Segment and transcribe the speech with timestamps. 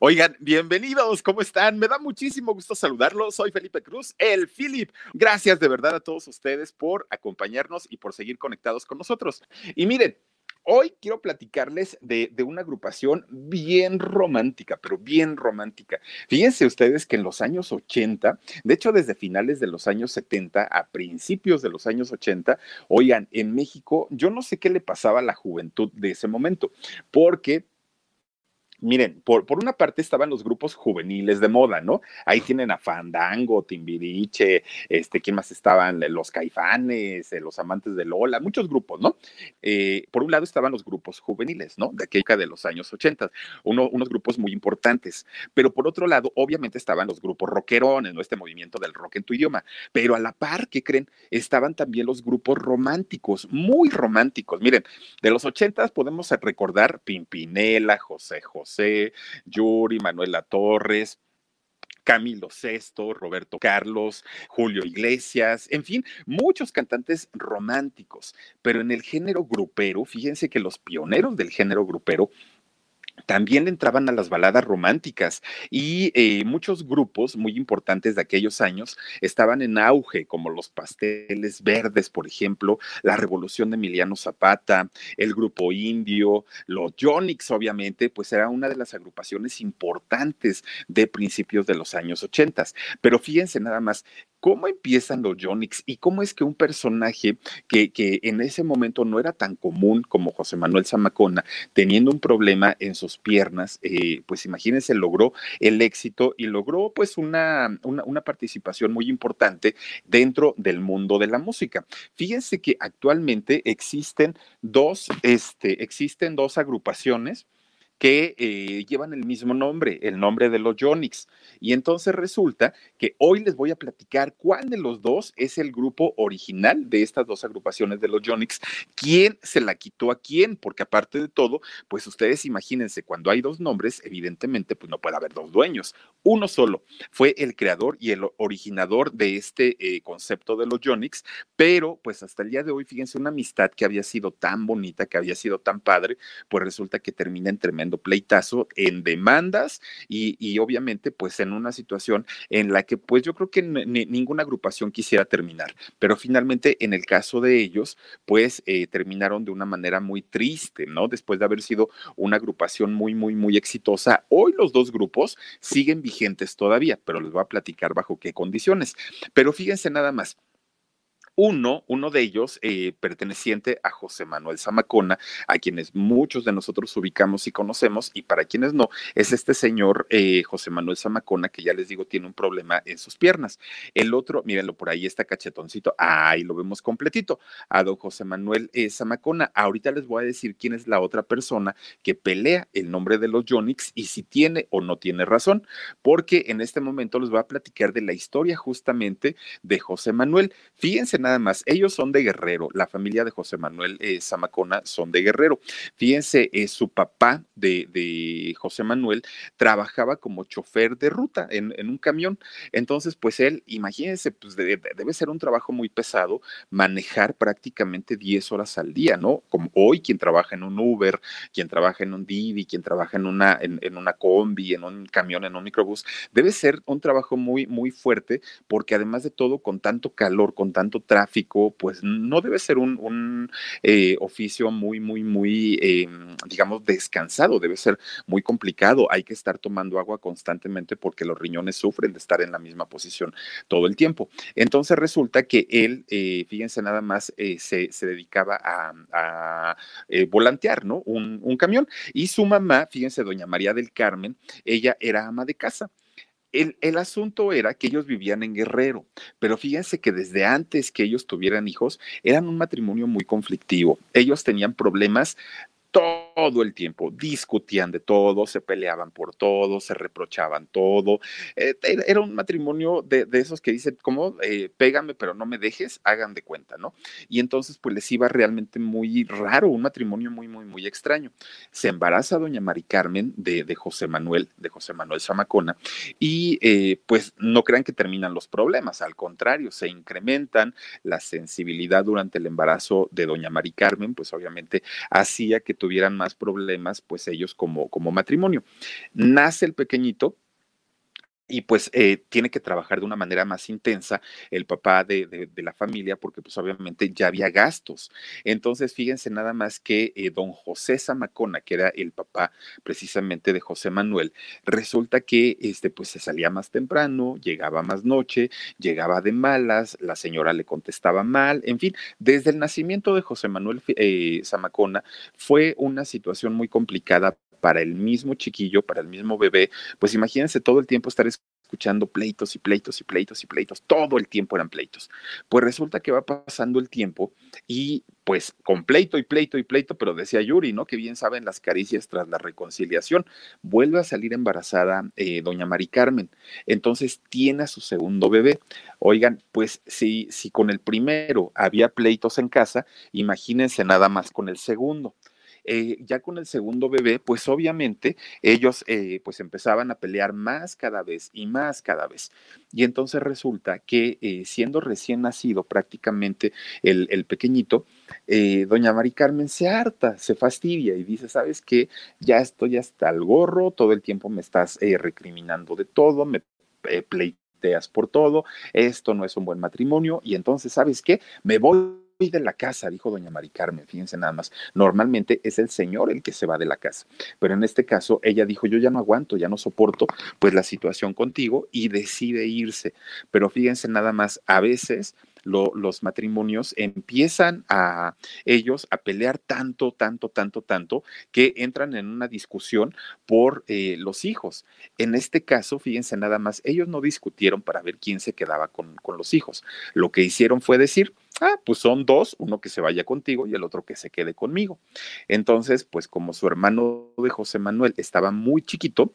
[0.00, 1.76] Oigan, bienvenidos, ¿cómo están?
[1.76, 3.34] Me da muchísimo gusto saludarlos.
[3.34, 4.92] Soy Felipe Cruz, el Philip.
[5.12, 9.42] Gracias de verdad a todos ustedes por acompañarnos y por seguir conectados con nosotros.
[9.74, 10.16] Y miren,
[10.62, 15.98] hoy quiero platicarles de, de, una agrupación bien romántica, pero bien romántica.
[16.28, 20.62] Fíjense ustedes que en los años 80, de hecho desde finales de los años 70
[20.62, 25.18] a principios de los años 80, oigan, en México yo no sé qué le pasaba
[25.18, 26.70] a la juventud de ese momento,
[27.10, 27.66] porque
[28.80, 32.00] Miren, por, por, una parte estaban los grupos juveniles de moda, ¿no?
[32.24, 36.00] Ahí tienen a Fandango, Timbiriche, este, ¿quién más estaban?
[36.08, 39.16] Los Caifanes, eh, los Amantes de Lola, muchos grupos, ¿no?
[39.62, 41.90] Eh, por un lado estaban los grupos juveniles, ¿no?
[41.92, 43.32] De aquella de los años 80,
[43.64, 45.26] uno, unos grupos muy importantes.
[45.54, 48.20] Pero por otro lado, obviamente estaban los grupos rockerones, ¿no?
[48.20, 49.64] Este movimiento del rock en tu idioma.
[49.90, 51.10] Pero a la par, ¿qué creen?
[51.32, 54.60] Estaban también los grupos románticos, muy románticos.
[54.60, 54.84] Miren,
[55.20, 58.67] de los 80 podemos recordar Pimpinela, José José.
[58.68, 59.12] José,
[59.46, 61.18] Yuri, Manuela Torres,
[62.04, 69.44] Camilo Sesto, Roberto Carlos, Julio Iglesias, en fin, muchos cantantes románticos, pero en el género
[69.44, 72.30] grupero, fíjense que los pioneros del género grupero
[73.26, 78.96] también entraban a las baladas románticas y eh, muchos grupos muy importantes de aquellos años
[79.20, 85.34] estaban en auge, como los Pasteles Verdes, por ejemplo, la Revolución de Emiliano Zapata, el
[85.34, 91.74] Grupo Indio, los Yonix, obviamente, pues era una de las agrupaciones importantes de principios de
[91.74, 92.58] los años 80.
[93.00, 94.04] Pero fíjense nada más,
[94.40, 99.04] cómo empiezan los Yonix y cómo es que un personaje que, que, en ese momento
[99.04, 104.22] no era tan común como José Manuel Zamacona, teniendo un problema en sus piernas, eh,
[104.26, 109.74] pues imagínense, logró el éxito y logró pues una, una, una, participación muy importante
[110.04, 111.86] dentro del mundo de la música.
[112.14, 117.46] Fíjense que actualmente existen dos, este, existen dos agrupaciones
[117.98, 121.28] que eh, llevan el mismo nombre, el nombre de los Yonix.
[121.60, 125.72] Y entonces resulta que hoy les voy a platicar cuál de los dos es el
[125.72, 128.60] grupo original de estas dos agrupaciones de los Yonix,
[128.94, 133.40] quién se la quitó a quién, porque aparte de todo, pues ustedes imagínense, cuando hay
[133.40, 136.84] dos nombres, evidentemente, pues no puede haber dos dueños, uno solo.
[137.10, 141.24] Fue el creador y el originador de este eh, concepto de los Yonix,
[141.56, 145.06] pero pues hasta el día de hoy, fíjense, una amistad que había sido tan bonita,
[145.06, 150.36] que había sido tan padre, pues resulta que termina en tremendo pleitazo en demandas y,
[150.38, 154.92] y, obviamente pues en una situación en la que pues yo creo que ninguna agrupación
[154.92, 160.00] quisiera terminar, pero finalmente en el caso de ellos pues eh, terminaron de una manera
[160.00, 161.08] muy triste, ¿no?
[161.08, 166.02] Después de haber sido una agrupación muy, muy, muy exitosa, hoy los dos grupos siguen
[166.02, 168.94] vigentes todavía, pero les voy a platicar bajo qué condiciones.
[169.32, 170.36] Pero fíjense nada más,
[171.40, 176.96] uno, uno de ellos, eh, perteneciente a José Manuel Zamacona, a quienes muchos de nosotros
[176.96, 181.62] ubicamos y conocemos, y para quienes no, es este señor eh, José Manuel Zamacona, que
[181.62, 183.60] ya les digo, tiene un problema en sus piernas.
[183.94, 187.38] El otro, mírenlo por ahí, está cachetoncito, ahí lo vemos completito,
[187.68, 189.52] a don José Manuel eh, Zamacona.
[189.54, 193.28] Ahorita les voy a decir quién es la otra persona que pelea el nombre de
[193.28, 195.64] los Yonix y si tiene o no tiene razón,
[196.02, 200.52] porque en este momento les voy a platicar de la historia justamente de José Manuel.
[200.74, 205.12] Fíjense nada más, ellos son de Guerrero, la familia de José Manuel eh, Zamacona son
[205.12, 205.60] de Guerrero.
[205.96, 209.22] Fíjense, eh, su papá de, José Manuel
[209.56, 212.38] trabajaba como chofer de ruta en, un camión.
[212.72, 216.40] Entonces, pues él, imagínense, pues de, debe ser un trabajo muy pesado
[216.70, 219.42] manejar prácticamente 10 horas al día, ¿no?
[219.48, 221.20] Como hoy quien trabaja en un Uber,
[221.52, 225.06] quien trabaja en un Didi, quien trabaja en una, en, en una combi, en un
[225.06, 229.58] camión, en un microbús, debe ser un trabajo muy, muy fuerte porque además de todo,
[229.58, 233.50] con tanto calor, con tanto tráfico, pues no debe ser un,
[233.82, 236.08] eh, oficio muy, muy, muy, eh,
[236.46, 239.08] digamos, descansado, debe ser muy complicado.
[239.10, 242.88] Hay que estar tomando agua constantemente porque los riñones sufren de estar en la misma
[242.88, 243.34] posición
[243.66, 244.28] todo el tiempo.
[244.54, 249.76] Entonces resulta que él, eh, fíjense nada más, eh, se, se, dedicaba a,
[250.30, 251.02] volantear, ¿no?
[251.04, 251.88] Un camión.
[252.14, 255.90] Y su mamá, fíjense, doña María del Carmen, ella era ama de casa.
[256.52, 259.04] El, el, asunto era que ellos vivían en Guerrero,
[259.38, 263.98] pero fíjense que desde antes que ellos tuvieran hijos, eran un matrimonio muy conflictivo.
[264.14, 265.36] Ellos tenían problemas
[265.90, 271.18] todos todo el tiempo, discutían de todo, se peleaban por todo, se reprochaban todo.
[271.56, 276.00] Eh, era un matrimonio de, esos que dicen, como, eh, pégame, pero no me dejes,
[276.04, 276.94] hagan de cuenta, ¿no?
[277.28, 281.32] Y entonces, pues les iba realmente muy raro, un matrimonio muy, muy, muy extraño.
[281.72, 285.76] Se embaraza doña Mari Carmen de, de José Manuel, de José Manuel Zamacona,
[286.20, 292.04] y eh, pues no crean que terminan los problemas, al contrario, se incrementan la sensibilidad
[292.04, 297.28] durante el embarazo de doña Mari Carmen, pues obviamente hacía que tuvieran más problemas, pues
[297.28, 298.64] ellos como, como matrimonio.
[299.12, 300.36] Nace el pequeñito,
[301.48, 305.72] y pues eh, tiene que trabajar de una manera más intensa el papá de, la
[305.72, 308.10] familia porque pues obviamente ya había gastos.
[308.44, 312.52] Entonces fíjense nada más que eh, don José Zamacona, que era el papá
[312.82, 314.32] precisamente de José Manuel,
[314.64, 320.16] resulta que este pues se salía más temprano, llegaba más noche, llegaba de malas, la
[320.16, 325.02] señora le contestaba mal, en fin, desde el nacimiento de José Manuel eh, Zamacona
[325.36, 330.60] fue una situación muy complicada para el mismo chiquillo, para el mismo bebé, pues imagínense
[330.60, 331.26] todo el tiempo estar
[331.68, 335.10] escuchando pleitos y pleitos y pleitos y pleitos, todo el tiempo eran pleitos.
[335.50, 337.34] Pues resulta que va pasando el tiempo
[337.66, 340.86] y pues con pleito y pleito y pleito, pero decía Yuri, ¿no?
[340.86, 343.26] Que bien saben las caricias tras la reconciliación.
[343.60, 346.30] Vuelve a salir embarazada eh, doña Mari Carmen.
[346.66, 348.60] Entonces tiene a su segundo bebé.
[348.98, 354.48] Oigan, pues si, si con el primero había pleitos en casa, imagínense nada más con
[354.48, 355.14] el segundo.
[355.70, 360.76] Eh, ya con el segundo bebé, pues obviamente ellos eh, pues empezaban a pelear más
[360.76, 362.32] cada vez y más cada vez.
[362.72, 367.84] Y entonces resulta que eh, siendo recién nacido prácticamente el, pequeñito,
[368.66, 371.90] doña Mari Carmen se harta, se fastidia y dice, ¿sabes qué?
[372.18, 376.42] Ya estoy hasta el gorro, todo el tiempo me estás recriminando de todo, me
[377.10, 381.20] pleiteas por todo, esto no es un buen matrimonio y entonces, ¿sabes qué?
[381.42, 384.50] Me voy de la casa, dijo doña Mari Carmen, fíjense nada más.
[384.74, 387.06] Normalmente es el señor el que se va de la casa,
[387.38, 390.08] pero en este caso ella dijo, yo ya no aguanto, ya no soporto
[390.40, 392.92] pues la situación contigo y decide irse.
[393.30, 400.28] Pero fíjense nada más, a veces los matrimonios empiezan a ellos a pelear tanto, tanto,
[400.28, 402.94] tanto, tanto, que entran en una discusión
[403.24, 404.66] por eh, los hijos.
[404.98, 408.96] En este caso, fíjense nada más, ellos no discutieron para ver quién se quedaba con,
[408.96, 409.64] con los hijos.
[409.94, 413.54] Lo que hicieron fue decir, ah, pues son dos, uno que se vaya contigo y
[413.54, 414.78] el otro que se quede conmigo.
[415.28, 419.12] Entonces, pues como su hermano de José Manuel estaba muy chiquito,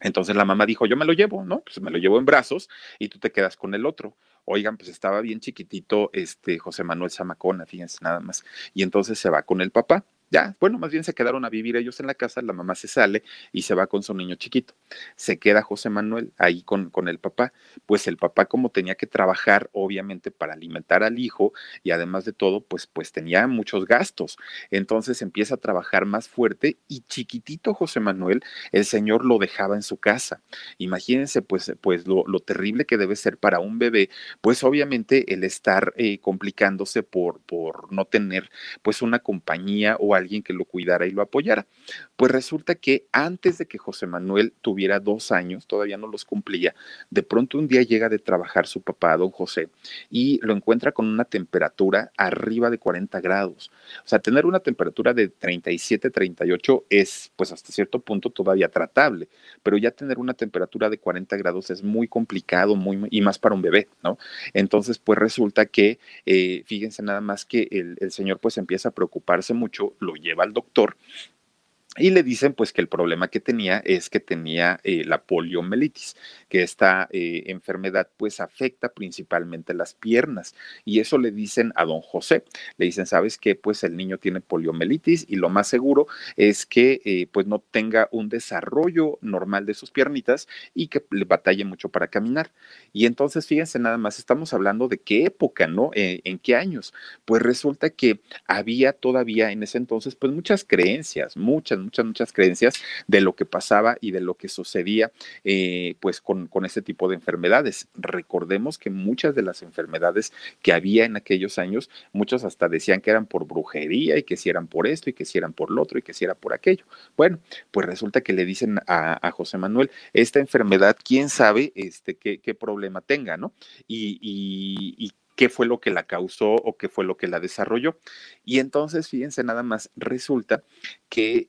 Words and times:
entonces 0.00 0.36
la 0.36 0.44
mamá 0.44 0.66
dijo, 0.66 0.86
yo 0.86 0.96
me 0.96 1.04
lo 1.04 1.12
llevo, 1.12 1.44
¿no? 1.44 1.60
Pues 1.60 1.80
me 1.80 1.90
lo 1.90 1.98
llevo 1.98 2.18
en 2.18 2.26
brazos 2.26 2.68
y 2.98 3.08
tú 3.08 3.18
te 3.18 3.32
quedas 3.32 3.56
con 3.56 3.74
el 3.74 3.86
otro. 3.86 4.16
Oigan, 4.44 4.76
pues 4.76 4.90
estaba 4.90 5.20
bien 5.22 5.40
chiquitito 5.40 6.10
este 6.12 6.58
José 6.58 6.84
Manuel 6.84 7.10
Zamacona, 7.10 7.64
fíjense 7.64 7.98
nada 8.02 8.20
más. 8.20 8.44
Y 8.74 8.82
entonces 8.82 9.18
se 9.18 9.30
va 9.30 9.42
con 9.42 9.60
el 9.60 9.70
papá. 9.70 10.04
Ya, 10.30 10.56
bueno, 10.58 10.78
más 10.78 10.90
bien 10.90 11.04
se 11.04 11.14
quedaron 11.14 11.44
a 11.44 11.50
vivir 11.50 11.76
ellos 11.76 12.00
en 12.00 12.06
la 12.06 12.14
casa, 12.14 12.42
la 12.42 12.52
mamá 12.52 12.74
se 12.74 12.88
sale 12.88 13.22
y 13.52 13.62
se 13.62 13.74
va 13.74 13.86
con 13.86 14.02
su 14.02 14.14
niño 14.14 14.34
chiquito. 14.34 14.74
Se 15.16 15.38
queda 15.38 15.62
José 15.62 15.90
Manuel 15.90 16.32
ahí 16.38 16.62
con, 16.62 16.90
con 16.90 17.08
el 17.08 17.18
papá. 17.18 17.52
Pues 17.86 18.08
el 18.08 18.16
papá 18.16 18.46
como 18.46 18.70
tenía 18.70 18.96
que 18.96 19.06
trabajar, 19.06 19.70
obviamente, 19.72 20.30
para 20.30 20.54
alimentar 20.54 21.04
al 21.04 21.18
hijo 21.18 21.52
y 21.82 21.92
además 21.92 22.24
de 22.24 22.32
todo, 22.32 22.62
pues, 22.62 22.86
pues 22.86 23.12
tenía 23.12 23.46
muchos 23.46 23.84
gastos. 23.86 24.36
Entonces 24.70 25.22
empieza 25.22 25.54
a 25.54 25.58
trabajar 25.58 26.04
más 26.04 26.28
fuerte 26.28 26.78
y 26.88 27.02
chiquitito 27.02 27.74
José 27.74 28.00
Manuel, 28.00 28.42
el 28.72 28.84
señor 28.84 29.24
lo 29.24 29.38
dejaba 29.38 29.76
en 29.76 29.82
su 29.82 29.98
casa. 29.98 30.42
Imagínense, 30.78 31.42
pues, 31.42 31.72
pues 31.80 32.06
lo, 32.06 32.24
terrible 32.40 32.84
que 32.84 32.98
debe 32.98 33.16
ser 33.16 33.38
para 33.38 33.60
un 33.60 33.78
bebé, 33.78 34.10
pues 34.40 34.64
obviamente 34.64 35.32
el 35.32 35.44
estar 35.44 35.94
eh, 35.96 36.18
complicándose 36.18 37.02
por, 37.02 37.40
por 37.40 37.92
no 37.92 38.04
tener 38.04 38.50
pues 38.82 39.00
una 39.02 39.20
compañía 39.20 39.96
o 39.98 40.13
alguien 40.18 40.42
que 40.42 40.52
lo 40.52 40.64
cuidara 40.64 41.06
y 41.06 41.10
lo 41.10 41.22
apoyara. 41.22 41.66
Pues 42.16 42.30
resulta 42.32 42.74
que 42.74 43.06
antes 43.12 43.58
de 43.58 43.66
que 43.66 43.78
José 43.78 44.06
Manuel 44.06 44.52
tuviera 44.60 45.00
dos 45.00 45.32
años, 45.32 45.66
todavía 45.66 45.96
no 45.96 46.06
los 46.06 46.24
cumplía, 46.24 46.74
de 47.10 47.22
pronto 47.22 47.58
un 47.58 47.68
día 47.68 47.82
llega 47.82 48.08
de 48.08 48.18
trabajar 48.18 48.66
su 48.66 48.82
papá, 48.82 49.16
don 49.16 49.30
José, 49.30 49.68
y 50.10 50.40
lo 50.42 50.54
encuentra 50.54 50.92
con 50.92 51.06
una 51.06 51.24
temperatura 51.24 52.12
arriba 52.16 52.70
de 52.70 52.78
40 52.78 53.20
grados. 53.20 53.70
O 54.04 54.08
sea, 54.08 54.18
tener 54.18 54.46
una 54.46 54.60
temperatura 54.60 55.14
de 55.14 55.28
37, 55.28 56.10
38 56.10 56.84
es, 56.90 57.32
pues 57.36 57.52
hasta 57.52 57.72
cierto 57.72 58.00
punto 58.00 58.30
todavía 58.30 58.68
tratable, 58.68 59.28
pero 59.62 59.76
ya 59.76 59.90
tener 59.90 60.18
una 60.18 60.34
temperatura 60.34 60.90
de 60.90 60.98
40 60.98 61.36
grados 61.36 61.70
es 61.70 61.82
muy 61.82 62.08
complicado, 62.08 62.76
muy, 62.76 63.06
y 63.10 63.20
más 63.20 63.38
para 63.38 63.54
un 63.54 63.62
bebé, 63.62 63.88
¿no? 64.02 64.18
Entonces, 64.52 64.98
pues 64.98 65.18
resulta 65.18 65.66
que, 65.66 65.98
eh, 66.26 66.62
fíjense 66.66 67.02
nada 67.02 67.20
más 67.20 67.44
que 67.44 67.68
el, 67.70 67.96
el 68.00 68.12
señor 68.12 68.38
pues 68.38 68.58
empieza 68.58 68.90
a 68.90 68.92
preocuparse 68.92 69.54
mucho, 69.54 69.94
lo 70.04 70.14
lleva 70.14 70.44
al 70.44 70.52
doctor 70.52 70.96
y 71.96 72.10
le 72.10 72.24
dicen 72.24 72.54
pues 72.54 72.72
que 72.72 72.80
el 72.80 72.88
problema 72.88 73.28
que 73.28 73.38
tenía 73.38 73.78
es 73.78 74.10
que 74.10 74.18
tenía 74.18 74.80
eh, 74.82 75.04
la 75.04 75.22
poliomielitis, 75.22 76.16
que 76.48 76.62
esta 76.62 77.08
eh, 77.12 77.44
enfermedad 77.46 78.08
pues 78.16 78.40
afecta 78.40 78.88
principalmente 78.92 79.74
las 79.74 79.94
piernas. 79.94 80.56
Y 80.84 80.98
eso 80.98 81.18
le 81.18 81.30
dicen 81.30 81.72
a 81.76 81.84
don 81.84 82.00
José. 82.00 82.44
Le 82.78 82.86
dicen, 82.86 83.06
¿sabes 83.06 83.38
qué? 83.38 83.54
Pues 83.54 83.84
el 83.84 83.96
niño 83.96 84.18
tiene 84.18 84.40
poliomielitis 84.40 85.24
y 85.28 85.36
lo 85.36 85.48
más 85.50 85.68
seguro 85.68 86.06
es 86.36 86.66
que 86.66 87.00
eh, 87.04 87.28
pues 87.30 87.46
no 87.46 87.60
tenga 87.60 88.08
un 88.10 88.28
desarrollo 88.28 89.18
normal 89.20 89.64
de 89.64 89.74
sus 89.74 89.92
piernitas 89.92 90.48
y 90.74 90.88
que 90.88 91.04
le 91.10 91.24
batalle 91.24 91.64
mucho 91.64 91.90
para 91.90 92.08
caminar. 92.08 92.50
Y 92.92 93.06
entonces 93.06 93.46
fíjense 93.46 93.78
nada 93.78 93.98
más, 93.98 94.18
estamos 94.18 94.52
hablando 94.52 94.88
de 94.88 94.98
qué 94.98 95.26
época, 95.26 95.68
¿no? 95.68 95.90
¿En 95.94 96.38
qué 96.38 96.56
años? 96.56 96.92
Pues 97.24 97.42
resulta 97.42 97.90
que 97.90 98.20
había 98.46 98.92
todavía 98.92 99.52
en 99.52 99.62
ese 99.62 99.78
entonces 99.78 100.16
pues 100.16 100.32
muchas 100.32 100.64
creencias, 100.64 101.36
muchas 101.36 101.78
muchas, 101.84 102.04
muchas 102.04 102.32
creencias 102.32 102.74
de 103.06 103.20
lo 103.20 103.34
que 103.34 103.44
pasaba 103.44 103.96
y 104.00 104.10
de 104.10 104.20
lo 104.20 104.34
que 104.34 104.48
sucedía 104.48 105.12
eh, 105.44 105.94
pues 106.00 106.20
con, 106.20 106.46
con 106.46 106.64
este 106.64 106.82
tipo 106.82 107.08
de 107.08 107.14
enfermedades. 107.14 107.88
Recordemos 107.94 108.78
que 108.78 108.90
muchas 108.90 109.34
de 109.34 109.42
las 109.42 109.62
enfermedades 109.62 110.32
que 110.62 110.72
había 110.72 111.04
en 111.04 111.16
aquellos 111.16 111.58
años, 111.58 111.90
muchos 112.12 112.44
hasta 112.44 112.68
decían 112.68 113.00
que 113.00 113.10
eran 113.10 113.26
por 113.26 113.46
brujería 113.46 114.16
y 114.18 114.22
que 114.22 114.36
si 114.36 114.50
eran 114.50 114.66
por 114.66 114.86
esto 114.86 115.10
y 115.10 115.12
que 115.12 115.24
si 115.24 115.38
eran 115.38 115.52
por 115.52 115.70
lo 115.70 115.82
otro 115.82 115.98
y 115.98 116.02
que 116.02 116.14
si 116.14 116.24
era 116.24 116.34
por 116.34 116.52
aquello. 116.52 116.84
Bueno, 117.16 117.38
pues 117.70 117.86
resulta 117.86 118.20
que 118.22 118.32
le 118.32 118.44
dicen 118.44 118.80
a, 118.86 119.30
José 119.30 119.58
Manuel, 119.58 119.90
esta 120.12 120.38
enfermedad, 120.38 120.96
quién 121.02 121.28
sabe 121.28 121.72
este, 121.74 122.16
qué, 122.16 122.38
qué 122.38 122.54
problema 122.54 123.00
tenga, 123.00 123.36
¿no? 123.36 123.52
Y, 123.88 124.18
y, 124.20 124.94
y 124.96 125.12
qué 125.36 125.48
fue 125.48 125.66
lo 125.66 125.80
que 125.80 125.90
la 125.90 126.04
causó 126.04 126.54
o 126.54 126.76
qué 126.76 126.88
fue 126.88 127.04
lo 127.04 127.16
que 127.16 127.26
la 127.26 127.40
desarrolló. 127.40 127.98
Y 128.44 128.58
entonces, 128.58 129.08
fíjense 129.08 129.42
nada 129.44 129.62
más, 129.62 129.90
resulta 129.96 130.62
que 131.08 131.48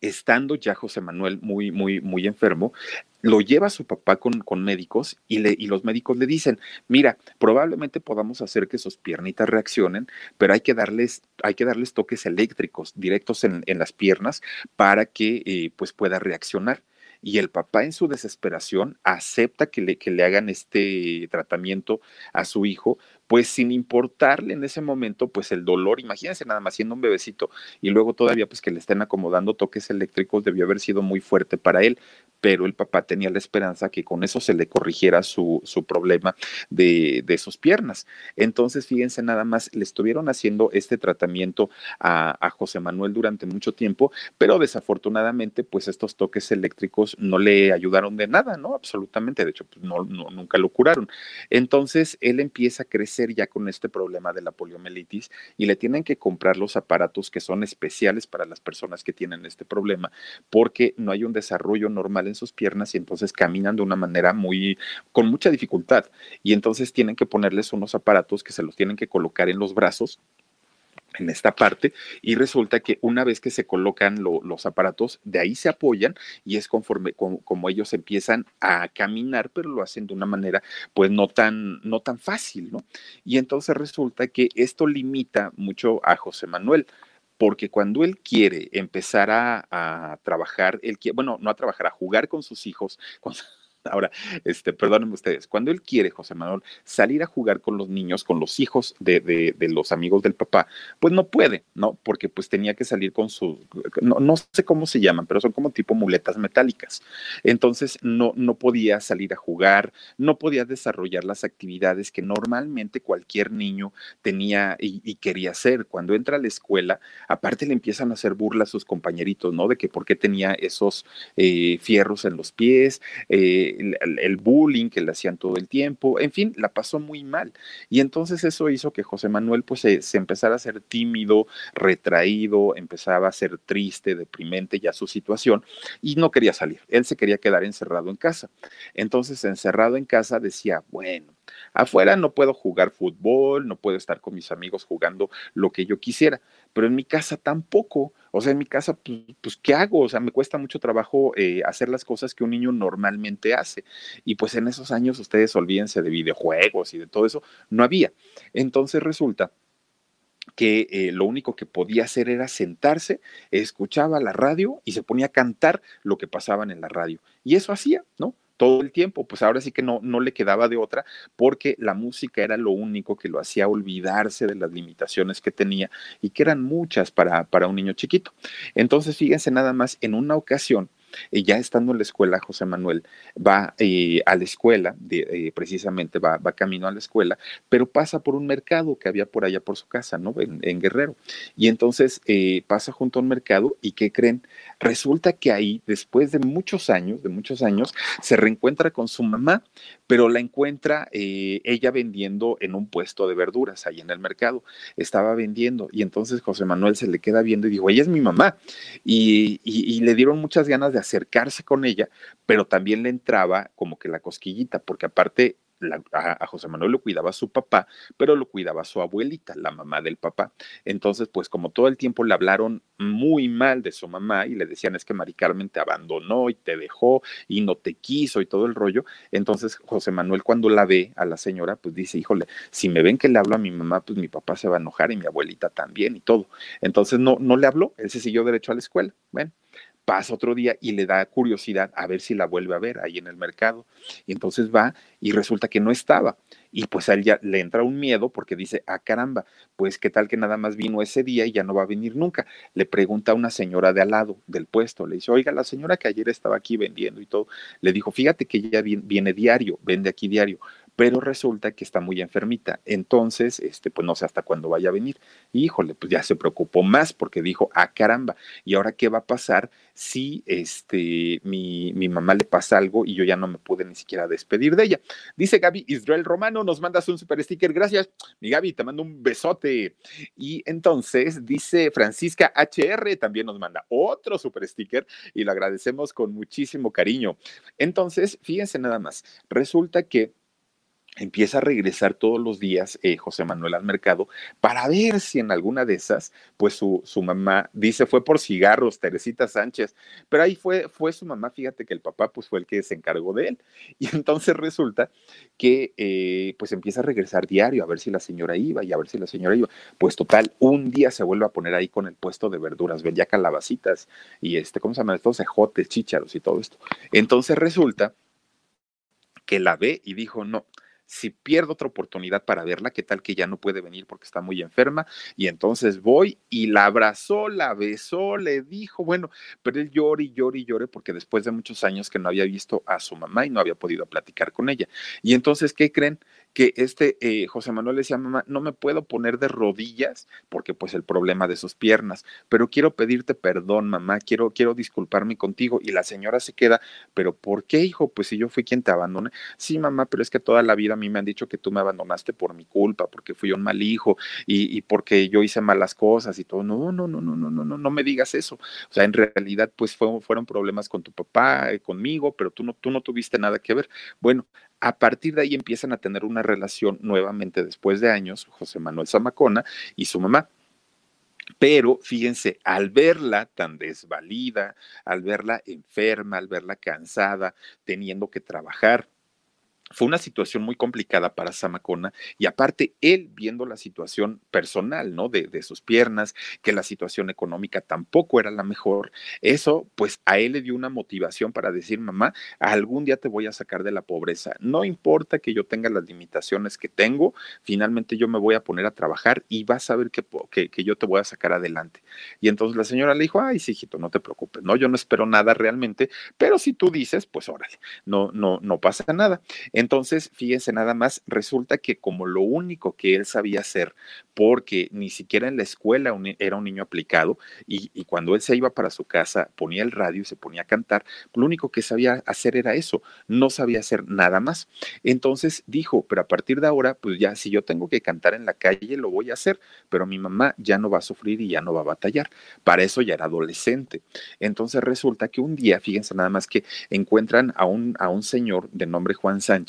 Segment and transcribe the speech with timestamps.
[0.00, 2.72] estando ya José Manuel muy, muy, muy enfermo,
[3.22, 6.60] lo lleva a su papá con, con médicos y, le, y, los médicos le dicen,
[6.86, 10.06] mira, probablemente podamos hacer que sus piernitas reaccionen,
[10.38, 14.42] pero hay que darles, hay que darles toques eléctricos directos en, en las piernas
[14.76, 16.82] para que eh, pues pueda reaccionar
[17.22, 22.00] y el papá en su desesperación acepta que le, que le hagan este tratamiento
[22.32, 26.74] a su hijo, pues sin importarle en ese momento, pues el dolor, imagínense nada más
[26.74, 30.80] siendo un bebecito y luego todavía pues que le estén acomodando toques eléctricos, debió haber
[30.80, 31.98] sido muy fuerte para él,
[32.40, 36.36] pero el papá tenía la esperanza que con eso se le corrigiera su, su problema
[36.70, 38.06] de, de, sus piernas.
[38.36, 43.72] Entonces, fíjense nada más, le estuvieron haciendo este tratamiento a, a José Manuel durante mucho
[43.72, 48.74] tiempo, pero desafortunadamente pues estos toques eléctricos no le ayudaron de nada, ¿no?
[48.74, 51.08] Absolutamente, de hecho, pues no, no nunca lo curaron.
[51.50, 56.04] Entonces, él empieza a crecer ya con este problema de la poliomielitis y le tienen
[56.04, 60.12] que comprar los aparatos que son especiales para las personas que tienen este problema
[60.50, 64.32] porque no hay un desarrollo normal en sus piernas y entonces caminan de una manera
[64.32, 64.78] muy
[65.12, 66.06] con mucha dificultad.
[66.42, 69.74] Y entonces tienen que ponerles unos aparatos que se los tienen que colocar en los
[69.74, 70.20] brazos
[71.18, 71.92] en esta parte
[72.22, 76.14] y resulta que una vez que se colocan lo, los aparatos, de ahí se apoyan
[76.44, 80.62] y es conforme como, como, ellos empiezan a caminar, pero lo hacen de una manera
[80.94, 82.84] pues no tan, no tan fácil, ¿no?
[83.24, 86.86] Y entonces resulta que esto limita mucho a José Manuel
[87.38, 91.90] porque cuando él quiere empezar a, a trabajar, él quiere, bueno, no a trabajar, a
[91.90, 93.34] jugar con sus hijos, con,
[93.90, 94.10] Ahora,
[94.44, 98.40] este, perdónenme ustedes, cuando él quiere, José Manuel, salir a jugar con los niños, con
[98.40, 100.66] los hijos de, de, de los amigos del papá,
[101.00, 101.98] pues no puede, ¿no?
[102.02, 103.58] Porque pues tenía que salir con sus,
[104.00, 107.02] no, no, sé cómo se llaman, pero son como tipo muletas metálicas.
[107.42, 113.50] Entonces no, no podía salir a jugar, no podía desarrollar las actividades que normalmente cualquier
[113.50, 115.86] niño tenía y, quería hacer.
[115.86, 119.68] Cuando entra a la escuela, aparte le empiezan a hacer burlas a sus compañeritos, ¿no?
[119.68, 121.04] De que por qué tenía esos
[121.36, 126.32] eh, fierros en los pies, eh, el, bullying que le hacían todo el tiempo, en
[126.32, 127.52] fin, la pasó muy mal.
[127.88, 132.76] Y entonces eso hizo que José Manuel pues se, se empezara a ser tímido, retraído,
[132.76, 135.64] empezaba a ser triste, deprimente ya su situación
[136.00, 136.80] y no quería salir.
[136.88, 138.50] Él se quería quedar encerrado en casa.
[138.94, 141.35] Entonces, encerrado en casa decía, bueno,
[141.76, 146.00] Afuera no puedo jugar fútbol, no puedo estar con mis amigos jugando lo que yo
[146.00, 146.40] quisiera,
[146.72, 148.14] pero en mi casa tampoco.
[148.30, 150.00] O sea, en mi casa, pues, pues ¿qué hago?
[150.00, 153.84] O sea, me cuesta mucho trabajo eh, hacer las cosas que un niño normalmente hace.
[154.24, 158.10] Y pues en esos años ustedes olvídense de videojuegos y de todo eso, no había.
[158.54, 159.52] Entonces resulta
[160.54, 165.26] que eh, lo único que podía hacer era sentarse, escuchaba la radio y se ponía
[165.26, 167.20] a cantar lo que pasaban en la radio.
[167.44, 168.34] Y eso hacía, ¿no?
[168.56, 171.04] Todo el tiempo, pues ahora sí que no, no le quedaba de otra
[171.36, 175.90] porque la música era lo único que lo hacía olvidarse de las limitaciones que tenía
[176.20, 178.32] y que eran muchas para, para un niño chiquito.
[178.74, 180.88] Entonces, fíjense nada más, en una ocasión,
[181.30, 183.04] eh, ya estando en la escuela, José Manuel
[183.36, 188.22] va eh, a la escuela, eh, precisamente va, va, camino a la escuela, pero pasa
[188.22, 190.34] por un mercado que había por allá por su casa, ¿no?
[190.38, 191.16] En, Guerrero.
[191.56, 194.46] Y entonces eh, pasa junto a un mercado y ¿qué creen?
[194.78, 199.62] Resulta que ahí, después de muchos años, de muchos años, se reencuentra con su mamá,
[200.06, 204.62] pero la encuentra ella vendiendo en un puesto de verduras ahí en el mercado.
[204.96, 208.20] Estaba vendiendo y entonces José Manuel se le queda viendo y dijo, ella es mi
[208.20, 208.56] mamá.
[209.04, 212.08] Y, y, y le dieron muchas ganas de acercarse con ella,
[212.46, 215.56] pero también le entraba como que la cosquillita, porque aparte
[216.12, 217.86] a, José Manuel lo cuidaba su papá,
[218.16, 220.52] pero lo cuidaba su abuelita, la mamá del papá.
[220.84, 224.66] Entonces, pues como todo el tiempo le hablaron muy mal de su mamá y le
[224.66, 228.46] decían es que Mari Carmen te abandonó y te dejó y no te quiso y
[228.46, 232.46] todo el rollo, entonces José Manuel cuando la ve a la señora, pues dice, híjole,
[232.70, 234.80] si me ven que le hablo a mi mamá, pues mi papá se va a
[234.80, 236.48] enojar y mi abuelita también y todo.
[236.80, 239.14] Entonces no, no le habló, él se siguió derecho a la escuela.
[239.30, 239.52] Bueno,
[240.06, 243.18] pasa otro día y le da curiosidad a ver si la vuelve a ver ahí
[243.18, 243.84] en el mercado.
[244.24, 246.38] Y entonces va y resulta que no estaba.
[246.70, 249.44] Y pues a él ya le entra un miedo porque dice, ah, caramba,
[249.74, 252.14] pues qué tal que nada más vino ese día y ya no va a venir
[252.14, 252.46] nunca.
[252.74, 255.96] Le pregunta a una señora de al lado del puesto, le dice, oiga, la señora
[255.96, 257.48] que ayer estaba aquí vendiendo y todo,
[257.80, 260.60] le dijo, fíjate que ella viene diario, vende aquí diario,
[260.96, 262.80] pero resulta que está muy enfermita.
[262.86, 265.20] Entonces, este, pues no sé hasta cuándo vaya a venir.
[265.52, 268.34] Híjole, pues ya se preocupó más porque dijo, ah, caramba,
[268.64, 273.14] ¿y ahora qué va a pasar si este, mi, mi mamá le pasa algo y
[273.14, 275.00] yo ya no me pude ni siquiera despedir de ella?
[275.36, 278.08] Dice Gaby Israel Romano, nos mandas un super sticker, gracias.
[278.40, 279.96] Mi Gaby, te mando un besote.
[280.34, 286.32] Y entonces dice Francisca HR, también nos manda otro super sticker y lo agradecemos con
[286.32, 287.36] muchísimo cariño.
[287.76, 290.32] Entonces, fíjense nada más, resulta que
[291.16, 294.28] empieza a regresar todos los días eh, José Manuel al mercado
[294.60, 299.00] para ver si en alguna de esas, pues su, su, mamá dice fue por cigarros,
[299.00, 299.94] Teresita Sánchez,
[300.28, 302.94] pero ahí fue, fue su mamá, fíjate que el papá pues fue el que se
[302.94, 303.58] encargó de él.
[303.98, 305.10] Y entonces resulta
[305.56, 308.96] que eh, pues empieza a regresar diario a ver si la señora iba y a
[308.96, 309.68] ver si la señora iba.
[309.98, 313.26] Pues total, un día se vuelve a poner ahí con el puesto de verduras, vendía
[313.26, 314.08] calabacitas
[314.40, 315.14] y este, ¿cómo se llama?
[315.14, 316.78] Estos ejotes, chícharos y todo esto.
[317.12, 318.14] Entonces resulta
[319.46, 320.66] que la ve y dijo, no,
[321.06, 324.40] si pierdo otra oportunidad para verla, qué tal que ya no puede venir porque está
[324.40, 329.30] muy enferma, y entonces voy y la abrazó, la besó, le dijo, bueno,
[329.62, 332.44] pero él llora y llora y llora porque después de muchos años que no había
[332.44, 334.88] visto a su mamá y no había podido platicar con ella.
[335.22, 336.18] Y entonces, ¿qué creen?
[336.56, 340.94] Que este eh, José Manuel decía, mamá, no me puedo poner de rodillas porque pues
[340.94, 345.80] el problema de sus piernas, pero quiero pedirte perdón, mamá, quiero, quiero disculparme contigo.
[345.82, 346.80] Y la señora se queda,
[347.12, 348.08] pero ¿por qué, hijo?
[348.08, 349.28] Pues si yo fui quien te abandoné.
[349.58, 351.70] Sí, mamá, pero es que toda la vida a mí me han dicho que tú
[351.70, 355.60] me abandonaste por mi culpa, porque fui un mal hijo y, y porque yo hice
[355.60, 356.62] malas cosas y todo.
[356.62, 358.54] No, no, no, no, no, no, no, no me digas eso.
[358.56, 362.64] O sea, en realidad pues fue, fueron problemas con tu papá, eh, conmigo, pero tú
[362.64, 363.88] no, tú no tuviste nada que ver.
[364.20, 364.46] Bueno,
[364.80, 369.06] a partir de ahí empiezan a tener una relación nuevamente después de años, José Manuel
[369.06, 369.64] Zamacona
[369.94, 370.48] y su mamá.
[371.58, 377.54] Pero fíjense, al verla tan desvalida, al verla enferma, al verla cansada,
[377.84, 379.08] teniendo que trabajar,
[379.90, 385.28] fue una situación muy complicada para Samacona y aparte él viendo la situación personal, ¿no?
[385.28, 390.38] De, de, sus piernas, que la situación económica tampoco era la mejor, eso pues a
[390.38, 393.92] él le dio una motivación para decir, mamá, algún día te voy a sacar de
[393.92, 398.54] la pobreza, no importa que yo tenga las limitaciones que tengo, finalmente yo me voy
[398.54, 401.24] a poner a trabajar y vas a ver que, que, que yo te voy a
[401.24, 402.02] sacar adelante.
[402.40, 404.96] Y entonces la señora le dijo, ay, sí, hijito, no te preocupes, no, yo no
[404.96, 409.40] espero nada realmente, pero si tú dices, pues órale, no, no, no pasa nada.
[409.76, 413.94] Entonces, fíjense nada más, resulta que como lo único que él sabía hacer,
[414.32, 418.56] porque ni siquiera en la escuela era un niño aplicado, y, y, cuando él se
[418.56, 421.82] iba para su casa, ponía el radio y se ponía a cantar, lo único que
[421.82, 424.66] sabía hacer era eso, no sabía hacer nada más.
[425.02, 428.46] Entonces dijo, pero a partir de ahora, pues ya, si yo tengo que cantar en
[428.46, 429.60] la calle, lo voy a hacer,
[429.90, 432.30] pero mi mamá ya no va a sufrir y ya no va a batallar.
[432.64, 434.00] Para eso ya era adolescente.
[434.40, 438.70] Entonces resulta que un día, fíjense nada más que encuentran a un, a un señor
[438.70, 439.65] de nombre Juan Sánchez,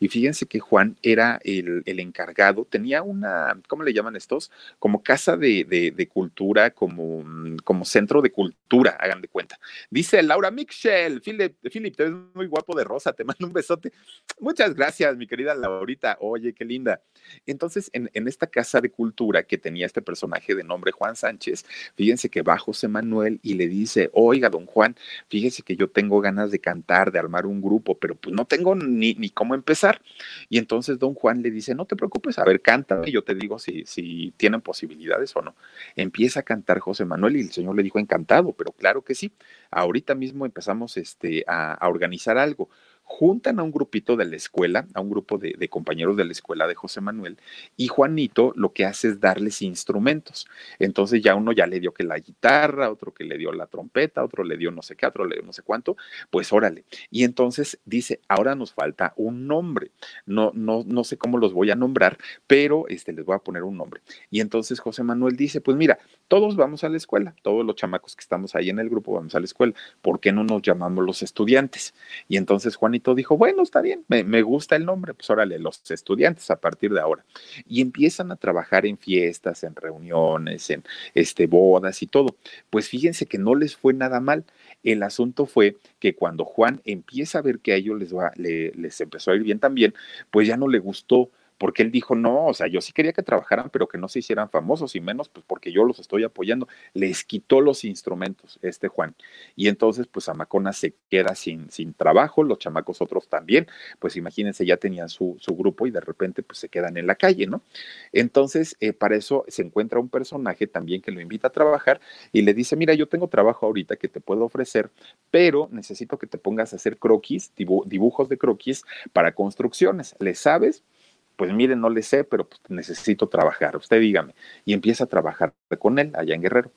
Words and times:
Y 0.00 0.08
fíjense 0.08 0.46
que 0.46 0.60
Juan 0.60 0.96
era 1.02 1.40
el, 1.44 1.82
encargado, 1.86 2.64
tenía 2.64 3.02
una, 3.02 3.60
¿cómo 3.68 3.82
le 3.82 3.92
llaman 3.92 4.16
estos? 4.16 4.50
Como 4.78 5.02
casa 5.02 5.36
de, 5.36 6.08
cultura, 6.12 6.70
como, 6.70 7.24
como 7.64 7.84
centro 7.84 8.22
de 8.22 8.30
cultura, 8.30 8.96
hagan 9.00 9.20
de 9.20 9.28
cuenta. 9.28 9.58
Dice 9.90 10.22
Laura 10.22 10.50
Michel, 10.50 11.20
Philip, 11.20 11.56
Philip, 11.70 11.96
te 11.96 12.04
ves 12.04 12.14
muy 12.34 12.46
guapo 12.46 12.76
de 12.76 12.84
rosa, 12.84 13.12
te 13.12 13.24
mando 13.24 13.46
un 13.46 13.52
besote. 13.52 13.92
Muchas 14.40 14.74
gracias, 14.74 15.16
mi 15.16 15.26
querida 15.26 15.54
Laurita. 15.54 16.16
Oye, 16.20 16.52
qué 16.52 16.64
linda. 16.64 17.00
Entonces, 17.46 17.90
en, 17.92 18.10
en 18.14 18.28
esta 18.28 18.46
casa 18.46 18.80
de 18.80 18.90
cultura 18.90 19.42
que 19.42 19.58
tenía 19.58 19.86
este 19.86 20.02
personaje 20.02 20.54
de 20.54 20.64
nombre 20.64 20.92
Juan 20.92 21.16
Sánchez, 21.16 21.64
fíjense 21.96 22.28
que 22.28 22.42
va 22.42 22.58
José 22.58 22.88
Manuel 22.88 23.40
y 23.42 23.54
le 23.54 23.68
dice, 23.68 24.10
oiga, 24.12 24.48
don 24.48 24.66
Juan, 24.66 24.96
fíjese 25.28 25.62
que 25.62 25.76
yo 25.76 25.88
tengo 25.88 26.20
ganas 26.20 26.50
de 26.50 26.58
cantar, 26.58 27.12
de 27.12 27.18
armar 27.18 27.46
un 27.46 27.60
grupo, 27.60 27.98
pero 27.98 28.14
pues 28.14 28.34
no 28.34 28.44
tengo 28.44 28.74
ni, 28.74 29.14
ni 29.14 29.30
cómo 29.34 29.54
empezar. 29.54 30.00
Y 30.48 30.58
entonces 30.58 30.98
don 30.98 31.14
Juan 31.14 31.42
le 31.42 31.50
dice, 31.50 31.74
no 31.74 31.84
te 31.84 31.96
preocupes, 31.96 32.38
a 32.38 32.44
ver, 32.44 32.62
cántame, 32.62 33.10
yo 33.10 33.22
te 33.22 33.34
digo 33.34 33.58
si, 33.58 33.84
si 33.84 34.32
tienen 34.36 34.60
posibilidades 34.60 35.34
o 35.36 35.42
no. 35.42 35.54
Empieza 35.96 36.40
a 36.40 36.42
cantar 36.44 36.78
José 36.78 37.04
Manuel 37.04 37.36
y 37.36 37.40
el 37.40 37.52
señor 37.52 37.76
le 37.76 37.82
dijo, 37.82 37.98
encantado, 37.98 38.52
pero 38.52 38.72
claro 38.72 39.02
que 39.02 39.14
sí. 39.14 39.32
Ahorita 39.70 40.14
mismo 40.14 40.46
empezamos 40.46 40.96
este, 40.96 41.44
a, 41.46 41.74
a 41.74 41.88
organizar 41.88 42.38
algo 42.38 42.70
juntan 43.04 43.60
a 43.60 43.62
un 43.62 43.70
grupito 43.70 44.16
de 44.16 44.24
la 44.24 44.36
escuela, 44.36 44.86
a 44.94 45.00
un 45.00 45.10
grupo 45.10 45.38
de, 45.38 45.68
compañeros 45.68 46.16
de 46.16 46.24
la 46.24 46.32
escuela 46.32 46.66
de 46.66 46.74
José 46.74 47.00
Manuel, 47.00 47.38
y 47.76 47.88
Juanito 47.88 48.52
lo 48.56 48.72
que 48.72 48.86
hace 48.86 49.08
es 49.08 49.20
darles 49.20 49.62
instrumentos. 49.62 50.48
Entonces 50.78 51.22
ya 51.22 51.34
uno 51.34 51.52
ya 51.52 51.66
le 51.66 51.80
dio 51.80 51.92
que 51.92 52.02
la 52.02 52.18
guitarra, 52.18 52.90
otro 52.90 53.12
que 53.12 53.24
le 53.24 53.38
dio 53.38 53.52
la 53.52 53.66
trompeta, 53.66 54.24
otro 54.24 54.42
le 54.42 54.56
dio 54.56 54.70
no 54.70 54.82
sé 54.82 54.96
qué, 54.96 55.06
otro 55.06 55.26
le 55.26 55.36
dio 55.36 55.44
no 55.44 55.52
sé 55.52 55.62
cuánto, 55.62 55.96
pues 56.30 56.52
órale. 56.52 56.84
Y 57.10 57.24
entonces 57.24 57.78
dice, 57.84 58.20
ahora 58.26 58.54
nos 58.54 58.72
falta 58.72 59.12
un 59.16 59.46
nombre. 59.46 59.90
No, 60.26 60.50
no, 60.54 60.82
no 60.86 61.04
sé 61.04 61.18
cómo 61.18 61.38
los 61.38 61.52
voy 61.52 61.70
a 61.70 61.76
nombrar, 61.76 62.18
pero 62.46 62.88
este, 62.88 63.12
les 63.12 63.24
voy 63.24 63.36
a 63.36 63.38
poner 63.38 63.62
un 63.64 63.76
nombre. 63.76 64.00
Y 64.30 64.40
entonces 64.40 64.80
José 64.80 65.02
Manuel 65.02 65.36
dice, 65.36 65.60
pues 65.60 65.76
mira, 65.76 65.98
todos 66.26 66.56
vamos 66.56 66.84
a 66.84 66.88
la 66.88 66.96
escuela, 66.96 67.34
todos 67.42 67.64
los 67.64 67.76
chamacos 67.76 68.16
que 68.16 68.22
estamos 68.22 68.54
ahí 68.54 68.70
en 68.70 68.78
el 68.78 68.88
grupo 68.88 69.12
vamos 69.12 69.34
a 69.34 69.40
la 69.40 69.44
escuela, 69.44 69.74
¿por 70.00 70.20
qué 70.20 70.32
no 70.32 70.42
nos 70.42 70.62
llamamos 70.62 71.04
los 71.04 71.22
estudiantes? 71.22 71.94
Y 72.28 72.38
entonces 72.38 72.76
Juan 72.76 72.93
Juanito 72.94 73.14
dijo, 73.16 73.36
bueno, 73.36 73.64
está 73.64 73.80
bien, 73.80 74.04
me, 74.06 74.22
me, 74.22 74.42
gusta 74.42 74.76
el 74.76 74.84
nombre, 74.84 75.14
pues 75.14 75.28
órale, 75.28 75.58
los 75.58 75.82
estudiantes 75.90 76.48
a 76.52 76.60
partir 76.60 76.92
de 76.92 77.00
ahora. 77.00 77.24
Y 77.66 77.80
empiezan 77.80 78.30
a 78.30 78.36
trabajar 78.36 78.86
en 78.86 78.98
fiestas, 78.98 79.64
en 79.64 79.74
reuniones, 79.74 80.70
en 80.70 80.84
este, 81.12 81.48
bodas 81.48 82.02
y 82.02 82.06
todo. 82.06 82.36
Pues 82.70 82.88
fíjense 82.88 83.26
que 83.26 83.36
no 83.36 83.56
les 83.56 83.74
fue 83.74 83.94
nada 83.94 84.20
mal. 84.20 84.44
El 84.84 85.02
asunto 85.02 85.46
fue 85.46 85.76
que 85.98 86.14
cuando 86.14 86.44
Juan 86.44 86.82
empieza 86.84 87.38
a 87.38 87.42
ver 87.42 87.58
que 87.58 87.72
a 87.72 87.76
ellos 87.76 87.98
les, 87.98 88.14
va, 88.14 88.30
le, 88.36 88.70
les 88.76 89.00
empezó 89.00 89.32
a 89.32 89.34
ir 89.34 89.42
bien 89.42 89.58
también, 89.58 89.92
pues 90.30 90.46
ya 90.46 90.56
no 90.56 90.68
le 90.68 90.78
gustó 90.78 91.30
porque 91.64 91.82
él 91.82 91.90
dijo, 91.90 92.14
no, 92.14 92.44
o 92.44 92.52
sea, 92.52 92.66
yo 92.66 92.82
sí 92.82 92.92
quería 92.92 93.14
que 93.14 93.22
trabajaran, 93.22 93.70
pero 93.70 93.88
que 93.88 93.96
no 93.96 94.06
se 94.06 94.18
hicieran 94.18 94.50
famosos 94.50 94.94
y 94.96 95.00
menos, 95.00 95.30
pues 95.30 95.46
porque 95.48 95.72
yo 95.72 95.82
los 95.84 95.98
estoy 95.98 96.22
apoyando. 96.22 96.68
Les 96.92 97.24
quitó 97.24 97.62
los 97.62 97.84
instrumentos 97.84 98.58
este 98.60 98.88
Juan. 98.88 99.14
Y 99.56 99.68
entonces, 99.68 100.06
pues 100.06 100.28
Amacona 100.28 100.74
se 100.74 100.94
queda 101.08 101.34
sin, 101.34 101.70
sin 101.70 101.94
trabajo, 101.94 102.42
los 102.42 102.58
chamacos 102.58 103.00
otros 103.00 103.28
también, 103.28 103.66
pues 103.98 104.14
imagínense, 104.16 104.66
ya 104.66 104.76
tenían 104.76 105.08
su, 105.08 105.38
su 105.40 105.56
grupo 105.56 105.86
y 105.86 105.90
de 105.90 106.02
repente, 106.02 106.42
pues 106.42 106.58
se 106.58 106.68
quedan 106.68 106.98
en 106.98 107.06
la 107.06 107.14
calle, 107.14 107.46
¿no? 107.46 107.62
Entonces, 108.12 108.76
eh, 108.80 108.92
para 108.92 109.16
eso 109.16 109.46
se 109.48 109.62
encuentra 109.62 109.98
un 109.98 110.10
personaje 110.10 110.66
también 110.66 111.00
que 111.00 111.12
lo 111.12 111.22
invita 111.22 111.48
a 111.48 111.52
trabajar 111.52 111.98
y 112.30 112.42
le 112.42 112.52
dice, 112.52 112.76
mira, 112.76 112.92
yo 112.92 113.08
tengo 113.08 113.28
trabajo 113.28 113.64
ahorita 113.64 113.96
que 113.96 114.08
te 114.08 114.20
puedo 114.20 114.44
ofrecer, 114.44 114.90
pero 115.30 115.70
necesito 115.72 116.18
que 116.18 116.26
te 116.26 116.36
pongas 116.36 116.74
a 116.74 116.76
hacer 116.76 116.98
croquis, 116.98 117.52
dibujos 117.56 118.28
de 118.28 118.36
croquis 118.36 118.84
para 119.14 119.34
construcciones. 119.34 120.14
¿Le 120.18 120.34
sabes? 120.34 120.84
Pues 121.36 121.52
miren, 121.52 121.80
no 121.80 121.90
le 121.90 122.02
sé, 122.02 122.24
pero 122.24 122.48
pues, 122.48 122.60
necesito 122.68 123.28
trabajar. 123.28 123.76
Usted 123.76 124.00
dígame. 124.00 124.34
Y 124.64 124.72
empieza 124.72 125.04
a 125.04 125.06
trabajar 125.08 125.54
con 125.78 125.98
él 125.98 126.12
allá 126.14 126.34
en 126.34 126.42
Guerrero. 126.42 126.70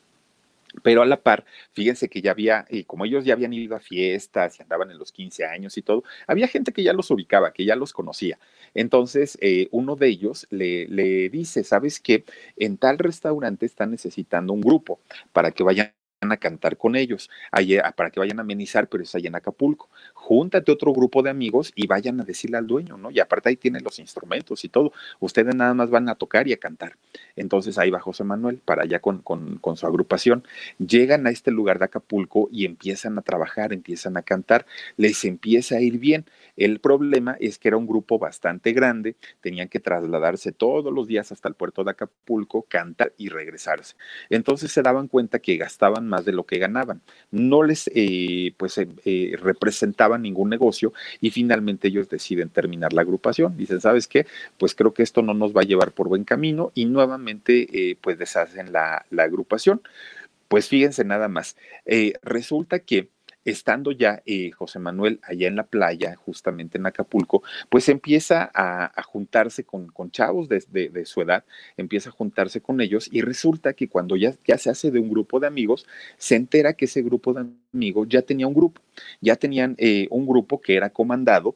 Pero 0.84 1.02
a 1.02 1.06
la 1.06 1.22
par, 1.22 1.46
fíjense 1.74 2.10
que 2.10 2.22
ya 2.22 2.32
había, 2.32 2.66
y 2.70 2.84
como 2.84 3.06
ellos 3.06 3.26
ya 3.26 3.34
habían 3.34 3.54
ido 3.54 3.76
a 3.76 3.80
fiestas 3.80 4.60
y 4.60 4.64
andaban 4.64 4.92
en 4.92 5.00
los 5.00 5.12
15 5.12 5.46
años 5.46 5.78
y 5.78 5.82
todo, 5.82 6.04
había 6.28 6.48
gente 6.48 6.74
que 6.74 6.84
ya 6.84 6.94
los 6.94 7.10
ubicaba, 7.12 7.54
que 7.54 7.66
ya 7.66 7.76
los 7.76 7.94
conocía. 7.94 8.40
Entonces, 8.74 9.38
eh, 9.42 9.70
uno 9.72 9.96
de 9.96 10.08
ellos 10.10 10.48
le, 10.52 10.88
le 10.88 11.30
dice, 11.30 11.64
¿sabes 11.64 12.00
qué? 12.00 12.26
En 12.58 12.78
tal 12.78 13.00
restaurante 13.00 13.66
están 13.66 13.92
necesitando 13.92 14.54
un 14.54 14.62
grupo 14.62 15.00
para 15.34 15.52
que 15.52 15.64
vayan 15.64 15.94
a 16.22 16.38
cantar 16.38 16.78
con 16.78 16.96
ellos, 16.96 17.30
para 17.96 18.10
que 18.10 18.20
vayan 18.20 18.40
a 18.40 18.42
amenizar, 18.42 18.88
pero 18.90 19.04
es 19.04 19.14
allá 19.14 19.28
en 19.28 19.36
Acapulco. 19.36 19.90
Júntate 20.14 20.72
otro 20.72 20.92
grupo 20.92 21.22
de 21.22 21.30
amigos 21.30 21.72
y 21.76 21.88
vayan 21.88 22.20
a 22.20 22.24
decirle 22.24 22.58
al 22.58 22.66
dueño, 22.66 22.98
¿no? 22.98 23.12
Y 23.12 23.20
aparte 23.20 23.50
ahí 23.50 23.56
tienen 23.56 23.84
los 23.84 24.00
instrumentos 24.00 24.66
y 24.66 24.70
todo. 24.70 24.92
Ustedes 25.20 25.56
nada 25.56 25.74
más 25.74 25.90
van 25.90 26.10
a 26.10 26.16
tocar 26.16 26.48
y 26.48 26.54
a 26.54 26.58
cantar. 26.58 26.98
Entonces 27.36 27.78
ahí 27.78 27.92
va 27.92 28.00
José 28.00 28.24
Manuel 28.24 28.58
para 28.58 28.84
allá 28.84 29.00
con, 29.00 29.20
con, 29.22 29.58
con 29.58 29.78
su 29.78 29.86
agrupación. 29.86 30.44
Llegan 30.80 31.28
a 31.28 31.30
este 31.30 31.52
lugar 31.52 31.78
de 31.80 31.86
Acapulco 31.86 32.50
y 32.52 32.66
empiezan 32.66 33.18
a 33.18 33.22
trabajar, 33.22 33.72
empiezan 33.72 34.18
a 34.18 34.24
cantar, 34.24 34.66
les 34.98 35.24
empieza 35.24 35.76
a 35.76 35.82
ir 35.82 36.00
bien. 36.00 36.26
El 36.58 36.80
problema 36.80 37.38
es 37.40 37.60
que 37.60 37.68
era 37.68 37.78
un 37.78 37.88
grupo 37.88 38.18
bastante 38.18 38.74
grande, 38.74 39.16
tenían 39.42 39.70
que 39.70 39.80
trasladarse 39.80 40.52
todos 40.52 40.92
los 40.92 41.08
días 41.08 41.32
hasta 41.32 41.48
el 41.48 41.54
puerto 41.54 41.84
de 41.84 41.92
Acapulco, 41.92 42.64
cantar 42.64 43.14
y 43.18 43.30
regresarse. 43.30 43.96
Entonces 44.30 44.72
se 44.72 44.82
daban 44.82 45.08
cuenta 45.08 45.40
que 45.40 45.56
gastaban 45.58 46.08
más 46.10 46.26
de 46.26 46.34
lo 46.34 46.46
que 46.46 46.58
ganaban. 46.58 47.02
No 47.32 47.64
les 47.64 47.90
eh, 47.94 48.54
pues 48.58 48.78
eh, 48.80 48.88
eh, 49.06 49.36
representaban 49.40 50.24
ningún 50.24 50.50
negocio 50.50 50.94
y 51.22 51.30
finalmente 51.30 51.90
ellos 51.90 52.10
deciden 52.10 52.50
terminar 52.50 52.92
la 52.94 53.02
agrupación. 53.02 53.56
Dicen, 53.56 53.80
¿sabes 53.80 54.08
qué? 54.08 54.26
Pues 54.58 54.74
creo 54.74 54.94
que 54.94 55.04
esto 55.04 55.22
no 55.22 55.36
nos 55.36 55.56
va 55.56 55.62
a 55.62 55.66
llevar 55.66 55.92
por 55.92 56.08
buen 56.10 56.24
camino 56.24 56.72
y 56.74 56.86
nuevamente 56.86 57.98
pues 58.02 58.18
deshacen 58.18 58.72
la, 58.72 59.06
la, 59.12 59.24
agrupación. 59.24 59.82
Pues 60.48 60.70
fíjense 60.70 61.04
nada 61.04 61.28
más. 61.28 61.56
resulta 62.24 62.80
que 62.80 63.10
estando 63.48 63.94
ya 63.94 64.22
eh, 64.26 64.52
José 64.52 64.78
Manuel 64.78 65.22
allá 65.24 65.48
en 65.48 65.56
la 65.56 65.66
playa, 65.66 66.16
justamente 66.18 66.78
en 66.78 66.86
Acapulco, 66.86 67.44
pues 67.70 67.88
empieza 67.88 68.52
a, 68.54 69.02
juntarse 69.04 69.64
con, 69.64 69.90
chavos 70.12 70.50
de, 70.50 70.60
de, 70.70 71.06
su 71.06 71.22
edad, 71.22 71.46
empieza 71.78 72.10
a 72.10 72.12
juntarse 72.12 72.60
con 72.60 72.82
ellos 72.82 73.08
y 73.12 73.22
resulta 73.22 73.74
que 73.74 73.88
cuando 73.88 74.18
ya, 74.18 74.34
ya 74.46 74.58
se 74.58 74.70
hace 74.70 74.92
de 74.92 75.00
un 75.00 75.10
grupo 75.10 75.40
de 75.40 75.48
amigos, 75.48 75.88
se 76.18 76.36
entera 76.36 76.74
que 76.74 76.86
ese 76.86 77.02
grupo 77.02 77.34
de 77.34 77.46
amigos 77.74 78.08
ya 78.10 78.22
tenía 78.22 78.48
un 78.48 78.54
grupo, 78.54 78.82
ya 79.22 79.38
tenían 79.38 79.76
eh, 79.78 80.08
un 80.10 80.28
grupo 80.28 80.60
que 80.60 80.76
era 80.76 80.90
comandado 80.90 81.56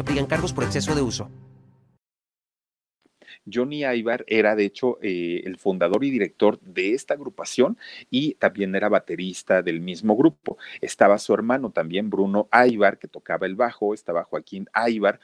aplican 0.00 0.26
cargos 0.26 0.52
por 0.52 0.64
exceso 0.64 0.94
de 0.94 1.02
uso. 1.02 1.28
Johnny 3.52 3.84
Ivar 3.84 4.24
era 4.26 4.54
de 4.56 4.64
hecho 4.64 4.98
eh, 5.02 5.42
el 5.44 5.56
fundador 5.56 6.04
y 6.04 6.10
director 6.10 6.60
de 6.60 6.94
esta 6.94 7.14
agrupación 7.14 7.78
y 8.10 8.34
también 8.34 8.74
era 8.74 8.88
baterista 8.88 9.62
del 9.62 9.80
mismo 9.80 10.16
grupo. 10.16 10.58
Estaba 10.80 11.18
su 11.18 11.34
hermano 11.34 11.70
también, 11.70 12.10
Bruno 12.10 12.48
Ivar, 12.52 12.98
que 12.98 13.08
tocaba 13.08 13.46
el 13.46 13.56
bajo, 13.56 13.94
estaba 13.94 14.24
Joaquín 14.24 14.68
Ivar, 14.88 15.20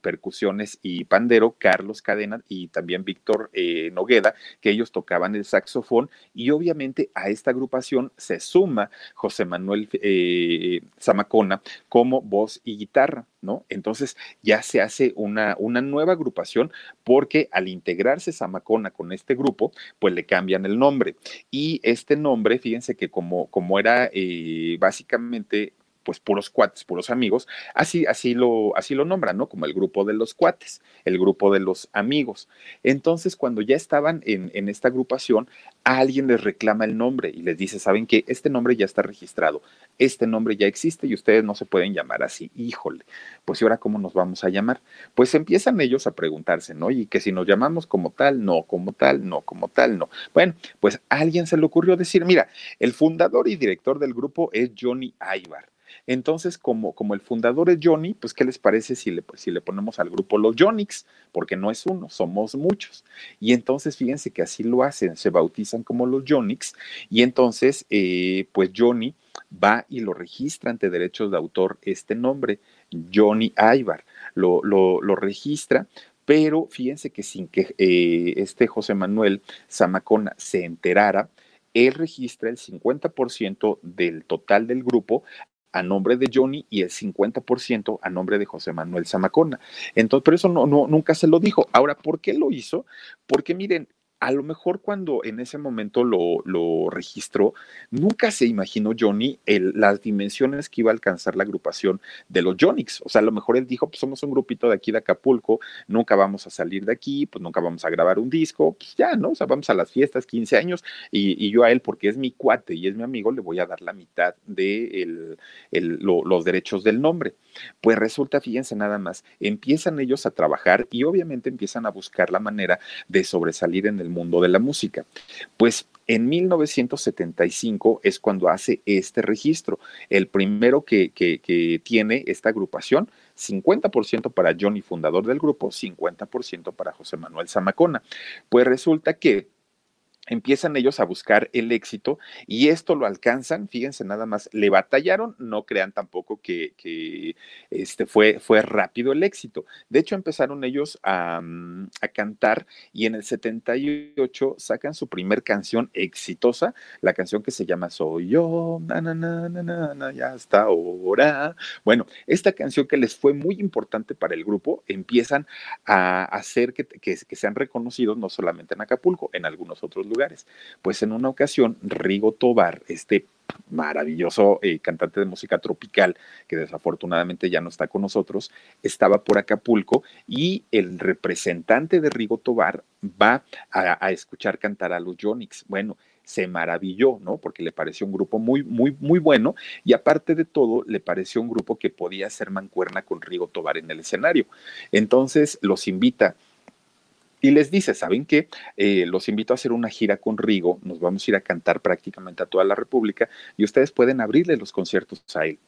percusiones 0.00 0.78
y 0.82 1.04
pandero, 1.04 1.56
Carlos 1.58 2.02
Cadena 2.02 2.42
y 2.48 2.68
también 2.68 3.04
Víctor 3.04 3.50
eh, 3.52 3.90
Nogueda, 3.92 4.34
que 4.60 4.70
ellos 4.70 4.92
tocaban 4.92 5.34
el 5.34 5.44
saxofón 5.44 6.10
y 6.34 6.50
obviamente 6.50 7.10
a 7.14 7.28
esta 7.28 7.50
agrupación 7.50 8.12
se 8.16 8.40
suma 8.40 8.90
José 9.14 9.44
Manuel 9.44 9.88
eh, 9.92 10.80
Zamacona 11.00 11.62
como 11.88 12.20
voz 12.22 12.60
y 12.64 12.76
guitarra. 12.76 13.26
¿no? 13.42 13.64
Entonces 13.68 14.16
ya 14.42 14.62
se 14.62 14.80
hace 14.80 15.12
una, 15.14 15.56
una 15.58 15.80
nueva 15.80 16.12
agrupación 16.12 16.72
porque 17.04 17.48
al 17.56 17.68
integrarse 17.68 18.32
Samacona 18.32 18.90
con 18.90 19.12
este 19.12 19.34
grupo, 19.34 19.72
pues 19.98 20.12
le 20.12 20.26
cambian 20.26 20.66
el 20.66 20.78
nombre. 20.78 21.16
Y 21.50 21.80
este 21.82 22.14
nombre, 22.14 22.58
fíjense 22.58 22.96
que 22.96 23.08
como, 23.08 23.46
como 23.46 23.78
era 23.78 24.10
eh, 24.12 24.76
básicamente 24.78 25.72
pues 26.06 26.20
puros 26.20 26.50
cuates, 26.50 26.84
puros 26.84 27.10
amigos, 27.10 27.48
así, 27.74 28.06
así, 28.06 28.34
lo, 28.34 28.76
así 28.76 28.94
lo 28.94 29.04
nombran, 29.04 29.36
¿no? 29.36 29.48
Como 29.48 29.66
el 29.66 29.74
grupo 29.74 30.04
de 30.04 30.14
los 30.14 30.34
cuates, 30.34 30.80
el 31.04 31.18
grupo 31.18 31.52
de 31.52 31.58
los 31.58 31.88
amigos. 31.92 32.48
Entonces, 32.84 33.34
cuando 33.34 33.60
ya 33.60 33.74
estaban 33.74 34.22
en, 34.24 34.52
en 34.54 34.68
esta 34.68 34.86
agrupación, 34.86 35.48
alguien 35.82 36.28
les 36.28 36.44
reclama 36.44 36.84
el 36.84 36.96
nombre 36.96 37.32
y 37.34 37.42
les 37.42 37.58
dice, 37.58 37.80
¿saben 37.80 38.06
qué? 38.06 38.24
Este 38.28 38.48
nombre 38.50 38.76
ya 38.76 38.84
está 38.84 39.02
registrado, 39.02 39.62
este 39.98 40.28
nombre 40.28 40.56
ya 40.56 40.68
existe 40.68 41.08
y 41.08 41.14
ustedes 41.14 41.42
no 41.42 41.56
se 41.56 41.66
pueden 41.66 41.92
llamar 41.92 42.22
así. 42.22 42.52
Híjole, 42.54 43.04
pues 43.44 43.60
¿y 43.60 43.64
ahora 43.64 43.78
cómo 43.78 43.98
nos 43.98 44.14
vamos 44.14 44.44
a 44.44 44.48
llamar? 44.48 44.80
Pues 45.16 45.34
empiezan 45.34 45.80
ellos 45.80 46.06
a 46.06 46.12
preguntarse, 46.12 46.72
¿no? 46.72 46.92
Y 46.92 47.06
que 47.06 47.18
si 47.18 47.32
nos 47.32 47.48
llamamos 47.48 47.88
como 47.88 48.10
tal, 48.10 48.44
no, 48.44 48.62
como 48.62 48.92
tal, 48.92 49.28
no, 49.28 49.40
como 49.40 49.66
tal, 49.66 49.98
no. 49.98 50.08
Bueno, 50.32 50.54
pues 50.78 51.00
a 51.08 51.16
alguien 51.18 51.48
se 51.48 51.56
le 51.56 51.66
ocurrió 51.66 51.96
decir, 51.96 52.24
mira, 52.24 52.48
el 52.78 52.92
fundador 52.92 53.48
y 53.48 53.56
director 53.56 53.98
del 53.98 54.14
grupo 54.14 54.50
es 54.52 54.70
Johnny 54.80 55.12
Ivar. 55.20 55.75
Entonces, 56.06 56.58
como, 56.58 56.92
como 56.92 57.14
el 57.14 57.20
fundador 57.20 57.70
es 57.70 57.78
Johnny, 57.82 58.14
pues, 58.14 58.32
¿qué 58.32 58.44
les 58.44 58.58
parece 58.58 58.94
si 58.94 59.10
le, 59.10 59.24
si 59.34 59.50
le 59.50 59.60
ponemos 59.60 59.98
al 59.98 60.10
grupo 60.10 60.38
los 60.38 60.54
Johnnyx? 60.58 61.06
Porque 61.32 61.56
no 61.56 61.70
es 61.70 61.84
uno, 61.86 62.08
somos 62.08 62.54
muchos. 62.54 63.04
Y 63.40 63.52
entonces, 63.52 63.96
fíjense 63.96 64.30
que 64.30 64.42
así 64.42 64.62
lo 64.62 64.82
hacen, 64.82 65.16
se 65.16 65.30
bautizan 65.30 65.82
como 65.82 66.06
los 66.06 66.24
Johnnyx. 66.26 66.74
Y 67.10 67.22
entonces, 67.22 67.86
eh, 67.90 68.46
pues 68.52 68.70
Johnny 68.74 69.14
va 69.52 69.84
y 69.88 70.00
lo 70.00 70.14
registra 70.14 70.70
ante 70.70 70.90
derechos 70.90 71.30
de 71.30 71.36
autor 71.36 71.78
este 71.82 72.14
nombre, 72.14 72.60
Johnny 73.12 73.52
Ivar. 73.56 74.04
Lo, 74.34 74.62
lo, 74.62 75.00
lo 75.02 75.16
registra, 75.16 75.86
pero 76.24 76.66
fíjense 76.70 77.10
que 77.10 77.22
sin 77.22 77.48
que 77.48 77.74
eh, 77.78 78.34
este 78.36 78.66
José 78.66 78.94
Manuel 78.94 79.42
Zamacona 79.70 80.34
se 80.36 80.64
enterara, 80.64 81.30
él 81.72 81.92
registra 81.94 82.48
el 82.48 82.56
50% 82.56 83.78
del 83.82 84.24
total 84.24 84.66
del 84.66 84.82
grupo 84.82 85.24
a 85.76 85.82
nombre 85.82 86.16
de 86.16 86.30
Johnny 86.32 86.64
y 86.70 86.82
el 86.82 86.90
50% 86.90 87.98
a 88.00 88.10
nombre 88.10 88.38
de 88.38 88.46
José 88.46 88.72
Manuel 88.72 89.06
Zamacona. 89.06 89.60
Entonces, 89.94 90.24
pero 90.24 90.34
eso 90.34 90.48
no, 90.48 90.66
no, 90.66 90.86
nunca 90.86 91.14
se 91.14 91.26
lo 91.26 91.38
dijo. 91.38 91.68
Ahora, 91.72 91.96
¿por 91.96 92.20
qué 92.20 92.32
lo 92.32 92.50
hizo? 92.50 92.86
Porque 93.26 93.54
miren, 93.54 93.88
a 94.20 94.32
lo 94.32 94.42
mejor 94.42 94.80
cuando 94.80 95.22
en 95.24 95.40
ese 95.40 95.58
momento 95.58 96.04
lo, 96.04 96.40
lo 96.44 96.88
registró, 96.90 97.54
nunca 97.90 98.30
se 98.30 98.46
imaginó 98.46 98.92
Johnny 98.98 99.38
las 99.46 100.00
dimensiones 100.00 100.68
que 100.68 100.80
iba 100.80 100.90
a 100.90 100.94
alcanzar 100.94 101.36
la 101.36 101.44
agrupación 101.44 102.00
de 102.28 102.42
los 102.42 102.56
Jonix. 102.58 103.02
O 103.04 103.08
sea, 103.08 103.20
a 103.20 103.24
lo 103.24 103.32
mejor 103.32 103.56
él 103.56 103.66
dijo, 103.66 103.88
pues 103.88 104.00
somos 104.00 104.22
un 104.22 104.30
grupito 104.30 104.68
de 104.68 104.74
aquí 104.74 104.92
de 104.92 104.98
Acapulco, 104.98 105.60
nunca 105.86 106.16
vamos 106.16 106.46
a 106.46 106.50
salir 106.50 106.84
de 106.84 106.92
aquí, 106.92 107.26
pues 107.26 107.42
nunca 107.42 107.60
vamos 107.60 107.84
a 107.84 107.90
grabar 107.90 108.18
un 108.18 108.30
disco, 108.30 108.72
pues 108.72 108.94
ya, 108.96 109.14
¿no? 109.16 109.30
O 109.30 109.34
sea, 109.34 109.46
vamos 109.46 109.68
a 109.70 109.74
las 109.74 109.90
fiestas, 109.90 110.26
15 110.26 110.56
años, 110.56 110.84
y, 111.10 111.50
yo 111.50 111.62
a 111.62 111.70
él, 111.70 111.80
porque 111.80 112.08
es 112.08 112.16
mi 112.16 112.32
cuate 112.32 112.74
y 112.74 112.88
es 112.88 112.96
mi 112.96 113.02
amigo, 113.02 113.30
le 113.32 113.40
voy 113.40 113.60
a 113.60 113.66
dar 113.66 113.80
la 113.82 113.92
mitad 113.92 114.34
de 114.46 115.36
los 115.70 116.44
derechos 116.44 116.82
del 116.84 117.00
nombre. 117.00 117.34
Pues 117.80 117.98
resulta, 117.98 118.40
fíjense 118.40 118.76
nada 118.76 118.98
más, 118.98 119.24
empiezan 119.40 119.98
ellos 120.00 120.26
a 120.26 120.30
trabajar 120.30 120.86
y 120.90 121.04
obviamente 121.04 121.48
empiezan 121.48 121.86
a 121.86 121.90
buscar 121.90 122.30
la 122.30 122.40
manera 122.40 122.78
de 123.08 123.24
sobresalir 123.24 123.86
en 123.86 124.00
el 124.00 124.05
mundo 124.08 124.40
de 124.40 124.48
la 124.48 124.58
música. 124.58 125.04
Pues 125.56 125.88
en 126.06 126.28
1975 126.28 128.00
es 128.04 128.20
cuando 128.20 128.48
hace 128.48 128.80
este 128.86 129.22
registro. 129.22 129.78
El 130.08 130.28
primero 130.28 130.82
que, 130.82 131.10
que, 131.10 131.40
que 131.40 131.80
tiene 131.82 132.24
esta 132.26 132.50
agrupación 132.50 133.10
50% 133.36 134.32
para 134.32 134.56
Johnny, 134.58 134.82
fundador 134.82 135.26
del 135.26 135.38
grupo, 135.38 135.70
50% 135.70 136.72
para 136.74 136.92
José 136.92 137.16
Manuel 137.16 137.48
Zamacona. 137.48 138.02
Pues 138.48 138.66
resulta 138.66 139.14
que 139.14 139.48
empiezan 140.26 140.76
ellos 140.76 141.00
a 141.00 141.04
buscar 141.04 141.48
el 141.52 141.72
éxito 141.72 142.18
y 142.46 142.68
esto 142.68 142.94
lo 142.94 143.06
alcanzan, 143.06 143.68
fíjense 143.68 144.04
nada 144.04 144.26
más, 144.26 144.50
le 144.52 144.70
batallaron, 144.70 145.36
no 145.38 145.64
crean 145.64 145.92
tampoco 145.92 146.40
que, 146.40 146.74
este 147.70 148.06
fue, 148.06 148.38
fue 148.40 148.62
rápido 148.62 149.12
el 149.12 149.22
éxito. 149.22 149.64
De 149.88 150.00
hecho, 150.00 150.14
empezaron 150.14 150.64
ellos 150.64 150.98
a, 151.02 151.40
mm, 151.42 151.88
cantar 152.14 152.66
y 152.92 153.06
en 153.06 153.14
el 153.16 153.24
78 153.24 154.54
sacan 154.58 154.94
su 154.94 155.08
primer 155.08 155.42
canción 155.42 155.90
exitosa, 155.92 156.74
la 157.00 157.12
canción 157.12 157.42
que 157.42 157.50
se 157.50 157.66
llama 157.66 157.90
Soy 157.90 158.28
yo, 158.28 158.80
ya 160.14 160.32
hasta 160.32 160.62
ahora. 160.62 161.56
Bueno, 161.84 162.06
esta 162.26 162.52
canción 162.52 162.86
que 162.86 162.96
les 162.96 163.16
fue 163.16 163.34
muy 163.34 163.56
importante 163.56 164.14
para 164.14 164.34
el 164.34 164.44
grupo, 164.44 164.82
empiezan 164.86 165.46
a 165.84 166.24
hacer 166.24 166.72
que, 166.72 166.86
que, 166.86 167.16
que 167.16 167.36
sean 167.36 167.54
reconocidos 167.54 168.16
no 168.16 168.28
solamente 168.28 168.74
en 168.74 168.80
Acapulco, 168.80 169.30
en 169.32 169.44
algunos 169.44 169.82
otros 169.82 170.06
lugares 170.06 170.15
lugares. 170.16 170.46
Pues 170.80 171.02
en 171.02 171.12
una 171.12 171.28
ocasión, 171.28 171.76
Rigo 171.82 172.32
Tobar, 172.32 172.82
este 172.88 173.26
maravilloso 173.70 174.58
eh, 174.62 174.78
cantante 174.80 175.20
de 175.20 175.26
música 175.26 175.58
tropical, 175.58 176.16
que 176.48 176.56
desafortunadamente 176.56 177.50
ya 177.50 177.60
no 177.60 177.68
está 177.68 177.86
con 177.86 178.02
nosotros, 178.02 178.50
estaba 178.82 179.22
por 179.22 179.38
Acapulco 179.38 180.02
y 180.26 180.64
el 180.72 180.98
representante 180.98 182.00
de 182.00 182.10
Rigo 182.10 182.38
Tobar 182.38 182.82
va 183.02 183.44
a, 183.70 184.10
escuchar 184.10 184.58
cantar 184.58 184.92
a 184.92 185.00
los 185.00 185.16
Yonix. 185.16 185.64
Bueno, 185.68 185.96
se 186.24 186.48
maravilló, 186.48 187.18
¿no? 187.20 187.36
Porque 187.36 187.62
le 187.62 187.70
pareció 187.70 188.04
un 188.06 188.12
grupo 188.12 188.38
muy, 188.40 188.64
muy, 188.64 188.96
muy 188.98 189.20
bueno 189.20 189.54
y 189.84 189.92
aparte 189.92 190.34
de 190.34 190.44
todo, 190.44 190.82
le 190.86 190.98
pareció 190.98 191.40
un 191.40 191.48
grupo 191.48 191.78
que 191.78 191.90
podía 191.90 192.26
hacer 192.26 192.50
mancuerna 192.50 193.02
con 193.02 193.20
Rigo 193.20 193.46
Tobar 193.46 193.78
en 193.78 193.90
el 193.90 194.00
escenario. 194.00 194.46
Entonces 194.90 195.58
los 195.62 195.86
invita 195.86 196.34
y 197.40 197.50
les 197.50 197.70
dice, 197.70 197.94
¿saben 197.94 198.24
qué? 198.24 198.48
Eh, 198.76 199.04
los 199.06 199.28
invito 199.28 199.52
a 199.52 199.56
hacer 199.56 199.72
una 199.72 199.88
gira 199.88 200.16
con 200.16 200.38
Rigo, 200.38 200.78
nos 200.82 201.00
vamos 201.00 201.26
a 201.26 201.30
ir 201.30 201.36
a 201.36 201.40
cantar 201.40 201.80
prácticamente 201.80 202.42
a 202.42 202.46
toda 202.46 202.64
la 202.64 202.74
República 202.74 203.28
y 203.56 203.64
ustedes 203.64 203.92
pueden 203.92 204.20
abrirle 204.20 204.56
los 204.56 204.72
conciertos 204.72 205.22
a 205.36 205.46
él. 205.46 205.58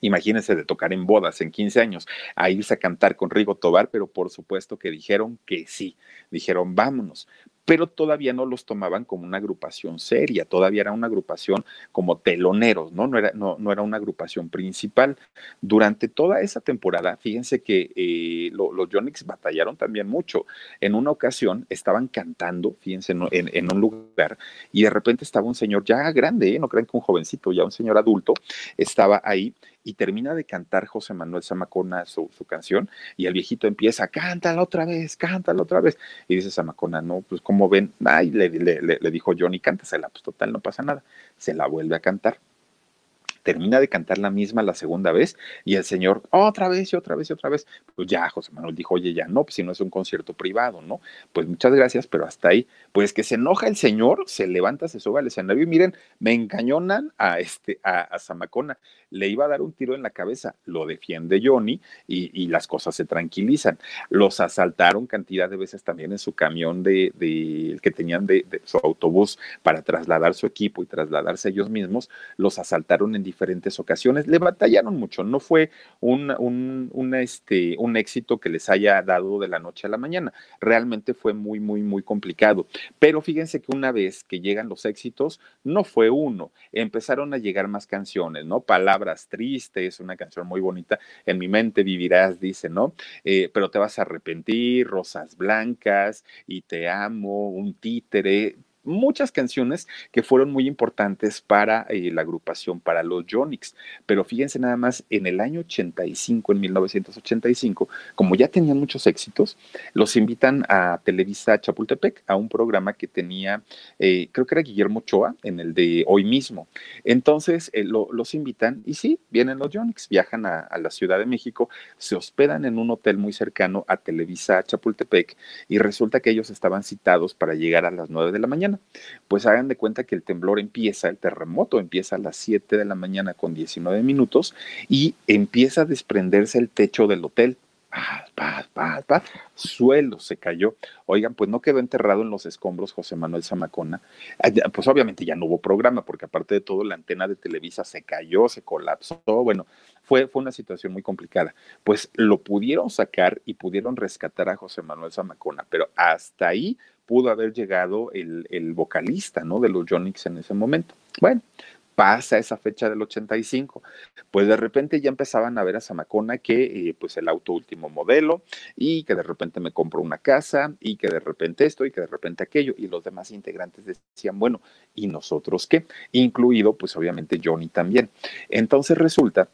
Imagínense 0.00 0.54
de 0.54 0.64
tocar 0.64 0.92
en 0.92 1.06
bodas 1.06 1.40
en 1.40 1.50
15 1.50 1.80
años, 1.80 2.06
a 2.36 2.50
irse 2.50 2.74
a 2.74 2.76
cantar 2.76 3.16
con 3.16 3.30
Rigo 3.30 3.54
Tobar, 3.54 3.88
pero 3.88 4.06
por 4.06 4.28
supuesto 4.28 4.78
que 4.78 4.90
dijeron 4.90 5.38
que 5.46 5.64
sí, 5.66 5.96
dijeron 6.30 6.74
vámonos 6.74 7.26
pero 7.64 7.88
todavía 7.88 8.32
no 8.32 8.46
los 8.46 8.64
tomaban 8.64 9.04
como 9.04 9.24
una 9.24 9.38
agrupación 9.38 9.98
seria, 9.98 10.44
todavía 10.44 10.82
era 10.82 10.92
una 10.92 11.06
agrupación 11.06 11.64
como 11.92 12.18
teloneros, 12.18 12.92
¿no? 12.92 13.06
No 13.06 13.18
era, 13.18 13.32
no, 13.34 13.56
no 13.58 13.72
era 13.72 13.82
una 13.82 13.96
agrupación 13.96 14.48
principal. 14.48 15.16
Durante 15.60 16.08
toda 16.08 16.40
esa 16.40 16.60
temporada, 16.60 17.16
fíjense 17.16 17.62
que 17.62 17.90
eh, 17.96 18.50
los 18.52 18.88
Yonix 18.88 19.24
batallaron 19.24 19.76
también 19.76 20.08
mucho. 20.08 20.46
En 20.80 20.94
una 20.94 21.10
ocasión 21.10 21.66
estaban 21.70 22.08
cantando, 22.08 22.76
fíjense, 22.80 23.12
en, 23.12 23.28
en, 23.30 23.72
un 23.72 23.80
lugar, 23.80 24.38
y 24.72 24.82
de 24.82 24.90
repente 24.90 25.24
estaba 25.24 25.46
un 25.46 25.54
señor 25.54 25.84
ya 25.84 26.10
grande, 26.12 26.54
¿eh? 26.54 26.58
no 26.58 26.68
crean 26.68 26.86
que 26.86 26.96
un 26.96 27.02
jovencito, 27.02 27.52
ya 27.52 27.64
un 27.64 27.72
señor 27.72 27.96
adulto, 27.96 28.34
estaba 28.76 29.20
ahí 29.24 29.54
y 29.84 29.94
termina 29.94 30.34
de 30.34 30.44
cantar 30.44 30.86
José 30.86 31.14
Manuel 31.14 31.42
Zamacona 31.42 32.06
su, 32.06 32.28
canción 32.48 32.90
y 33.16 33.26
el 33.26 33.34
viejito 33.34 33.66
empieza, 33.66 34.08
cántala 34.08 34.62
otra 34.62 34.84
vez, 34.86 35.16
cántala 35.16 35.62
otra 35.62 35.80
vez. 35.80 35.98
Y 36.26 36.36
dice 36.36 36.50
Zamacona, 36.50 37.02
no, 37.02 37.20
pues 37.20 37.40
como 37.40 37.68
ven, 37.68 37.92
ay, 38.04 38.30
le, 38.30 38.48
le, 38.48 38.80
le 38.80 39.10
dijo 39.10 39.32
Johnny, 39.38 39.60
cántasela, 39.60 40.08
pues 40.08 40.22
total, 40.22 40.52
no 40.52 40.60
pasa 40.60 40.82
nada. 40.82 41.04
Se 41.36 41.54
la 41.54 41.66
vuelve 41.66 41.94
a 41.96 42.00
cantar 42.00 42.40
termina 43.44 43.78
de 43.78 43.88
cantar 43.88 44.18
la 44.18 44.30
misma 44.30 44.62
la 44.62 44.74
segunda 44.74 45.12
vez 45.12 45.36
y 45.64 45.76
el 45.76 45.84
señor 45.84 46.22
otra 46.30 46.68
vez 46.68 46.92
y 46.92 46.96
otra 46.96 47.14
vez 47.14 47.30
y 47.30 47.32
otra 47.32 47.50
vez. 47.50 47.66
Pues 47.94 48.08
ya 48.08 48.28
José 48.28 48.50
Manuel 48.52 48.74
dijo, 48.74 48.94
oye, 48.94 49.14
ya 49.14 49.28
no, 49.28 49.44
pues 49.44 49.54
si 49.54 49.62
no 49.62 49.70
es 49.70 49.80
un 49.80 49.90
concierto 49.90 50.32
privado, 50.32 50.82
¿no? 50.82 51.00
Pues 51.32 51.46
muchas 51.46 51.72
gracias, 51.72 52.08
pero 52.08 52.24
hasta 52.24 52.48
ahí. 52.48 52.66
Pues 52.90 53.12
que 53.12 53.22
se 53.22 53.36
enoja 53.36 53.68
el 53.68 53.76
señor, 53.76 54.24
se 54.26 54.48
levanta, 54.48 54.88
se 54.88 54.98
sube 54.98 55.20
al 55.20 55.26
escenario 55.28 55.62
y 55.62 55.66
miren, 55.66 55.94
me 56.18 56.32
engañonan 56.32 57.12
a, 57.18 57.38
este, 57.38 57.78
a, 57.84 58.00
a 58.00 58.18
Zamacona. 58.18 58.78
Le 59.10 59.28
iba 59.28 59.44
a 59.44 59.48
dar 59.48 59.62
un 59.62 59.72
tiro 59.72 59.94
en 59.94 60.02
la 60.02 60.10
cabeza, 60.10 60.56
lo 60.64 60.86
defiende 60.86 61.40
Johnny 61.44 61.80
y, 62.08 62.42
y 62.42 62.48
las 62.48 62.66
cosas 62.66 62.96
se 62.96 63.04
tranquilizan. 63.04 63.78
Los 64.08 64.40
asaltaron 64.40 65.06
cantidad 65.06 65.48
de 65.48 65.56
veces 65.56 65.84
también 65.84 66.10
en 66.10 66.18
su 66.18 66.32
camión 66.32 66.82
de, 66.82 67.12
de 67.14 67.78
que 67.80 67.90
tenían 67.92 68.26
de, 68.26 68.44
de 68.48 68.62
su 68.64 68.78
autobús 68.78 69.38
para 69.62 69.82
trasladar 69.82 70.34
su 70.34 70.46
equipo 70.46 70.82
y 70.82 70.86
trasladarse 70.86 71.50
ellos 71.50 71.70
mismos, 71.70 72.10
los 72.36 72.58
asaltaron 72.58 73.14
en 73.14 73.22
diferentes 73.22 73.33
ocasiones. 73.78 74.26
Le 74.26 74.38
batallaron 74.38 74.96
mucho, 74.96 75.24
no 75.24 75.40
fue 75.40 75.70
un, 76.00 76.30
un, 76.38 76.90
un, 76.92 77.14
este, 77.14 77.76
un 77.78 77.96
éxito 77.96 78.38
que 78.38 78.48
les 78.48 78.68
haya 78.68 79.02
dado 79.02 79.38
de 79.40 79.48
la 79.48 79.58
noche 79.58 79.86
a 79.86 79.90
la 79.90 79.96
mañana. 79.96 80.32
Realmente 80.60 81.14
fue 81.14 81.34
muy, 81.34 81.60
muy, 81.60 81.82
muy 81.82 82.02
complicado. 82.02 82.66
Pero 82.98 83.20
fíjense 83.20 83.60
que 83.60 83.74
una 83.74 83.92
vez 83.92 84.24
que 84.24 84.40
llegan 84.40 84.68
los 84.68 84.84
éxitos, 84.84 85.40
no 85.62 85.84
fue 85.84 86.10
uno, 86.10 86.52
empezaron 86.72 87.34
a 87.34 87.38
llegar 87.38 87.68
más 87.68 87.86
canciones, 87.86 88.44
¿no? 88.44 88.60
Palabras 88.60 89.28
tristes, 89.28 90.00
una 90.00 90.16
canción 90.16 90.46
muy 90.46 90.60
bonita, 90.60 90.98
en 91.26 91.38
mi 91.38 91.48
mente 91.48 91.82
vivirás, 91.82 92.40
dice, 92.40 92.68
¿no? 92.68 92.94
Eh, 93.24 93.50
pero 93.52 93.70
te 93.70 93.78
vas 93.78 93.98
a 93.98 94.02
arrepentir, 94.02 94.86
rosas 94.86 95.36
blancas, 95.36 96.24
y 96.46 96.62
te 96.62 96.88
amo, 96.88 97.50
un 97.50 97.74
títere, 97.74 98.56
muchas 98.84 99.32
canciones 99.32 99.88
que 100.12 100.22
fueron 100.22 100.50
muy 100.50 100.66
importantes 100.66 101.40
para 101.40 101.86
eh, 101.88 102.10
la 102.12 102.22
agrupación, 102.22 102.80
para 102.80 103.02
los 103.02 103.24
Jonix. 103.30 103.74
Pero 104.06 104.24
fíjense 104.24 104.58
nada 104.58 104.76
más, 104.76 105.04
en 105.10 105.26
el 105.26 105.40
año 105.40 105.60
85, 105.60 106.52
en 106.52 106.60
1985, 106.60 107.88
como 108.14 108.34
ya 108.34 108.48
tenían 108.48 108.78
muchos 108.78 109.06
éxitos, 109.06 109.56
los 109.92 110.16
invitan 110.16 110.64
a 110.68 111.00
Televisa 111.04 111.60
Chapultepec, 111.60 112.22
a 112.26 112.36
un 112.36 112.48
programa 112.48 112.92
que 112.92 113.06
tenía, 113.06 113.62
eh, 113.98 114.28
creo 114.32 114.46
que 114.46 114.54
era 114.54 114.62
Guillermo 114.62 115.00
Ochoa, 115.00 115.34
en 115.42 115.60
el 115.60 115.74
de 115.74 116.04
hoy 116.06 116.24
mismo. 116.24 116.68
Entonces 117.04 117.70
eh, 117.72 117.84
lo, 117.84 118.08
los 118.12 118.34
invitan 118.34 118.82
y 118.86 118.94
sí, 118.94 119.18
vienen 119.30 119.58
los 119.58 119.70
Jonix, 119.72 120.08
viajan 120.08 120.46
a, 120.46 120.60
a 120.60 120.78
la 120.78 120.90
Ciudad 120.90 121.18
de 121.18 121.26
México, 121.26 121.68
se 121.98 122.16
hospedan 122.16 122.64
en 122.64 122.78
un 122.78 122.90
hotel 122.90 123.18
muy 123.18 123.32
cercano 123.32 123.84
a 123.88 123.96
Televisa 123.96 124.62
Chapultepec 124.62 125.36
y 125.68 125.78
resulta 125.78 126.20
que 126.20 126.30
ellos 126.30 126.50
estaban 126.50 126.82
citados 126.82 127.34
para 127.34 127.54
llegar 127.54 127.84
a 127.84 127.90
las 127.90 128.10
9 128.10 128.32
de 128.32 128.38
la 128.38 128.46
mañana. 128.46 128.73
Pues 129.28 129.46
hagan 129.46 129.68
de 129.68 129.76
cuenta 129.76 130.04
que 130.04 130.14
el 130.14 130.22
temblor 130.22 130.60
empieza, 130.60 131.08
el 131.08 131.16
terremoto 131.16 131.78
empieza 131.78 132.16
a 132.16 132.18
las 132.18 132.36
7 132.36 132.76
de 132.76 132.84
la 132.84 132.94
mañana 132.94 133.34
con 133.34 133.54
19 133.54 134.02
minutos 134.02 134.54
y 134.88 135.14
empieza 135.26 135.82
a 135.82 135.84
desprenderse 135.86 136.58
el 136.58 136.68
techo 136.68 137.06
del 137.06 137.24
hotel. 137.24 137.56
Paz, 138.34 138.68
paz, 138.74 139.04
paz, 139.04 139.22
suelo 139.54 140.18
se 140.18 140.36
cayó. 140.36 140.74
Oigan, 141.06 141.34
pues 141.34 141.48
no 141.48 141.60
quedó 141.60 141.78
enterrado 141.78 142.22
en 142.22 142.30
los 142.30 142.44
escombros 142.44 142.92
José 142.92 143.14
Manuel 143.14 143.44
Zamacona. 143.44 144.00
Pues 144.72 144.88
obviamente 144.88 145.24
ya 145.24 145.36
no 145.36 145.46
hubo 145.46 145.58
programa, 145.58 146.04
porque 146.04 146.24
aparte 146.24 146.56
de 146.56 146.60
todo, 146.60 146.82
la 146.82 146.96
antena 146.96 147.28
de 147.28 147.36
Televisa 147.36 147.84
se 147.84 148.02
cayó, 148.02 148.48
se 148.48 148.62
colapsó. 148.62 149.22
Bueno, 149.26 149.66
fue, 150.02 150.26
fue 150.26 150.42
una 150.42 150.50
situación 150.50 150.92
muy 150.92 151.02
complicada. 151.02 151.54
Pues 151.84 152.10
lo 152.14 152.38
pudieron 152.42 152.90
sacar 152.90 153.40
y 153.44 153.54
pudieron 153.54 153.94
rescatar 153.94 154.48
a 154.48 154.56
José 154.56 154.82
Manuel 154.82 155.12
Zamacona, 155.12 155.64
pero 155.70 155.88
hasta 155.94 156.48
ahí 156.48 156.76
pudo 157.06 157.30
haber 157.30 157.52
llegado 157.52 158.10
el, 158.12 158.46
el 158.50 158.72
vocalista, 158.72 159.44
¿no? 159.44 159.60
De 159.60 159.68
los 159.68 159.84
Jonix 159.88 160.26
en 160.26 160.38
ese 160.38 160.54
momento. 160.54 160.94
Bueno, 161.20 161.42
pasa 161.94 162.38
esa 162.38 162.56
fecha 162.56 162.90
del 162.90 163.00
85, 163.02 163.82
pues 164.30 164.48
de 164.48 164.56
repente 164.56 165.00
ya 165.00 165.08
empezaban 165.08 165.58
a 165.58 165.64
ver 165.64 165.76
a 165.76 165.80
Zamacona 165.80 166.38
que 166.38 166.88
eh, 166.88 166.94
pues 166.98 167.16
el 167.16 167.28
auto 167.28 167.52
último 167.52 167.88
modelo 167.88 168.42
y 168.76 169.04
que 169.04 169.14
de 169.14 169.22
repente 169.22 169.60
me 169.60 169.72
compro 169.72 170.00
una 170.00 170.18
casa 170.18 170.74
y 170.80 170.96
que 170.96 171.08
de 171.08 171.20
repente 171.20 171.64
esto 171.66 171.84
y 171.84 171.90
que 171.90 172.00
de 172.00 172.06
repente 172.06 172.42
aquello 172.42 172.74
y 172.76 172.88
los 172.88 173.04
demás 173.04 173.30
integrantes 173.30 173.84
decían, 173.84 174.38
bueno, 174.38 174.60
¿y 174.94 175.06
nosotros 175.06 175.66
qué? 175.66 175.86
Incluido 176.12 176.74
pues 176.74 176.96
obviamente 176.96 177.40
Johnny 177.42 177.68
también. 177.68 178.10
Entonces 178.48 178.98
resulta 178.98 179.48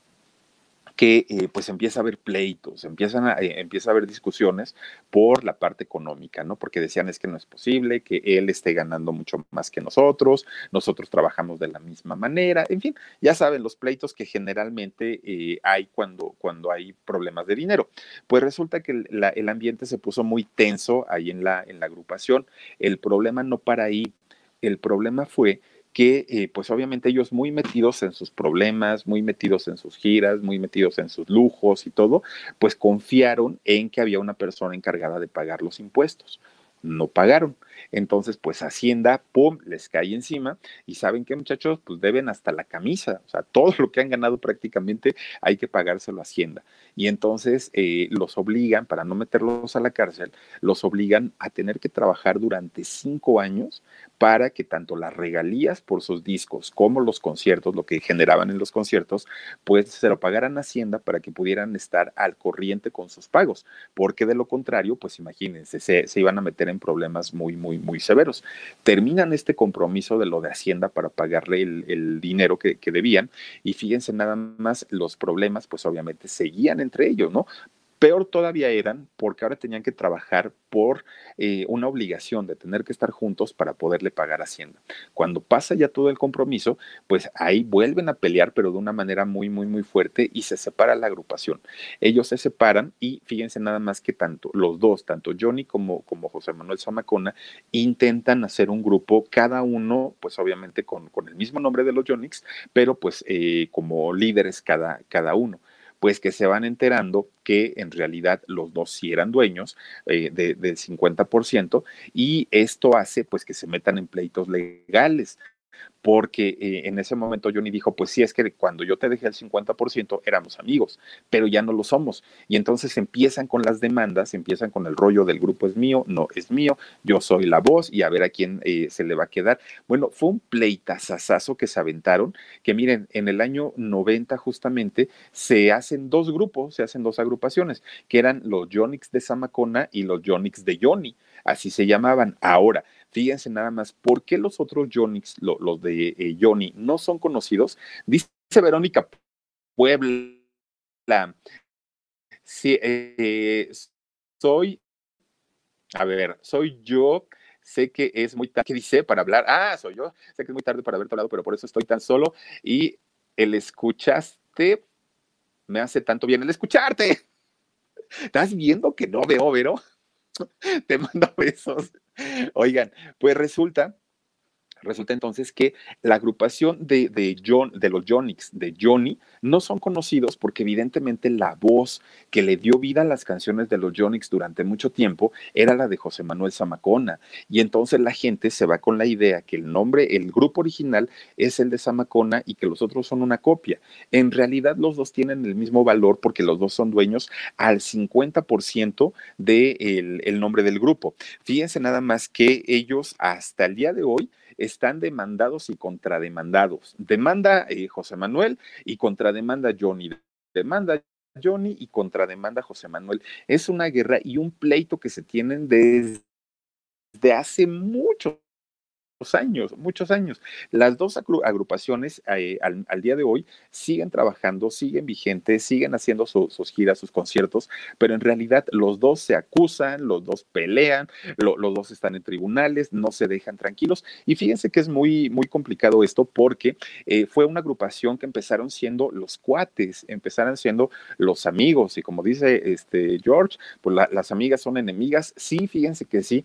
que 1.01 1.25
eh, 1.31 1.49
pues 1.51 1.71
empieza 1.71 1.99
a 1.99 2.03
haber 2.03 2.19
pleitos, 2.19 2.85
empiezan 2.85 3.27
a, 3.27 3.33
eh, 3.41 3.59
empieza 3.59 3.89
a 3.89 3.93
haber 3.93 4.07
discusiones 4.07 4.77
por 5.09 5.45
la 5.45 5.55
parte 5.55 5.83
económica, 5.83 6.45
¿no? 6.45 6.57
Porque 6.57 6.79
decían 6.79 7.09
es 7.09 7.19
que 7.19 7.27
no 7.27 7.39
es 7.39 7.47
posible 7.47 8.03
que 8.03 8.21
él 8.23 8.51
esté 8.51 8.75
ganando 8.75 9.11
mucho 9.11 9.47
más 9.51 9.71
que 9.71 9.81
nosotros, 9.81 10.45
nosotros 10.73 11.09
trabajamos 11.09 11.59
de 11.59 11.69
la 11.69 11.79
misma 11.79 12.17
manera, 12.17 12.67
en 12.69 12.83
fin, 12.83 12.95
ya 13.23 13.35
saben 13.35 13.63
los 13.63 13.77
pleitos 13.77 14.13
que 14.13 14.27
generalmente 14.27 15.23
eh, 15.25 15.59
hay 15.63 15.87
cuando, 15.87 16.35
cuando 16.37 16.71
hay 16.71 16.93
problemas 17.07 17.47
de 17.47 17.55
dinero. 17.55 17.89
Pues 18.27 18.43
resulta 18.43 18.83
que 18.83 18.93
el, 18.93 19.49
ambiente 19.49 19.87
se 19.87 19.97
puso 19.97 20.23
muy 20.23 20.45
tenso 20.45 21.07
ahí 21.09 21.31
en 21.31 21.43
la, 21.43 21.65
en 21.67 21.81
la 21.81 21.87
agrupación. 21.87 22.45
El 22.79 22.99
problema 22.99 23.43
no 23.43 23.57
para 23.57 23.85
ahí, 23.85 24.13
el 24.61 24.77
problema 24.77 25.25
fue 25.25 25.63
que 25.93 26.27
eh, 26.29 26.49
pues 26.49 26.71
obviamente 26.71 27.09
ellos 27.09 27.33
muy 27.33 27.51
metidos 27.51 28.03
en 28.03 28.13
sus 28.13 28.31
problemas, 28.31 29.07
muy 29.07 29.23
metidos 29.23 29.69
en 29.69 29.77
sus 29.77 29.97
giras, 29.97 30.41
muy 30.41 30.59
metidos 30.59 30.99
en 30.99 31.09
sus 31.09 31.29
lujos 31.29 31.87
y 31.87 31.91
todo, 31.91 32.23
pues 32.59 32.77
confiaron 32.77 33.59
en 33.65 33.91
que 33.91 34.01
había 34.01 34.21
una 34.21 34.35
persona 34.35 34.75
encargada 34.75 35.19
de 35.19 35.29
pagar 35.29 35.63
los 35.63 35.81
impuestos. 35.81 36.41
no 36.83 37.09
pagaron. 37.09 37.57
Entonces, 37.93 38.37
pues 38.37 38.63
Hacienda, 38.63 39.23
¡pum!, 39.33 39.59
les 39.67 39.89
cae 39.89 40.15
encima 40.15 40.59
y 40.87 40.95
saben 40.95 41.25
que 41.25 41.37
muchachos, 41.37 41.79
pues 41.85 42.01
deben 42.01 42.29
hasta 42.29 42.53
la 42.53 42.65
camisa, 42.65 43.21
o 43.27 43.29
sea, 43.29 43.43
todo 43.43 43.75
lo 43.79 43.91
que 43.91 44.01
han 44.01 44.09
ganado 44.09 44.39
prácticamente 44.39 45.15
hay 45.43 45.57
que 45.57 45.69
pagárselo 45.69 46.21
a 46.21 46.23
Hacienda. 46.23 46.65
Y 46.97 47.09
entonces 47.09 47.71
eh, 47.75 48.09
los 48.11 48.39
obligan, 48.39 48.87
para 48.87 49.05
no 49.05 49.15
meterlos 49.15 49.77
a 49.77 49.81
la 49.81 49.91
cárcel, 49.91 50.33
los 50.61 50.85
obligan 50.85 51.33
a 51.39 51.51
tener 51.51 51.81
que 51.81 51.89
trabajar 51.89 52.41
durante 52.41 52.85
cinco 52.85 53.41
años 53.41 53.83
para 54.21 54.51
que 54.51 54.65
tanto 54.65 54.97
las 54.97 55.17
regalías 55.17 55.81
por 55.81 56.03
sus 56.03 56.23
discos 56.23 56.71
como 56.71 57.01
los 57.01 57.21
conciertos, 57.21 57.75
lo 57.75 57.87
que 57.87 58.01
generaban 58.01 58.51
en 58.51 58.59
los 58.59 58.71
conciertos, 58.71 59.27
pues 59.65 59.89
se 59.89 60.11
lo 60.11 60.21
pagaran 60.21 60.59
a 60.59 60.61
Hacienda 60.61 60.99
para 60.99 61.21
que 61.21 61.33
pudieran 61.33 61.75
estar 61.75 62.13
al 62.17 62.37
corriente 62.37 62.91
con 62.91 63.09
sus 63.09 63.29
pagos, 63.29 63.65
porque 63.95 64.27
de 64.27 64.35
lo 64.35 64.45
contrario, 64.45 64.97
pues 64.97 65.19
imagínense, 65.19 65.81
se, 65.81 66.21
iban 66.21 66.37
a 66.37 66.43
meter 66.43 66.69
en 66.69 66.79
problemas 66.79 67.33
muy, 67.33 67.57
muy, 67.57 67.79
muy 67.79 67.99
severos. 67.99 68.45
Terminan 68.83 69.33
este 69.33 69.55
compromiso 69.55 70.19
de 70.19 70.27
lo 70.27 70.43
de 70.43 70.51
Hacienda 70.51 70.91
para 70.91 71.09
pagarle 71.09 71.63
el, 71.63 72.21
dinero 72.21 72.59
que, 72.59 72.77
que 72.77 72.93
debían 72.93 73.31
y 73.63 73.73
fíjense 73.73 74.13
nada 74.13 74.37
más 74.37 74.87
los 74.91 75.17
problemas, 75.17 75.67
pues 75.67 75.87
obviamente 75.87 76.29
seguían 76.29 76.81
entre 76.81 77.09
ellos, 77.09 77.33
¿no? 77.33 77.47
Peor 78.01 78.25
todavía 78.25 78.71
eran 78.71 79.09
porque 79.19 79.45
ahora 79.45 79.57
tenían 79.57 79.83
que 79.83 79.93
trabajar 79.93 80.55
por 80.71 81.05
eh, 81.37 81.67
una 81.69 81.87
obligación 81.87 82.47
de 82.47 82.57
tener 82.57 82.83
que 82.83 82.93
estar 82.93 83.11
juntos 83.11 83.53
para 83.53 83.75
poderle 83.75 84.11
pagar 84.11 84.41
Hacienda. 84.41 84.81
Cuando 85.13 85.43
pasa 85.43 85.75
ya 85.75 85.89
todo 85.89 86.09
el 86.09 86.17
compromiso, 86.19 86.79
pues 87.07 87.31
ahí 87.35 87.63
vuelven 87.63 88.09
a 88.09 88.15
pelear, 88.15 88.55
pero 88.55 88.73
de 88.73 88.79
una 88.79 88.95
manera 88.95 89.27
muy, 89.27 89.51
muy, 89.51 89.67
muy 89.67 89.83
fuerte 89.83 90.31
y 90.33 90.43
se 90.43 90.57
separa 90.57 90.95
la 90.95 91.09
agrupación. 91.09 91.61
Ellos 92.01 92.29
se 92.29 92.39
separan 92.39 92.95
y 93.01 93.21
fíjense 93.27 93.61
nada 93.61 93.81
más 93.81 94.01
que 94.01 94.15
tanto 94.15 94.51
los 94.55 94.79
dos, 94.81 95.05
tanto 95.05 95.33
Johnny 95.39 95.67
como, 95.67 96.01
como 96.01 96.31
José 96.31 96.55
Manuel 96.55 96.79
Zamacona, 96.79 97.35
intentan 97.71 98.45
hacer 98.45 98.71
un 98.71 98.83
grupo, 98.83 99.27
cada 99.29 99.61
uno, 99.61 100.15
pues 100.21 100.39
obviamente 100.39 100.85
con, 100.85 101.11
con 101.11 101.29
el 101.29 101.35
mismo 101.35 101.61
nombre 101.61 101.85
de 101.85 101.93
los 101.93 102.07
Jonix, 102.09 102.47
pero 102.73 102.95
pues 102.95 103.23
eh, 103.29 103.69
como 103.71 104.15
líderes 104.15 104.63
cada, 104.63 105.03
cada 105.11 105.35
uno 105.35 105.61
pues 106.01 106.19
que 106.19 106.33
se 106.33 106.47
van 106.47 106.65
enterando 106.65 107.29
que 107.45 107.75
en 107.77 107.91
realidad 107.91 108.43
los 108.47 108.73
dos 108.73 108.91
sí 108.91 109.13
eran 109.13 109.31
dueños 109.31 109.77
eh, 110.07 110.31
del 110.31 110.77
50% 110.77 111.85
y 112.13 112.49
esto 112.51 112.97
hace 112.97 113.25
pues 113.25 113.45
que 113.45 113.55
se 113.55 113.67
metan 113.67 113.99
en 113.99 114.09
pleitos 114.09 114.49
legales 114.49 115.39
porque 116.03 116.57
eh, 116.61 116.83
en 116.89 116.99
ese 116.99 117.15
momento 117.15 117.51
Johnny 117.53 117.71
dijo, 117.71 117.95
pues 117.95 118.11
sí, 118.11 118.23
es 118.23 118.33
que 118.33 118.53
cuando 118.53 118.85
yo 118.85 118.97
te 118.97 119.09
dejé 119.09 119.27
el 119.27 119.35
50% 119.35 120.23
éramos 120.25 120.59
amigos, 120.59 120.99
pero 121.29 121.47
ya 121.47 121.63
no 121.63 121.73
lo 121.73 121.85
somos. 121.85 122.25
Y 122.49 122.57
entonces 122.57 122.97
empiezan 122.97 123.47
con 123.47 123.63
las 123.63 123.81
demandas, 123.81 124.35
empiezan 124.35 124.71
con 124.71 124.87
el 124.87 124.97
rollo 124.97 125.25
del 125.25 125.39
grupo 125.39 125.67
es 125.67 125.77
mío, 125.77 126.05
no 126.07 126.29
es 126.35 126.51
mío, 126.51 126.79
yo 127.03 127.21
soy 127.21 127.45
la 127.45 127.61
voz 127.61 127.93
y 127.93 128.03
a 128.03 128.09
ver 128.09 128.23
a 128.23 128.31
quién 128.31 128.61
eh, 128.65 128.89
se 128.91 129.05
le 129.05 129.15
va 129.15 129.25
a 129.25 129.29
quedar. 129.29 129.61
Bueno, 129.87 130.11
fue 130.11 130.31
un 130.31 130.41
pleitazazazo 130.41 131.57
que 131.57 131.67
se 131.67 131.81
aventaron, 131.81 132.35
que 132.63 132.75
miren, 132.75 133.09
en 133.13 133.29
el 133.29 133.41
año 133.41 133.73
90 133.77 134.37
justamente 134.37 135.09
se 135.33 135.73
hacen 135.73 136.11
dos 136.11 136.33
grupos, 136.33 136.75
se 136.75 136.83
hacen 136.83 137.03
dos 137.03 137.19
agrupaciones, 137.19 137.83
que 138.09 138.19
eran 138.19 138.43
los 138.45 138.69
Jonix 138.73 139.11
de 139.11 139.21
Samacona 139.21 139.89
y 139.93 140.05
los 140.05 140.21
Jonix 140.25 140.65
de 140.65 140.79
Johnny, 140.81 141.17
así 141.45 141.71
se 141.71 141.87
llamaban. 141.87 142.37
Ahora, 142.41 142.85
Fíjense 143.13 143.51
nada 143.51 143.71
más, 143.71 143.93
¿por 143.93 144.23
qué 144.25 144.39
los 144.39 144.61
otros 144.61 144.89
Jonix, 144.93 145.37
los 145.41 145.81
de 145.81 146.09
eh, 146.17 146.37
Johnny, 146.41 146.73
no 146.77 146.99
son 146.99 147.19
conocidos? 147.19 147.77
Dice 148.07 148.29
Verónica 148.63 149.09
Puebla. 149.75 150.37
Sí, 152.45 152.79
eh, 152.83 153.71
soy, 154.41 154.81
a 155.95 156.05
ver, 156.05 156.39
soy 156.43 156.81
yo 156.83 157.27
sé 157.63 157.91
que 157.93 158.11
es 158.15 158.35
muy 158.35 158.49
tarde, 158.49 158.65
¿qué 158.67 158.75
dice 158.75 159.05
para 159.05 159.23
hablar? 159.23 159.45
Ah, 159.47 159.77
soy 159.77 159.95
yo, 159.95 160.13
sé 160.35 160.45
que 160.45 160.53
es 160.53 160.55
muy 160.55 160.63
tarde 160.63 160.83
para 160.83 160.97
haberte 160.97 161.15
hablado, 161.15 161.29
pero 161.29 161.43
por 161.43 161.55
eso 161.55 161.67
estoy 161.67 161.85
tan 161.85 162.01
solo 162.01 162.35
y 162.63 162.99
el 163.37 163.55
escuchaste 163.55 164.85
me 165.67 165.81
hace 165.81 166.01
tanto 166.01 166.27
bien 166.27 166.43
el 166.43 166.51
escucharte. 166.51 167.21
¿Estás 168.23 168.55
viendo 168.55 168.95
que 168.95 169.07
no 169.07 169.23
veo, 169.23 169.51
Vero? 169.53 169.77
Te 170.87 170.99
mando 170.99 171.33
besos. 171.37 171.93
Oigan, 172.55 172.93
pues 173.19 173.37
resulta 173.37 173.97
Resulta 174.83 175.13
entonces 175.13 175.53
que 175.53 175.75
la 176.03 176.17
agrupación 176.17 176.87
de, 176.87 177.37
John, 177.45 177.73
de 177.75 177.91
los 177.91 178.05
Jonix, 178.07 178.51
de 178.53 178.75
Johnny, 178.79 179.19
no 179.43 179.61
son 179.61 179.79
conocidos 179.79 180.37
porque 180.37 180.63
evidentemente 180.63 181.31
la 181.31 181.57
voz 181.61 182.03
que 182.31 182.43
le 182.43 182.57
dio 182.57 182.79
vida 182.79 183.03
a 183.03 183.05
las 183.05 183.25
canciones 183.25 183.69
de 183.69 183.79
los 183.79 183.93
Jonix 183.97 184.31
durante 184.31 184.65
mucho 184.65 184.91
tiempo 184.91 185.33
era 185.55 185.75
la 185.75 185.89
de 185.89 185.97
José 185.97 186.23
Manuel 186.23 186.53
Zamacona. 186.53 187.21
Y 187.49 187.61
entonces 187.61 188.01
la 188.01 188.13
gente 188.13 188.51
se 188.51 188.67
va 188.67 188.79
con 188.79 188.99
la 188.99 189.07
idea 189.07 189.43
que 189.43 189.57
el 189.57 189.71
nombre, 189.71 190.17
el 190.17 190.31
grupo 190.31 190.61
original 190.61 191.11
es 191.37 191.61
el 191.61 191.71
de 191.71 191.79
Zamacona 191.79 192.43
y 192.47 192.55
que 192.55 192.67
los 192.67 192.83
otros 192.83 193.07
son 193.07 193.23
una 193.23 193.39
copia. 193.39 193.81
En 194.11 194.31
realidad 194.31 194.77
los 194.77 194.97
dos 194.97 195.13
tienen 195.13 195.45
el 195.45 195.55
mismo 195.55 195.85
valor 195.85 196.21
porque 196.21 196.43
los 196.43 196.59
dos 196.59 196.73
son 196.73 196.91
dueños 196.91 197.31
al 197.57 197.81
50% 197.81 199.13
del 199.39 199.77
de 199.79 200.21
el 200.25 200.41
nombre 200.41 200.63
del 200.63 200.79
grupo. 200.79 201.15
Fíjense 201.45 201.81
nada 201.81 202.01
más 202.01 202.29
que 202.29 202.63
ellos 202.67 203.15
hasta 203.19 203.67
el 203.67 203.75
día 203.75 203.93
de 203.93 204.03
hoy 204.03 204.31
están 204.71 205.01
demandados 205.01 205.71
y 205.71 205.77
contrademandados. 205.77 206.95
Demanda 206.99 207.67
eh, 207.69 207.89
José 207.89 208.17
Manuel 208.17 208.59
y 208.85 208.97
contrademanda 208.97 209.75
Johnny. 209.79 210.11
Demanda 210.55 211.03
Johnny 211.43 211.77
y 211.79 211.89
contrademanda 211.89 212.63
José 212.63 212.89
Manuel. 212.89 213.23
Es 213.47 213.69
una 213.69 213.87
guerra 213.87 214.19
y 214.23 214.37
un 214.37 214.51
pleito 214.51 214.99
que 214.99 215.11
se 215.11 215.23
tienen 215.23 215.69
desde 215.69 216.23
hace 217.33 217.67
mucho 217.67 218.41
años, 219.35 219.77
muchos 219.77 220.11
años. 220.11 220.41
Las 220.71 220.97
dos 220.97 221.19
agrupaciones 221.45 222.23
eh, 222.27 222.59
al, 222.63 223.03
día 223.03 223.17
de 223.17 223.23
hoy 223.23 223.47
siguen 223.71 224.11
trabajando, 224.11 224.71
siguen 224.71 225.07
vigentes, 225.07 225.63
siguen 225.63 225.95
haciendo 225.95 226.27
sus 226.27 226.73
giras, 226.73 226.99
sus 226.99 227.11
conciertos, 227.11 227.69
pero 227.99 228.15
en 228.15 228.21
realidad 228.21 228.65
los 228.73 228.99
dos 228.99 229.21
se 229.21 229.35
acusan, 229.35 230.07
los 230.07 230.25
dos 230.25 230.45
pelean, 230.45 231.09
los 231.37 231.75
dos 231.75 231.91
están 231.91 232.17
en 232.17 232.23
tribunales, 232.23 232.93
no 232.93 233.13
se 233.13 233.29
dejan 233.29 233.57
tranquilos. 233.57 234.05
Y 234.25 234.37
fíjense 234.37 234.71
que 234.71 234.81
es 234.81 234.89
muy, 234.89 235.29
muy 235.29 235.47
complicado 235.47 236.03
esto 236.03 236.25
porque 236.25 236.77
eh, 237.07 237.27
fue 237.27 237.45
una 237.45 237.61
agrupación 237.61 238.17
que 238.17 238.27
empezaron 238.27 238.71
siendo 238.71 239.11
los 239.11 239.37
cuates, 239.37 240.05
empezaron 240.09 240.57
siendo 240.57 240.91
los 241.19 241.47
amigos. 241.47 241.99
Y 241.99 242.03
como 242.03 242.23
dice 242.23 242.73
este 242.73 243.19
George, 243.23 243.59
pues 243.83 243.97
las 244.11 244.33
amigas 244.33 244.63
son 244.63 244.79
enemigas. 244.79 245.35
Sí, 245.37 245.67
fíjense 245.67 246.07
que 246.07 246.23
sí, 246.23 246.45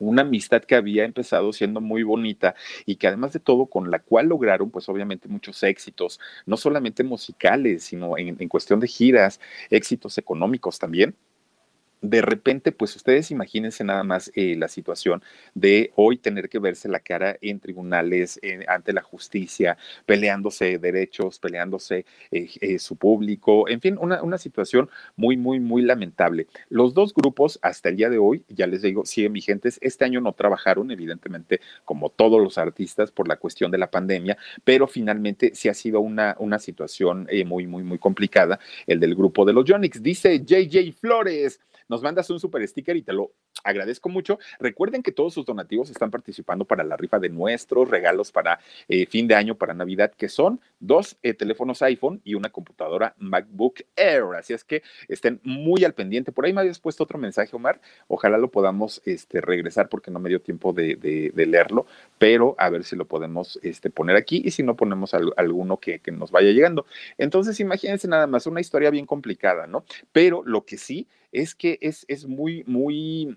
una 0.00 0.22
amistad 0.22 0.62
que 0.62 0.74
había 0.74 1.04
empezado 1.04 1.52
siendo 1.52 1.80
muy 1.80 2.02
bonita 2.02 2.54
y 2.86 2.96
que 2.96 3.06
además 3.06 3.32
de 3.32 3.40
todo 3.40 3.66
con 3.66 3.90
la 3.90 4.00
cual 4.00 4.26
lograron 4.28 4.70
pues 4.70 4.88
obviamente 4.88 5.28
muchos 5.28 5.62
éxitos, 5.62 6.20
no 6.46 6.56
solamente 6.56 7.04
musicales, 7.04 7.84
sino 7.84 8.18
en, 8.18 8.36
en 8.38 8.48
cuestión 8.48 8.80
de 8.80 8.88
giras, 8.88 9.40
éxitos 9.70 10.18
económicos 10.18 10.78
también 10.78 11.16
de 12.04 12.20
repente, 12.20 12.70
pues 12.70 12.94
ustedes 12.96 13.30
imagínense 13.30 13.82
nada 13.82 14.04
más 14.04 14.30
eh, 14.34 14.56
la 14.56 14.68
situación 14.68 15.22
de 15.54 15.90
hoy 15.96 16.18
tener 16.18 16.50
que 16.50 16.58
verse 16.58 16.86
la 16.86 17.00
cara 17.00 17.38
en 17.40 17.60
tribunales, 17.60 18.38
ante 18.68 18.92
la 18.92 19.00
justicia, 19.00 19.78
peleándose 20.04 20.78
derechos, 20.78 21.38
peleándose 21.38 22.04
eh, 22.30 22.48
eh, 22.60 22.78
su 22.78 22.96
público, 22.96 23.68
en 23.68 23.80
fin, 23.80 23.96
una, 23.98 24.22
una, 24.22 24.36
situación 24.36 24.90
muy, 25.16 25.38
muy, 25.38 25.60
muy 25.60 25.80
lamentable. 25.80 26.46
Los 26.68 26.92
dos 26.92 27.14
grupos 27.14 27.58
hasta 27.62 27.88
el 27.88 27.96
día 27.96 28.10
de 28.10 28.18
hoy, 28.18 28.44
ya 28.48 28.66
les 28.66 28.82
digo, 28.82 29.06
siguen 29.06 29.32
vigentes. 29.32 29.78
Este 29.80 30.04
año 30.04 30.20
no 30.20 30.32
trabajaron, 30.32 30.90
evidentemente, 30.90 31.60
como 31.86 32.10
todos 32.10 32.42
los 32.42 32.58
artistas 32.58 33.10
por 33.12 33.28
la 33.28 33.36
cuestión 33.36 33.70
de 33.70 33.78
la 33.78 33.90
pandemia, 33.90 34.36
pero 34.62 34.86
finalmente 34.86 35.52
sí 35.54 35.70
ha 35.70 35.74
sido 35.74 36.00
una, 36.00 36.36
una 36.38 36.58
situación 36.58 37.28
muy, 37.46 37.66
muy, 37.66 37.82
muy 37.82 37.98
complicada 37.98 38.58
el 38.86 39.00
del 39.00 39.14
grupo 39.14 39.46
de 39.46 39.54
los 39.54 39.64
Jonix. 39.66 40.02
Dice 40.02 40.44
JJ 40.44 40.92
Flores 41.00 41.60
nos 41.88 42.02
mandas 42.02 42.30
un 42.30 42.40
super 42.40 42.66
sticker 42.66 42.96
y 42.96 43.02
te 43.02 43.12
lo 43.12 43.34
agradezco 43.64 44.08
mucho. 44.08 44.38
Recuerden 44.60 45.02
que 45.02 45.12
todos 45.12 45.34
sus 45.34 45.44
donativos 45.44 45.90
están 45.90 46.10
participando 46.10 46.64
para 46.64 46.84
la 46.84 46.96
rifa 46.96 47.18
de 47.18 47.28
nuestros 47.30 47.88
regalos 47.88 48.30
para 48.30 48.60
eh, 48.88 49.06
fin 49.06 49.26
de 49.26 49.34
año, 49.34 49.56
para 49.56 49.74
Navidad, 49.74 50.12
que 50.16 50.28
son 50.28 50.60
dos 50.78 51.16
eh, 51.22 51.34
teléfonos 51.34 51.82
iPhone 51.82 52.20
y 52.24 52.34
una 52.34 52.50
computadora 52.50 53.14
MacBook 53.18 53.80
Air. 53.96 54.24
Así 54.38 54.52
es 54.52 54.64
que 54.64 54.82
estén 55.08 55.40
muy 55.42 55.84
al 55.84 55.94
pendiente. 55.94 56.32
Por 56.32 56.44
ahí 56.44 56.52
me 56.52 56.60
habías 56.60 56.78
puesto 56.78 57.04
otro 57.04 57.18
mensaje, 57.18 57.56
Omar. 57.56 57.80
Ojalá 58.06 58.38
lo 58.38 58.50
podamos 58.50 59.02
este, 59.04 59.40
regresar 59.40 59.88
porque 59.88 60.10
no 60.10 60.20
me 60.20 60.28
dio 60.28 60.40
tiempo 60.40 60.72
de, 60.72 61.32
leerlo, 61.34 61.86
pero 62.18 62.54
a 62.58 62.70
ver 62.70 62.84
si 62.84 62.96
lo 62.96 63.06
podemos 63.06 63.58
este, 63.62 63.90
poner 63.90 64.16
aquí 64.16 64.42
y 64.44 64.50
si 64.50 64.62
no 64.62 64.76
ponemos 64.76 65.14
alguno 65.14 65.78
que, 65.78 66.00
nos 66.12 66.30
vaya 66.30 66.50
llegando. 66.50 66.86
Entonces, 67.18 67.58
imagínense 67.60 68.06
nada 68.06 68.26
más, 68.26 68.46
una 68.46 68.60
historia 68.60 68.90
bien 68.90 69.06
complicada, 69.06 69.66
¿no? 69.66 69.84
Pero 70.12 70.42
lo 70.44 70.64
que 70.64 70.76
sí 70.76 71.08
es 71.32 71.54
que 71.54 71.78
es 71.80 72.26
muy, 72.26 72.62
muy 72.66 73.36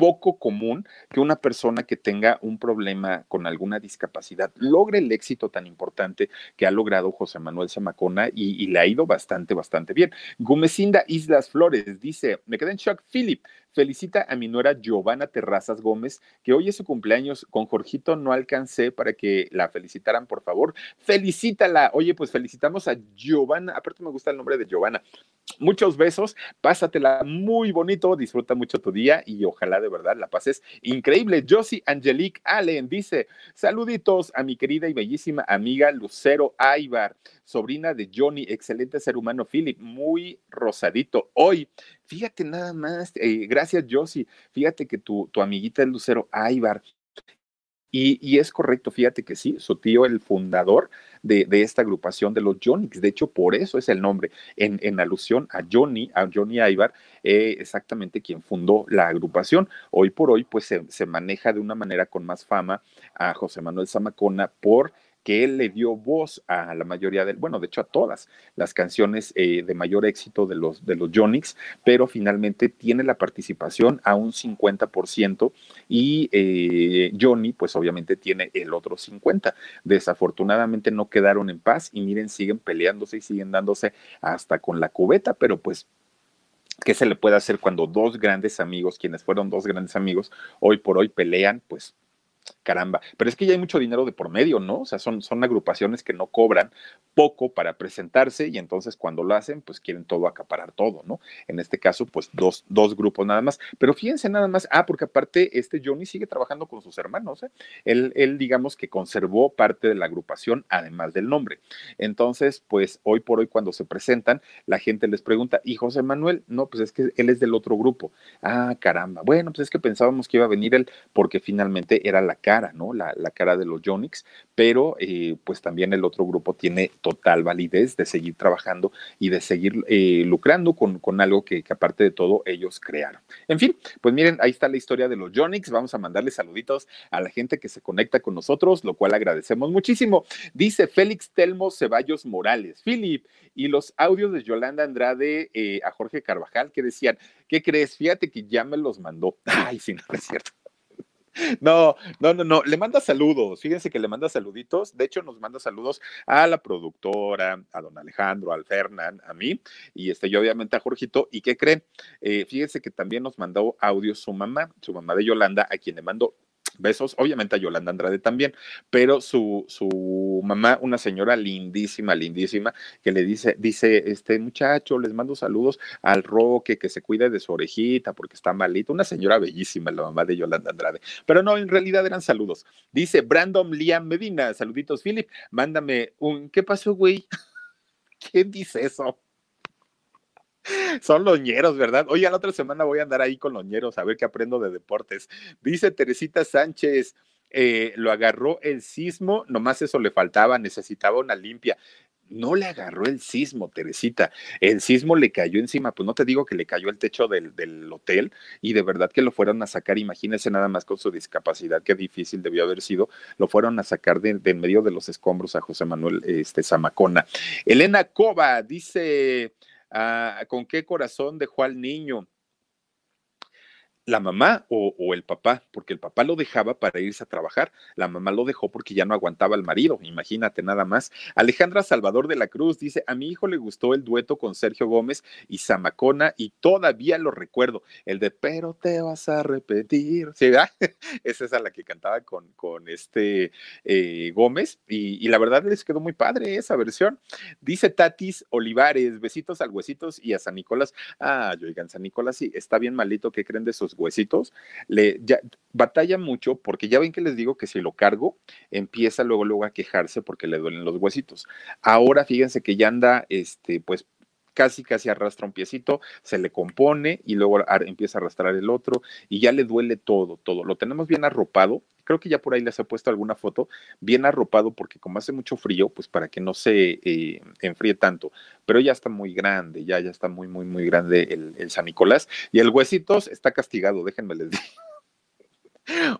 poco 0.00 0.38
común 0.38 0.88
que 1.10 1.20
una 1.20 1.36
persona 1.36 1.82
que 1.82 1.94
tenga 1.94 2.38
un 2.40 2.58
problema 2.58 3.24
con 3.28 3.46
alguna 3.46 3.78
discapacidad 3.78 4.50
logre 4.56 4.96
el 4.96 5.12
éxito 5.12 5.50
tan 5.50 5.66
importante 5.66 6.30
que 6.56 6.66
ha 6.66 6.70
logrado 6.70 7.12
José 7.12 7.38
Manuel 7.38 7.68
Zamacona 7.68 8.30
y, 8.34 8.66
le 8.68 8.78
ha 8.78 8.86
ido 8.86 9.04
bastante, 9.04 9.52
bastante 9.52 9.92
bien. 9.92 10.10
Gumecinda 10.38 11.04
Islas 11.06 11.50
Flores 11.50 12.00
dice, 12.00 12.40
me 12.46 12.56
quedé 12.56 12.70
en 12.70 12.78
shock, 12.78 13.02
Philip, 13.12 13.44
felicita 13.72 14.24
a 14.26 14.36
mi 14.36 14.48
nuera 14.48 14.80
Giovanna 14.80 15.26
Terrazas 15.26 15.82
Gómez, 15.82 16.22
que 16.42 16.54
hoy 16.54 16.68
es 16.68 16.76
su 16.76 16.84
cumpleaños. 16.84 17.46
Con 17.50 17.66
Jorgito 17.66 18.16
no 18.16 18.32
alcancé 18.32 18.92
para 18.92 19.12
que 19.12 19.48
la 19.52 19.68
felicitaran, 19.68 20.26
por 20.26 20.42
favor. 20.42 20.74
Felicítala. 20.98 21.90
Oye, 21.92 22.14
pues 22.14 22.30
felicitamos 22.30 22.88
a 22.88 22.96
Giovanna. 23.14 23.74
Aparte 23.76 24.02
me 24.02 24.10
gusta 24.10 24.30
el 24.30 24.38
nombre 24.38 24.56
de 24.56 24.66
Giovanna. 24.66 25.02
Muchos 25.58 25.96
besos, 25.96 26.36
pásatela 26.60 27.22
muy 27.24 27.72
bonito, 27.72 28.16
disfruta 28.16 28.54
mucho 28.54 28.78
tu 28.78 28.92
día 28.92 29.22
y 29.26 29.44
ojalá 29.44 29.80
de 29.80 29.89
verdad 29.90 30.16
la 30.16 30.28
pases 30.28 30.62
increíble. 30.82 31.44
Josie 31.48 31.82
Angelique 31.86 32.40
Allen 32.44 32.88
dice, 32.88 33.28
saluditos 33.54 34.32
a 34.34 34.42
mi 34.42 34.56
querida 34.56 34.88
y 34.88 34.92
bellísima 34.92 35.44
amiga 35.46 35.90
Lucero 35.90 36.54
Aybar, 36.58 37.16
sobrina 37.44 37.94
de 37.94 38.10
Johnny, 38.14 38.46
excelente 38.48 39.00
ser 39.00 39.16
humano 39.16 39.44
Philip, 39.44 39.78
muy 39.78 40.40
rosadito 40.48 41.30
hoy. 41.34 41.68
Fíjate 42.04 42.44
nada 42.44 42.72
más, 42.72 43.12
eh, 43.16 43.46
gracias 43.46 43.84
Josie, 43.90 44.26
fíjate 44.52 44.86
que 44.86 44.98
tu, 44.98 45.28
tu 45.32 45.42
amiguita 45.42 45.82
es 45.82 45.88
Lucero 45.88 46.28
Aybar. 46.32 46.82
Y, 47.92 48.38
es 48.38 48.52
correcto, 48.52 48.90
fíjate 48.90 49.24
que 49.24 49.34
sí, 49.34 49.56
su 49.58 49.76
tío, 49.76 50.06
el 50.06 50.20
fundador 50.20 50.90
de, 51.22 51.46
esta 51.50 51.82
agrupación 51.82 52.34
de 52.34 52.40
los 52.40 52.56
Jonix, 52.62 53.00
de 53.00 53.08
hecho, 53.08 53.26
por 53.26 53.54
eso 53.54 53.78
es 53.78 53.88
el 53.88 54.00
nombre, 54.00 54.30
en, 54.56 55.00
alusión 55.00 55.48
a 55.50 55.62
Johnny, 55.70 56.10
a 56.14 56.28
Johnny 56.32 56.60
Ibar, 56.60 56.92
eh, 57.24 57.56
exactamente 57.58 58.20
quien 58.20 58.42
fundó 58.42 58.86
la 58.88 59.08
agrupación. 59.08 59.68
Hoy 59.90 60.10
por 60.10 60.30
hoy, 60.30 60.44
pues 60.44 60.64
se, 60.64 60.84
se 60.88 61.06
maneja 61.06 61.52
de 61.52 61.60
una 61.60 61.74
manera 61.74 62.06
con 62.06 62.24
más 62.24 62.44
fama 62.44 62.82
a 63.14 63.34
José 63.34 63.60
Manuel 63.60 63.88
Zamacona 63.88 64.48
por 64.60 64.92
que 65.22 65.44
él 65.44 65.58
le 65.58 65.68
dio 65.68 65.96
voz 65.96 66.42
a 66.46 66.74
la 66.74 66.84
mayoría 66.84 67.24
de, 67.24 67.34
bueno, 67.34 67.60
de 67.60 67.66
hecho 67.66 67.80
a 67.80 67.84
todas 67.84 68.28
las 68.56 68.74
canciones 68.74 69.32
eh, 69.36 69.62
de 69.62 69.74
mayor 69.74 70.06
éxito 70.06 70.46
de 70.46 70.54
los, 70.54 70.84
de 70.84 70.96
los 70.96 71.10
Jonix, 71.12 71.56
pero 71.84 72.06
finalmente 72.06 72.68
tiene 72.68 73.04
la 73.04 73.14
participación 73.14 74.00
a 74.04 74.14
un 74.14 74.32
50% 74.32 75.52
y 75.88 76.28
eh, 76.32 77.12
Johnny 77.20 77.52
pues 77.52 77.76
obviamente 77.76 78.16
tiene 78.16 78.50
el 78.54 78.72
otro 78.72 78.96
50%. 78.96 79.54
Desafortunadamente 79.84 80.90
no 80.90 81.08
quedaron 81.08 81.50
en 81.50 81.58
paz 81.58 81.90
y 81.92 82.00
miren, 82.00 82.28
siguen 82.28 82.58
peleándose 82.58 83.18
y 83.18 83.20
siguen 83.20 83.50
dándose 83.50 83.92
hasta 84.20 84.58
con 84.58 84.80
la 84.80 84.88
cubeta, 84.88 85.34
pero 85.34 85.58
pues 85.58 85.86
¿Qué 86.84 86.94
se 86.94 87.04
le 87.04 87.14
puede 87.14 87.36
hacer 87.36 87.58
cuando 87.58 87.86
dos 87.86 88.18
grandes 88.18 88.58
amigos, 88.58 88.98
quienes 88.98 89.22
fueron 89.22 89.50
dos 89.50 89.66
grandes 89.66 89.96
amigos, 89.96 90.32
hoy 90.60 90.78
por 90.78 90.96
hoy 90.96 91.08
pelean? 91.08 91.60
Pues 91.68 91.94
caramba, 92.62 93.00
pero 93.16 93.28
es 93.28 93.36
que 93.36 93.46
ya 93.46 93.52
hay 93.52 93.58
mucho 93.58 93.78
dinero 93.78 94.04
de 94.04 94.12
por 94.12 94.28
medio, 94.28 94.60
¿no? 94.60 94.80
O 94.80 94.86
sea, 94.86 94.98
son, 94.98 95.22
son 95.22 95.42
agrupaciones 95.44 96.02
que 96.02 96.12
no 96.12 96.26
cobran 96.26 96.72
poco 97.14 97.52
para 97.52 97.76
presentarse 97.76 98.48
y 98.48 98.58
entonces 98.58 98.96
cuando 98.96 99.22
lo 99.22 99.34
hacen, 99.34 99.62
pues 99.62 99.80
quieren 99.80 100.04
todo 100.04 100.26
acaparar 100.26 100.72
todo, 100.72 101.02
¿no? 101.06 101.20
En 101.48 101.58
este 101.58 101.78
caso, 101.78 102.06
pues 102.06 102.30
dos, 102.32 102.64
dos 102.68 102.96
grupos 102.96 103.26
nada 103.26 103.42
más. 103.42 103.58
Pero 103.78 103.94
fíjense 103.94 104.28
nada 104.28 104.48
más, 104.48 104.68
ah, 104.70 104.86
porque 104.86 105.04
aparte 105.04 105.58
este 105.58 105.80
Johnny 105.84 106.06
sigue 106.06 106.26
trabajando 106.26 106.66
con 106.66 106.82
sus 106.82 106.98
hermanos, 106.98 107.42
¿eh? 107.42 107.50
Él, 107.84 108.12
él 108.16 108.38
digamos 108.38 108.76
que 108.76 108.88
conservó 108.88 109.52
parte 109.54 109.88
de 109.88 109.94
la 109.94 110.06
agrupación 110.06 110.64
además 110.68 111.12
del 111.12 111.28
nombre. 111.28 111.60
Entonces, 111.98 112.62
pues 112.66 113.00
hoy 113.02 113.20
por 113.20 113.40
hoy 113.40 113.46
cuando 113.46 113.72
se 113.72 113.84
presentan, 113.84 114.42
la 114.66 114.78
gente 114.78 115.08
les 115.08 115.22
pregunta, 115.22 115.60
¿y 115.64 115.76
José 115.76 116.02
Manuel? 116.02 116.44
No, 116.46 116.66
pues 116.66 116.82
es 116.82 116.92
que 116.92 117.10
él 117.16 117.30
es 117.30 117.40
del 117.40 117.54
otro 117.54 117.76
grupo. 117.76 118.12
Ah, 118.42 118.76
caramba. 118.78 119.22
Bueno, 119.24 119.52
pues 119.52 119.66
es 119.66 119.70
que 119.70 119.78
pensábamos 119.78 120.28
que 120.28 120.36
iba 120.38 120.46
a 120.46 120.48
venir 120.48 120.74
él 120.74 120.90
porque 121.12 121.40
finalmente 121.40 122.08
era 122.08 122.20
la 122.20 122.36
cara, 122.40 122.72
¿no? 122.74 122.92
La, 122.92 123.14
cara 123.34 123.56
de 123.56 123.64
los 123.64 123.80
Jonix, 123.84 124.24
pero 124.54 124.96
eh, 124.98 125.36
pues 125.44 125.62
también 125.62 125.92
el 125.92 126.04
otro 126.04 126.26
grupo 126.26 126.54
tiene 126.54 126.90
total 127.00 127.42
validez 127.42 127.96
de 127.96 128.04
seguir 128.04 128.34
trabajando 128.34 128.92
y 129.18 129.30
de 129.30 129.40
seguir 129.40 129.84
eh, 129.86 130.24
lucrando 130.26 130.74
con, 130.74 130.98
con 130.98 131.20
algo 131.20 131.44
que, 131.44 131.64
aparte 131.70 132.04
de 132.04 132.10
todo 132.10 132.42
ellos 132.44 132.80
crearon. 132.80 133.22
En 133.48 133.58
fin, 133.58 133.76
pues 134.00 134.14
miren, 134.14 134.38
ahí 134.40 134.50
está 134.50 134.68
la 134.68 134.76
historia 134.76 135.08
de 135.08 135.16
los 135.16 135.30
Jonix. 135.34 135.70
Vamos 135.70 135.94
a 135.94 135.98
mandarle 135.98 136.30
saluditos 136.30 136.88
a 137.10 137.20
la 137.20 137.30
gente 137.30 137.58
que 137.58 137.68
se 137.68 137.80
conecta 137.80 138.20
con 138.20 138.34
nosotros, 138.34 138.84
lo 138.84 138.94
cual 138.94 139.14
agradecemos 139.14 139.70
muchísimo. 139.70 140.24
Dice 140.52 140.86
Félix 140.86 141.30
Telmo 141.30 141.70
Ceballos 141.70 142.26
Morales, 142.26 142.82
Philip, 142.82 143.26
y 143.54 143.68
los 143.68 143.94
audios 143.96 144.32
de 144.32 144.42
Yolanda 144.42 144.84
Andrade 144.84 145.50
eh, 145.54 145.80
a 145.84 145.90
Jorge 145.90 146.22
Carvajal 146.22 146.72
que 146.72 146.82
decían, 146.82 147.18
¿qué 147.48 147.62
crees? 147.62 147.96
Fíjate 147.96 148.30
que 148.30 148.44
ya 148.44 148.64
me 148.64 148.76
los 148.76 148.98
mandó. 148.98 149.38
Ay, 149.44 149.78
sí, 149.78 149.94
no 149.94 150.02
es 150.12 150.24
cierto. 150.24 150.52
No, 151.60 151.96
no, 152.18 152.34
no, 152.34 152.44
no, 152.44 152.62
le 152.64 152.76
manda 152.76 153.00
saludos, 153.00 153.60
fíjense 153.60 153.90
que 153.90 153.98
le 153.98 154.08
manda 154.08 154.28
saluditos, 154.28 154.96
de 154.96 155.04
hecho 155.04 155.22
nos 155.22 155.38
manda 155.40 155.58
saludos 155.60 156.00
a 156.26 156.46
la 156.46 156.58
productora, 156.62 157.62
a 157.72 157.80
don 157.80 157.96
Alejandro, 157.98 158.52
al 158.52 158.64
Fernán, 158.64 159.20
a 159.26 159.32
mí, 159.34 159.60
y 159.94 160.10
este, 160.10 160.28
yo 160.28 160.40
obviamente 160.40 160.76
a 160.76 160.80
Jorgito, 160.80 161.28
¿y 161.30 161.40
qué 161.40 161.56
creen? 161.56 161.84
Eh, 162.20 162.46
fíjense 162.46 162.80
que 162.80 162.90
también 162.90 163.22
nos 163.22 163.38
mandó 163.38 163.76
audio 163.80 164.14
su 164.14 164.32
mamá, 164.32 164.70
su 164.80 164.92
mamá 164.92 165.14
de 165.14 165.24
Yolanda, 165.24 165.66
a 165.70 165.78
quien 165.78 165.96
le 165.96 166.02
mando 166.02 166.34
besos, 166.78 167.14
obviamente 167.18 167.56
a 167.56 167.58
Yolanda 167.58 167.90
Andrade 167.90 168.18
también, 168.18 168.54
pero 168.90 169.20
su, 169.20 169.64
su 169.68 170.40
mamá, 170.44 170.78
una 170.82 170.98
señora 170.98 171.36
lindísima, 171.36 172.14
lindísima, 172.14 172.74
que 173.02 173.12
le 173.12 173.24
dice, 173.24 173.56
dice, 173.58 174.10
este 174.10 174.38
muchacho, 174.38 174.98
les 174.98 175.12
mando 175.12 175.34
saludos 175.34 175.78
al 176.02 176.22
Roque, 176.22 176.78
que 176.78 176.88
se 176.88 177.02
cuide 177.02 177.30
de 177.30 177.40
su 177.40 177.52
orejita 177.52 178.12
porque 178.12 178.34
está 178.34 178.52
malito, 178.52 178.92
una 178.92 179.04
señora 179.04 179.38
bellísima, 179.38 179.90
la 179.90 180.02
mamá 180.02 180.24
de 180.24 180.36
Yolanda 180.36 180.70
Andrade, 180.70 181.00
pero 181.26 181.42
no, 181.42 181.56
en 181.56 181.68
realidad 181.68 182.06
eran 182.06 182.22
saludos. 182.22 182.66
Dice 182.92 183.20
Brandon 183.22 183.70
Liam 183.70 184.06
Medina, 184.06 184.52
saluditos, 184.54 185.02
Philip, 185.02 185.28
mándame 185.50 186.14
un, 186.18 186.50
¿qué 186.50 186.62
pasó, 186.62 186.94
güey? 186.94 187.26
¿Quién 188.20 188.50
dice 188.50 188.84
eso? 188.84 189.18
Son 191.02 191.24
loñeros, 191.24 191.76
¿verdad? 191.76 192.06
Oye, 192.08 192.28
la 192.28 192.36
otra 192.36 192.52
semana 192.52 192.84
voy 192.84 192.98
a 192.98 193.02
andar 193.02 193.22
ahí 193.22 193.36
con 193.36 193.52
loñeros 193.52 193.98
a 193.98 194.04
ver 194.04 194.16
qué 194.16 194.24
aprendo 194.24 194.58
de 194.58 194.70
deportes. 194.70 195.28
Dice 195.62 195.90
Teresita 195.90 196.44
Sánchez, 196.44 197.14
eh, 197.50 197.92
lo 197.96 198.12
agarró 198.12 198.60
el 198.62 198.80
sismo, 198.82 199.44
nomás 199.48 199.82
eso 199.82 199.98
le 199.98 200.10
faltaba, 200.10 200.58
necesitaba 200.58 201.18
una 201.18 201.34
limpia. 201.34 201.76
No 202.28 202.54
le 202.54 202.66
agarró 202.66 203.06
el 203.06 203.18
sismo, 203.18 203.70
Teresita. 203.74 204.30
El 204.60 204.80
sismo 204.80 205.16
le 205.16 205.32
cayó 205.32 205.58
encima. 205.58 205.90
Pues 205.90 206.06
no 206.06 206.14
te 206.14 206.24
digo 206.24 206.46
que 206.46 206.54
le 206.54 206.64
cayó 206.64 206.88
el 206.88 206.96
techo 206.96 207.26
del, 207.26 207.56
del 207.56 207.92
hotel 207.92 208.32
y 208.60 208.72
de 208.72 208.82
verdad 208.82 209.10
que 209.10 209.20
lo 209.20 209.32
fueron 209.32 209.60
a 209.64 209.66
sacar. 209.66 209.98
Imagínese 209.98 210.48
nada 210.48 210.68
más 210.68 210.84
con 210.84 210.96
su 210.96 211.10
discapacidad, 211.10 211.82
qué 211.82 211.96
difícil 211.96 212.40
debió 212.40 212.62
haber 212.62 212.82
sido. 212.82 213.08
Lo 213.36 213.48
fueron 213.48 213.80
a 213.80 213.82
sacar 213.82 214.20
de, 214.20 214.34
de 214.34 214.54
medio 214.54 214.80
de 214.80 214.92
los 214.92 215.08
escombros 215.08 215.56
a 215.56 215.60
José 215.60 215.84
Manuel 215.84 216.22
este, 216.24 216.62
Zamacona. 216.62 217.26
Elena 217.64 218.04
Cova 218.04 218.62
dice. 218.62 219.52
Ah, 219.90 220.44
¿Con 220.48 220.66
qué 220.66 220.84
corazón 220.84 221.38
dejó 221.38 221.64
al 221.64 221.80
niño? 221.80 222.28
La 224.10 224.20
mamá 224.20 224.66
o, 224.68 225.14
el 225.14 225.22
papá, 225.22 225.62
porque 225.72 225.92
el 225.92 225.98
papá 225.98 226.24
lo 226.24 226.36
dejaba 226.36 226.78
para 226.78 227.00
irse 227.00 227.24
a 227.24 227.26
trabajar, 227.26 227.72
la 227.96 228.08
mamá 228.08 228.30
lo 228.32 228.44
dejó 228.44 228.70
porque 228.70 228.94
ya 228.94 229.04
no 229.04 229.14
aguantaba 229.14 229.56
al 229.56 229.62
marido, 229.62 229.98
imagínate 230.02 230.62
nada 230.62 230.84
más. 230.84 231.10
Alejandra 231.34 231.82
Salvador 231.82 232.28
de 232.28 232.36
la 232.36 232.48
Cruz 232.48 232.78
dice, 232.78 233.02
a 233.06 233.14
mi 233.14 233.28
hijo 233.28 233.46
le 233.46 233.56
gustó 233.56 233.94
el 233.94 234.04
dueto 234.04 234.36
con 234.36 234.54
Sergio 234.54 234.86
Gómez 234.86 235.24
y 235.48 235.58
Zamacona 235.58 236.34
y 236.36 236.52
todavía 236.60 237.18
lo 237.18 237.30
recuerdo, 237.30 237.82
el 238.04 238.18
de 238.18 238.30
pero 238.30 238.74
te 238.74 239.00
vas 239.00 239.28
a 239.28 239.42
repetir, 239.42 240.30
¿sí, 240.34 240.50
verdad? 240.50 240.70
Esa 241.24 241.44
es 241.44 241.52
a 241.52 241.60
la 241.60 241.70
que 241.70 241.84
cantaba 241.84 242.20
con, 242.22 242.48
con 242.52 242.88
este 242.88 243.52
eh, 243.84 244.32
Gómez 244.34 244.80
y, 244.88 245.28
la 245.30 245.38
verdad 245.38 245.62
les 245.64 245.84
quedó 245.84 246.00
muy 246.00 246.12
padre 246.12 246.56
esa 246.56 246.74
versión. 246.74 247.20
Dice 247.60 247.88
Tatis 247.88 248.44
Olivares, 248.50 249.20
besitos 249.20 249.60
al 249.60 249.70
huesitos 249.70 250.20
y 250.20 250.32
a 250.32 250.40
San 250.40 250.56
Nicolás. 250.56 250.92
Ah, 251.20 251.54
yo 251.58 251.68
oigan, 251.68 251.88
San 251.88 252.02
Nicolás 252.02 252.36
sí, 252.36 252.50
está 252.52 252.78
bien 252.78 252.94
malito, 252.94 253.30
¿qué 253.30 253.44
creen 253.44 253.64
de 253.64 253.72
sus 253.72 253.94
huesitos, 254.00 254.52
le 254.88 255.20
batalla 255.72 256.18
mucho 256.18 256.56
porque 256.56 256.88
ya 256.88 256.98
ven 256.98 257.12
que 257.12 257.20
les 257.20 257.36
digo 257.36 257.56
que 257.56 257.66
si 257.66 257.80
lo 257.80 257.92
cargo, 257.92 258.36
empieza 258.70 259.22
luego, 259.22 259.44
luego 259.44 259.64
a 259.64 259.72
quejarse 259.72 260.22
porque 260.22 260.46
le 260.46 260.58
duelen 260.58 260.84
los 260.84 260.96
huesitos. 260.96 261.46
Ahora 261.82 262.24
fíjense 262.24 262.62
que 262.62 262.76
ya 262.76 262.88
anda, 262.88 263.26
este, 263.28 263.80
pues 263.80 264.06
casi, 264.54 264.82
casi 264.82 265.08
arrastra 265.08 265.46
un 265.46 265.52
piecito, 265.52 266.00
se 266.22 266.38
le 266.38 266.50
compone 266.50 267.20
y 267.24 267.34
luego 267.34 267.64
empieza 267.86 268.18
a 268.18 268.20
arrastrar 268.20 268.54
el 268.54 268.70
otro 268.70 269.02
y 269.28 269.40
ya 269.40 269.52
le 269.52 269.64
duele 269.64 269.96
todo, 269.96 270.38
todo. 270.42 270.64
Lo 270.64 270.76
tenemos 270.76 271.06
bien 271.06 271.24
arropado 271.24 271.82
creo 272.10 272.18
que 272.18 272.28
ya 272.28 272.42
por 272.42 272.54
ahí 272.54 272.60
les 272.60 272.76
he 272.76 272.82
puesto 272.82 273.08
alguna 273.08 273.36
foto, 273.36 273.68
bien 274.00 274.26
arropado 274.26 274.72
porque 274.72 274.98
como 274.98 275.20
hace 275.20 275.30
mucho 275.30 275.56
frío, 275.56 275.88
pues 275.90 276.08
para 276.08 276.26
que 276.26 276.40
no 276.40 276.54
se 276.54 276.98
eh, 277.04 277.40
enfríe 277.60 277.94
tanto, 277.94 278.32
pero 278.66 278.80
ya 278.80 278.90
está 278.90 279.08
muy 279.08 279.32
grande, 279.32 279.84
ya, 279.84 280.00
ya 280.00 280.10
está 280.10 280.26
muy, 280.28 280.48
muy, 280.48 280.64
muy 280.64 280.84
grande 280.86 281.28
el, 281.30 281.54
el 281.56 281.70
San 281.70 281.84
Nicolás 281.84 282.28
y 282.50 282.58
el 282.58 282.70
huesitos 282.70 283.28
está 283.28 283.52
castigado, 283.52 284.02
déjenme 284.02 284.34
les 284.34 284.50
digo. 284.50 284.62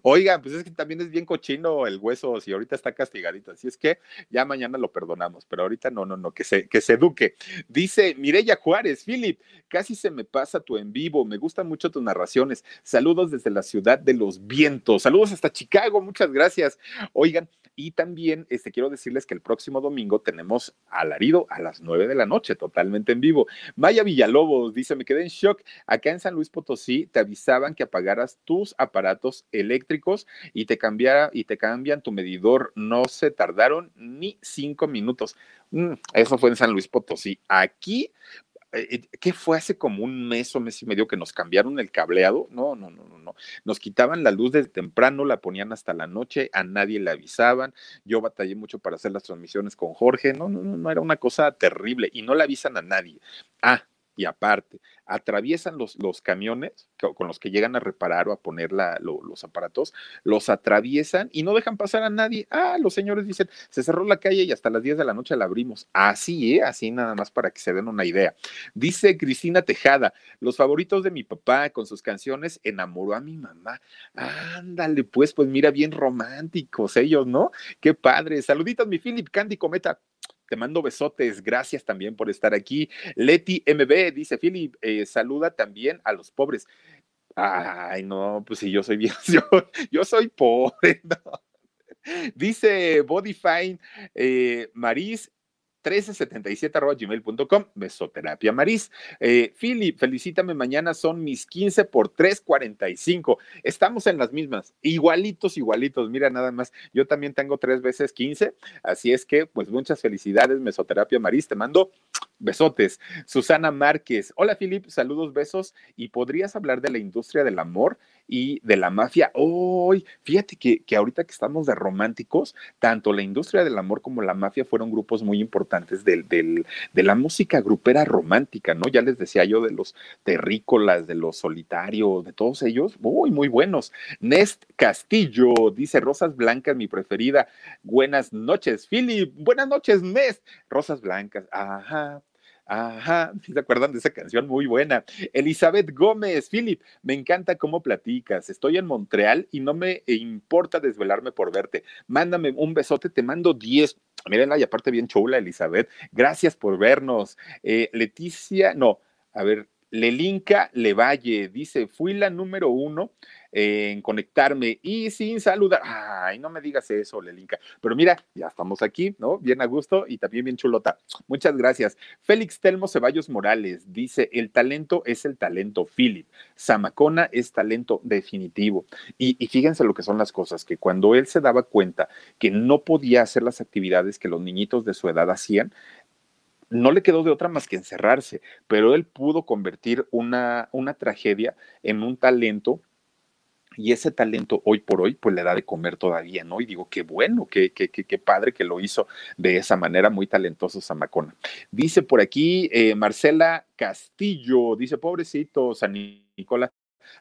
Oigan, 0.02 0.42
pues 0.42 0.54
es 0.54 0.64
que 0.64 0.70
también 0.70 1.00
es 1.00 1.10
bien 1.10 1.24
cochino 1.24 1.86
el 1.86 1.98
hueso, 1.98 2.40
si 2.40 2.52
ahorita 2.52 2.74
está 2.74 2.92
castigadito, 2.92 3.52
así 3.52 3.68
es 3.68 3.76
que 3.76 3.98
ya 4.30 4.44
mañana 4.44 4.78
lo 4.78 4.92
perdonamos, 4.92 5.44
pero 5.44 5.62
ahorita 5.62 5.90
no, 5.90 6.06
no, 6.06 6.16
no, 6.16 6.32
que 6.32 6.44
se, 6.44 6.68
que 6.68 6.80
se 6.80 6.94
eduque. 6.94 7.34
Dice 7.68 8.14
Mireya 8.16 8.56
Juárez, 8.56 9.04
Philip, 9.04 9.40
casi 9.68 9.94
se 9.94 10.10
me 10.10 10.24
pasa 10.24 10.60
tu 10.60 10.76
en 10.76 10.92
vivo, 10.92 11.24
me 11.24 11.36
gustan 11.36 11.68
mucho 11.68 11.90
tus 11.90 12.02
narraciones. 12.02 12.64
Saludos 12.82 13.30
desde 13.30 13.50
la 13.50 13.62
ciudad 13.62 13.98
de 13.98 14.14
los 14.14 14.46
vientos, 14.46 15.02
saludos 15.02 15.32
hasta 15.32 15.52
Chicago, 15.52 16.00
muchas 16.00 16.32
gracias. 16.32 16.78
Oigan, 17.12 17.48
y 17.76 17.92
también 17.92 18.46
este, 18.50 18.72
quiero 18.72 18.90
decirles 18.90 19.24
que 19.24 19.34
el 19.34 19.40
próximo 19.40 19.80
domingo 19.80 20.20
tenemos 20.20 20.74
alarido 20.88 21.46
a 21.48 21.60
las 21.60 21.80
nueve 21.80 22.08
de 22.08 22.14
la 22.14 22.26
noche, 22.26 22.54
totalmente 22.54 23.12
en 23.12 23.20
vivo. 23.20 23.46
Maya 23.74 24.02
Villalobos 24.02 24.74
dice: 24.74 24.94
Me 24.96 25.04
quedé 25.04 25.22
en 25.22 25.28
shock. 25.28 25.62
Acá 25.86 26.10
en 26.10 26.20
San 26.20 26.34
Luis 26.34 26.50
Potosí 26.50 27.06
te 27.06 27.20
avisaban 27.20 27.74
que 27.74 27.84
apagaras 27.84 28.38
tus 28.44 28.74
aparatos 28.76 29.46
eléctricos 29.60 30.26
y 30.52 30.66
te 30.66 30.78
cambiara 30.78 31.30
y 31.32 31.44
te 31.44 31.56
cambian 31.56 32.02
tu 32.02 32.12
medidor. 32.12 32.72
No 32.74 33.04
se 33.06 33.30
tardaron 33.30 33.92
ni 33.96 34.38
cinco 34.42 34.86
minutos. 34.86 35.36
Mm, 35.70 35.94
eso 36.14 36.38
fue 36.38 36.50
en 36.50 36.56
San 36.56 36.72
Luis 36.72 36.88
Potosí. 36.88 37.38
Aquí 37.48 38.12
eh, 38.72 38.86
eh, 38.90 39.08
¿qué 39.18 39.32
fue 39.32 39.58
hace 39.58 39.76
como 39.76 40.04
un 40.04 40.28
mes 40.28 40.54
o 40.54 40.60
mes 40.60 40.80
y 40.82 40.86
medio 40.86 41.08
que 41.08 41.16
nos 41.16 41.32
cambiaron 41.32 41.78
el 41.80 41.90
cableado? 41.90 42.46
No, 42.50 42.76
no, 42.76 42.90
no, 42.90 43.04
no, 43.04 43.18
no. 43.18 43.34
Nos 43.64 43.80
quitaban 43.80 44.22
la 44.22 44.30
luz 44.30 44.52
desde 44.52 44.68
temprano, 44.68 45.24
la 45.24 45.40
ponían 45.40 45.72
hasta 45.72 45.92
la 45.92 46.06
noche, 46.06 46.50
a 46.52 46.62
nadie 46.62 47.00
le 47.00 47.10
avisaban. 47.10 47.74
Yo 48.04 48.20
batallé 48.20 48.54
mucho 48.54 48.78
para 48.78 48.96
hacer 48.96 49.12
las 49.12 49.24
transmisiones 49.24 49.74
con 49.74 49.92
Jorge. 49.92 50.32
No, 50.34 50.48
no, 50.48 50.62
no, 50.62 50.76
no, 50.76 50.90
era 50.90 51.00
una 51.00 51.16
cosa 51.16 51.50
terrible 51.52 52.10
y 52.12 52.22
no 52.22 52.34
le 52.34 52.44
avisan 52.44 52.76
a 52.76 52.82
nadie. 52.82 53.18
Ah, 53.60 53.84
y 54.20 54.26
aparte, 54.26 54.82
atraviesan 55.06 55.78
los, 55.78 55.96
los 55.96 56.20
camiones 56.20 56.90
con 56.98 57.26
los 57.26 57.38
que 57.38 57.50
llegan 57.50 57.74
a 57.74 57.80
reparar 57.80 58.28
o 58.28 58.32
a 58.32 58.42
poner 58.42 58.70
los 58.70 59.44
aparatos, 59.44 59.94
los 60.24 60.50
atraviesan 60.50 61.30
y 61.32 61.42
no 61.42 61.54
dejan 61.54 61.78
pasar 61.78 62.02
a 62.02 62.10
nadie. 62.10 62.46
Ah, 62.50 62.76
los 62.78 62.92
señores 62.92 63.26
dicen, 63.26 63.48
se 63.70 63.82
cerró 63.82 64.04
la 64.04 64.18
calle 64.18 64.42
y 64.42 64.52
hasta 64.52 64.68
las 64.68 64.82
10 64.82 64.98
de 64.98 65.06
la 65.06 65.14
noche 65.14 65.36
la 65.36 65.46
abrimos. 65.46 65.88
Así, 65.94 66.56
¿eh? 66.56 66.62
Así 66.62 66.90
nada 66.90 67.14
más 67.14 67.30
para 67.30 67.50
que 67.50 67.62
se 67.62 67.72
den 67.72 67.88
una 67.88 68.04
idea. 68.04 68.34
Dice 68.74 69.16
Cristina 69.16 69.62
Tejada, 69.62 70.12
los 70.38 70.58
favoritos 70.58 71.02
de 71.02 71.10
mi 71.10 71.24
papá 71.24 71.70
con 71.70 71.86
sus 71.86 72.02
canciones 72.02 72.60
enamoró 72.62 73.14
a 73.14 73.20
mi 73.22 73.38
mamá. 73.38 73.80
Ándale, 74.14 75.04
pues, 75.04 75.32
pues 75.32 75.48
mira, 75.48 75.70
bien 75.70 75.92
románticos 75.92 76.98
ellos, 76.98 77.26
¿no? 77.26 77.52
Qué 77.80 77.94
padre. 77.94 78.42
Saluditos, 78.42 78.86
mi 78.86 78.98
Philip 78.98 79.30
Candy 79.30 79.56
Cometa. 79.56 79.98
Te 80.50 80.56
mando 80.56 80.82
besotes. 80.82 81.40
Gracias 81.40 81.84
también 81.84 82.16
por 82.16 82.28
estar 82.28 82.52
aquí. 82.54 82.90
Leti 83.14 83.62
MB 83.64 84.12
dice, 84.12 84.36
Philip, 84.36 84.74
eh, 84.80 85.06
saluda 85.06 85.52
también 85.52 86.00
a 86.02 86.12
los 86.12 86.32
pobres. 86.32 86.66
Ay, 87.36 88.02
no, 88.02 88.42
pues 88.44 88.58
si 88.58 88.72
yo 88.72 88.82
soy 88.82 88.96
bien, 88.96 89.12
yo, 89.92 90.02
soy 90.02 90.26
pobre. 90.26 91.02
Dice 92.34 93.02
Bodyfine 93.02 93.78
eh, 94.12 94.70
Maris 94.74 95.30
1377.gmail.com, 95.82 97.64
Mesoterapia 97.74 98.52
Maris. 98.52 98.90
Eh, 99.18 99.54
Philip, 99.58 99.98
felicítame, 99.98 100.54
mañana 100.54 100.94
son 100.94 101.22
mis 101.22 101.46
15 101.46 101.84
por 101.84 102.14
3.45. 102.14 103.38
Estamos 103.62 104.06
en 104.06 104.18
las 104.18 104.32
mismas, 104.32 104.74
igualitos, 104.82 105.56
igualitos. 105.56 106.10
Mira, 106.10 106.30
nada 106.30 106.52
más, 106.52 106.72
yo 106.92 107.06
también 107.06 107.34
tengo 107.34 107.58
tres 107.58 107.82
veces 107.82 108.12
15, 108.12 108.54
así 108.82 109.12
es 109.12 109.24
que, 109.24 109.46
pues 109.46 109.68
muchas 109.68 110.00
felicidades, 110.00 110.60
Mesoterapia 110.60 111.18
Maris. 111.18 111.48
Te 111.48 111.54
mando 111.54 111.90
besotes. 112.40 112.98
Susana 113.26 113.70
Márquez, 113.70 114.32
hola 114.36 114.56
Philip, 114.56 114.86
saludos, 114.88 115.32
besos. 115.32 115.74
¿Y 115.96 116.08
podrías 116.08 116.56
hablar 116.56 116.80
de 116.80 116.90
la 116.90 116.98
industria 116.98 117.44
del 117.44 117.58
amor? 117.58 117.98
Y 118.30 118.60
de 118.62 118.76
la 118.76 118.90
mafia. 118.90 119.30
Hoy, 119.34 120.06
fíjate 120.22 120.56
que, 120.56 120.82
que, 120.84 120.96
ahorita 120.96 121.24
que 121.24 121.32
estamos 121.32 121.66
de 121.66 121.74
románticos, 121.74 122.54
tanto 122.78 123.12
la 123.12 123.22
industria 123.22 123.64
del 123.64 123.76
amor 123.76 124.00
como 124.00 124.22
la 124.22 124.34
mafia 124.34 124.64
fueron 124.64 124.90
grupos 124.90 125.22
muy 125.22 125.40
importantes 125.40 126.04
del, 126.04 126.26
del, 126.28 126.64
de 126.92 127.02
la 127.02 127.16
música 127.16 127.60
grupera 127.60 128.04
romántica, 128.04 128.74
¿no? 128.74 128.88
Ya 128.90 129.02
les 129.02 129.18
decía 129.18 129.44
yo 129.44 129.60
de 129.60 129.72
los 129.72 129.96
terrícolas, 130.22 131.06
de 131.06 131.16
los 131.16 131.36
solitarios, 131.36 132.24
de 132.24 132.32
todos 132.32 132.62
ellos, 132.62 132.98
muy, 133.00 133.30
muy 133.30 133.48
buenos. 133.48 133.92
Nest 134.20 134.64
Castillo 134.76 135.52
dice 135.74 136.00
Rosas 136.00 136.36
Blancas, 136.36 136.76
mi 136.76 136.86
preferida. 136.86 137.48
Buenas 137.82 138.32
noches, 138.32 138.86
Philip. 138.86 139.34
Buenas 139.36 139.66
noches, 139.66 140.02
Nest. 140.02 140.46
Rosas 140.68 141.00
Blancas. 141.00 141.48
Ajá, 141.50 142.22
Ajá, 142.72 143.32
¿se 143.52 143.58
acuerdan 143.58 143.90
de 143.90 143.98
esa 143.98 144.10
canción? 144.10 144.46
Muy 144.46 144.66
buena. 144.66 145.04
Elizabeth 145.32 145.92
Gómez, 145.92 146.48
Philip, 146.48 146.80
me 147.02 147.14
encanta 147.14 147.56
cómo 147.56 147.82
platicas. 147.82 148.48
Estoy 148.48 148.78
en 148.78 148.86
Montreal 148.86 149.48
y 149.50 149.58
no 149.58 149.74
me 149.74 150.04
importa 150.06 150.78
desvelarme 150.78 151.32
por 151.32 151.52
verte. 151.52 151.82
Mándame 152.06 152.52
un 152.56 152.72
besote, 152.72 153.10
te 153.10 153.24
mando 153.24 153.54
10. 153.54 153.96
Mírenla, 154.30 154.56
y 154.56 154.62
aparte 154.62 154.92
bien 154.92 155.08
chula, 155.08 155.38
Elizabeth. 155.38 155.88
Gracias 156.12 156.54
por 156.54 156.78
vernos. 156.78 157.36
Eh, 157.64 157.90
Leticia, 157.92 158.72
no, 158.74 159.00
a 159.32 159.42
ver, 159.42 159.68
Lelinka 159.90 160.70
Levalle 160.72 161.48
dice, 161.48 161.88
fui 161.88 162.14
la 162.14 162.30
número 162.30 162.68
uno 162.68 163.10
en 163.52 164.02
conectarme 164.02 164.78
y 164.82 165.10
sin 165.10 165.40
saludar. 165.40 165.80
Ay, 165.84 166.38
no 166.38 166.50
me 166.50 166.60
digas 166.60 166.90
eso, 166.90 167.20
Lelinka. 167.20 167.58
Pero 167.80 167.96
mira, 167.96 168.24
ya 168.34 168.48
estamos 168.48 168.82
aquí, 168.82 169.14
¿no? 169.18 169.38
Bien 169.38 169.60
a 169.60 169.66
gusto 169.66 170.04
y 170.06 170.18
también 170.18 170.44
bien 170.44 170.56
chulota. 170.56 170.98
Muchas 171.26 171.56
gracias. 171.56 171.96
Félix 172.22 172.60
Telmo 172.60 172.88
Ceballos 172.88 173.28
Morales 173.28 173.92
dice: 173.92 174.28
el 174.32 174.50
talento 174.50 175.02
es 175.06 175.24
el 175.24 175.36
talento, 175.36 175.86
Philip. 175.86 176.26
Zamacona 176.58 177.28
es 177.32 177.52
talento 177.52 178.00
definitivo. 178.04 178.84
Y, 179.18 179.36
y 179.38 179.48
fíjense 179.48 179.84
lo 179.84 179.94
que 179.94 180.02
son 180.02 180.18
las 180.18 180.32
cosas, 180.32 180.64
que 180.64 180.76
cuando 180.76 181.14
él 181.14 181.26
se 181.26 181.40
daba 181.40 181.62
cuenta 181.62 182.08
que 182.38 182.50
no 182.50 182.82
podía 182.82 183.22
hacer 183.22 183.42
las 183.42 183.60
actividades 183.60 184.18
que 184.18 184.28
los 184.28 184.40
niñitos 184.40 184.84
de 184.84 184.94
su 184.94 185.08
edad 185.08 185.30
hacían, 185.30 185.72
no 186.70 186.92
le 186.92 187.02
quedó 187.02 187.24
de 187.24 187.30
otra 187.30 187.48
más 187.48 187.66
que 187.66 187.76
encerrarse, 187.76 188.40
pero 188.68 188.94
él 188.94 189.04
pudo 189.04 189.44
convertir 189.44 190.06
una, 190.12 190.68
una 190.70 190.94
tragedia 190.94 191.56
en 191.82 192.02
un 192.02 192.16
talento 192.16 192.80
y 193.80 193.92
ese 193.92 194.10
talento 194.10 194.60
hoy 194.64 194.80
por 194.80 195.00
hoy, 195.00 195.14
pues 195.14 195.34
le 195.34 195.42
da 195.42 195.54
de 195.54 195.64
comer 195.64 195.96
todavía, 195.96 196.44
¿no? 196.44 196.60
Y 196.60 196.66
digo, 196.66 196.88
qué 196.90 197.02
bueno, 197.02 197.46
qué, 197.46 197.72
qué, 197.72 197.88
qué, 197.88 198.18
padre 198.18 198.52
que 198.52 198.64
lo 198.64 198.78
hizo 198.80 199.08
de 199.38 199.56
esa 199.56 199.76
manera, 199.76 200.10
muy 200.10 200.26
talentoso 200.26 200.80
Zamacona. 200.80 201.34
Dice 201.70 202.02
por 202.02 202.20
aquí 202.20 202.68
eh, 202.72 202.94
Marcela 202.94 203.66
Castillo, 203.76 204.76
dice, 204.76 204.98
pobrecito 204.98 205.74
San 205.74 205.94
Nicolás, 206.36 206.70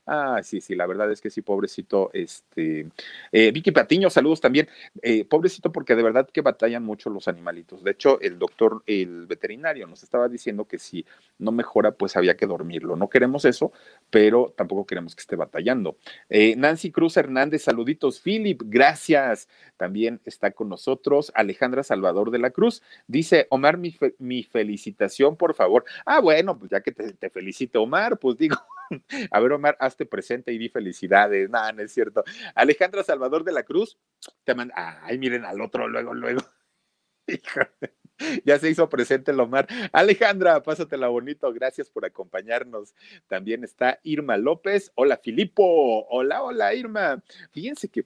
Ah, 0.06 0.42
sí, 0.44 0.62
sí, 0.62 0.76
la 0.76 0.86
verdad 0.88 1.12
es 1.12 1.22
que 1.22 1.30
sí, 1.30 1.42
pobrecito. 1.42 2.10
Este, 2.14 2.88
eh, 3.32 3.52
Vicky 3.52 3.72
Patiño, 3.72 4.10
saludos 4.10 4.42
también. 4.42 4.68
Eh, 5.02 5.26
pobrecito, 5.26 5.72
porque 5.72 5.96
de 5.96 6.04
verdad 6.04 6.28
que 6.32 6.42
batallan 6.42 6.84
mucho 6.84 7.10
los 7.10 7.28
animalitos. 7.28 7.84
De 7.84 7.92
hecho, 7.92 8.20
el 8.22 8.40
doctor, 8.40 8.84
el 8.86 9.28
veterinario, 9.28 9.88
nos 9.88 10.04
estaba 10.04 10.28
diciendo 10.28 10.66
que 10.66 10.80
si 10.80 11.06
no 11.38 11.52
mejora, 11.52 11.92
pues 11.92 12.16
había 12.16 12.36
que 12.36 12.46
dormirlo. 12.48 12.96
No 12.96 13.10
queremos 13.10 13.46
eso, 13.46 13.72
pero 14.10 14.54
tampoco 14.58 14.86
queremos 14.86 15.16
que 15.16 15.22
esté 15.22 15.36
batallando. 15.36 15.98
Eh, 16.30 16.56
Nancy 16.56 16.92
Cruz 16.92 17.18
Hernández, 17.18 17.64
saluditos. 17.64 18.20
Philip, 18.20 18.62
gracias. 18.66 19.48
También 19.78 20.22
está 20.26 20.52
con 20.52 20.70
nosotros 20.70 21.32
Alejandra 21.36 21.84
Salvador 21.84 22.32
de 22.32 22.40
la 22.40 22.52
Cruz. 22.52 22.82
Dice, 23.08 23.48
Omar, 23.50 23.78
mi, 23.78 23.96
mi 24.18 24.44
felicitación, 24.44 25.36
por 25.38 25.54
favor. 25.54 25.86
Ah, 26.06 26.20
bueno, 26.20 26.58
pues 26.58 26.72
ya 26.72 26.82
que 26.82 26.92
te, 26.92 27.14
te 27.14 27.30
felicite, 27.30 27.78
Omar, 27.78 28.18
pues 28.20 28.38
digo. 28.38 28.56
A 29.32 29.40
ver, 29.40 29.54
Omar, 29.54 29.69
hazte 29.80 30.06
presente 30.06 30.52
y 30.52 30.58
di 30.58 30.70
felicidades. 30.70 31.50
No, 31.50 31.72
no 31.72 31.82
es 31.82 31.94
cierto. 31.94 32.24
Alejandra 32.56 33.04
Salvador 33.04 33.44
de 33.44 33.52
la 33.52 33.64
Cruz 33.64 33.98
te 34.44 34.56
manda. 34.56 35.00
Ay, 35.04 35.18
miren 35.18 35.46
al 35.46 35.62
otro 35.62 35.88
luego, 35.88 36.14
luego. 36.14 36.42
Ya 38.44 38.60
se 38.60 38.70
hizo 38.70 38.90
presente 38.90 39.32
el 39.32 39.40
Omar. 39.40 39.68
Alejandra, 39.94 40.62
pásatela 40.62 41.08
bonito. 41.08 41.54
Gracias 41.54 41.90
por 41.90 42.06
acompañarnos. 42.06 42.94
También 43.28 43.64
está 43.64 44.00
Irma 44.04 44.36
López. 44.36 44.92
Hola, 44.96 45.18
Filipo. 45.18 46.06
Hola, 46.10 46.44
hola, 46.44 46.74
Irma. 46.74 47.24
Fíjense 47.52 47.88
que 47.88 48.06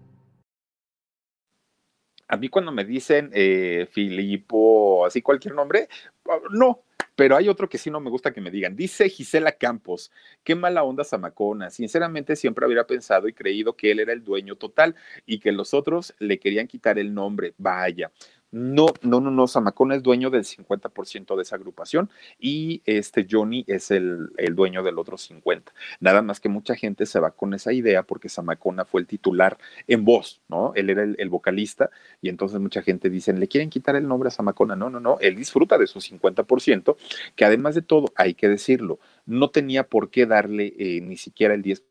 A 2.31 2.37
mí 2.37 2.47
cuando 2.47 2.71
me 2.71 2.85
dicen 2.85 3.29
eh, 3.33 3.89
Filipo, 3.91 5.05
así 5.05 5.21
cualquier 5.21 5.53
nombre, 5.53 5.89
ah, 6.29 6.39
no, 6.51 6.85
pero 7.13 7.35
hay 7.35 7.49
otro 7.49 7.67
que 7.67 7.77
sí 7.77 7.91
no 7.91 7.99
me 7.99 8.09
gusta 8.09 8.31
que 8.31 8.39
me 8.39 8.49
digan. 8.49 8.73
Dice 8.73 9.09
Gisela 9.09 9.51
Campos, 9.51 10.13
qué 10.41 10.55
mala 10.55 10.83
onda 10.83 11.03
Zamacona. 11.03 11.69
Sinceramente 11.69 12.37
siempre 12.37 12.65
hubiera 12.65 12.87
pensado 12.87 13.27
y 13.27 13.33
creído 13.33 13.75
que 13.75 13.91
él 13.91 13.99
era 13.99 14.13
el 14.13 14.23
dueño 14.23 14.55
total 14.55 14.95
y 15.25 15.39
que 15.39 15.51
los 15.51 15.73
otros 15.73 16.15
le 16.19 16.39
querían 16.39 16.67
quitar 16.67 16.97
el 16.97 17.13
nombre. 17.13 17.53
Vaya. 17.57 18.13
No, 18.51 18.87
no, 19.01 19.21
no, 19.21 19.31
no, 19.31 19.47
Zamacona 19.47 19.95
es 19.95 20.03
dueño 20.03 20.29
del 20.29 20.43
50% 20.43 21.37
de 21.37 21.41
esa 21.41 21.55
agrupación 21.55 22.09
y 22.37 22.81
este 22.85 23.25
Johnny 23.29 23.63
es 23.65 23.91
el, 23.91 24.29
el, 24.37 24.55
dueño 24.55 24.83
del 24.83 24.99
otro 24.99 25.15
50%. 25.15 25.71
Nada 26.01 26.21
más 26.21 26.41
que 26.41 26.49
mucha 26.49 26.75
gente 26.75 27.05
se 27.05 27.19
va 27.21 27.31
con 27.31 27.53
esa 27.53 27.71
idea 27.71 28.03
porque 28.03 28.27
Zamacona 28.27 28.83
fue 28.83 29.01
el 29.01 29.07
titular 29.07 29.57
en 29.87 30.03
voz, 30.03 30.41
¿no? 30.49 30.73
Él 30.75 30.89
era 30.89 31.03
el, 31.03 31.15
el 31.17 31.29
vocalista 31.29 31.91
y 32.21 32.27
entonces 32.27 32.59
mucha 32.59 32.81
gente 32.81 33.09
dice, 33.09 33.31
le 33.31 33.47
quieren 33.47 33.69
quitar 33.69 33.95
el 33.95 34.07
nombre 34.07 34.27
a 34.27 34.31
Zamacona. 34.31 34.75
No, 34.75 34.89
no, 34.89 34.99
no, 34.99 35.17
él 35.21 35.35
disfruta 35.35 35.77
de 35.77 35.87
su 35.87 35.99
50%, 35.99 36.97
que 37.35 37.45
además 37.45 37.75
de 37.75 37.81
todo, 37.83 38.11
hay 38.15 38.33
que 38.33 38.49
decirlo, 38.49 38.99
no 39.25 39.49
tenía 39.49 39.87
por 39.87 40.09
qué 40.09 40.25
darle 40.25 40.73
eh, 40.77 40.99
ni 41.01 41.15
siquiera 41.15 41.53
el 41.53 41.63
10% 41.63 41.90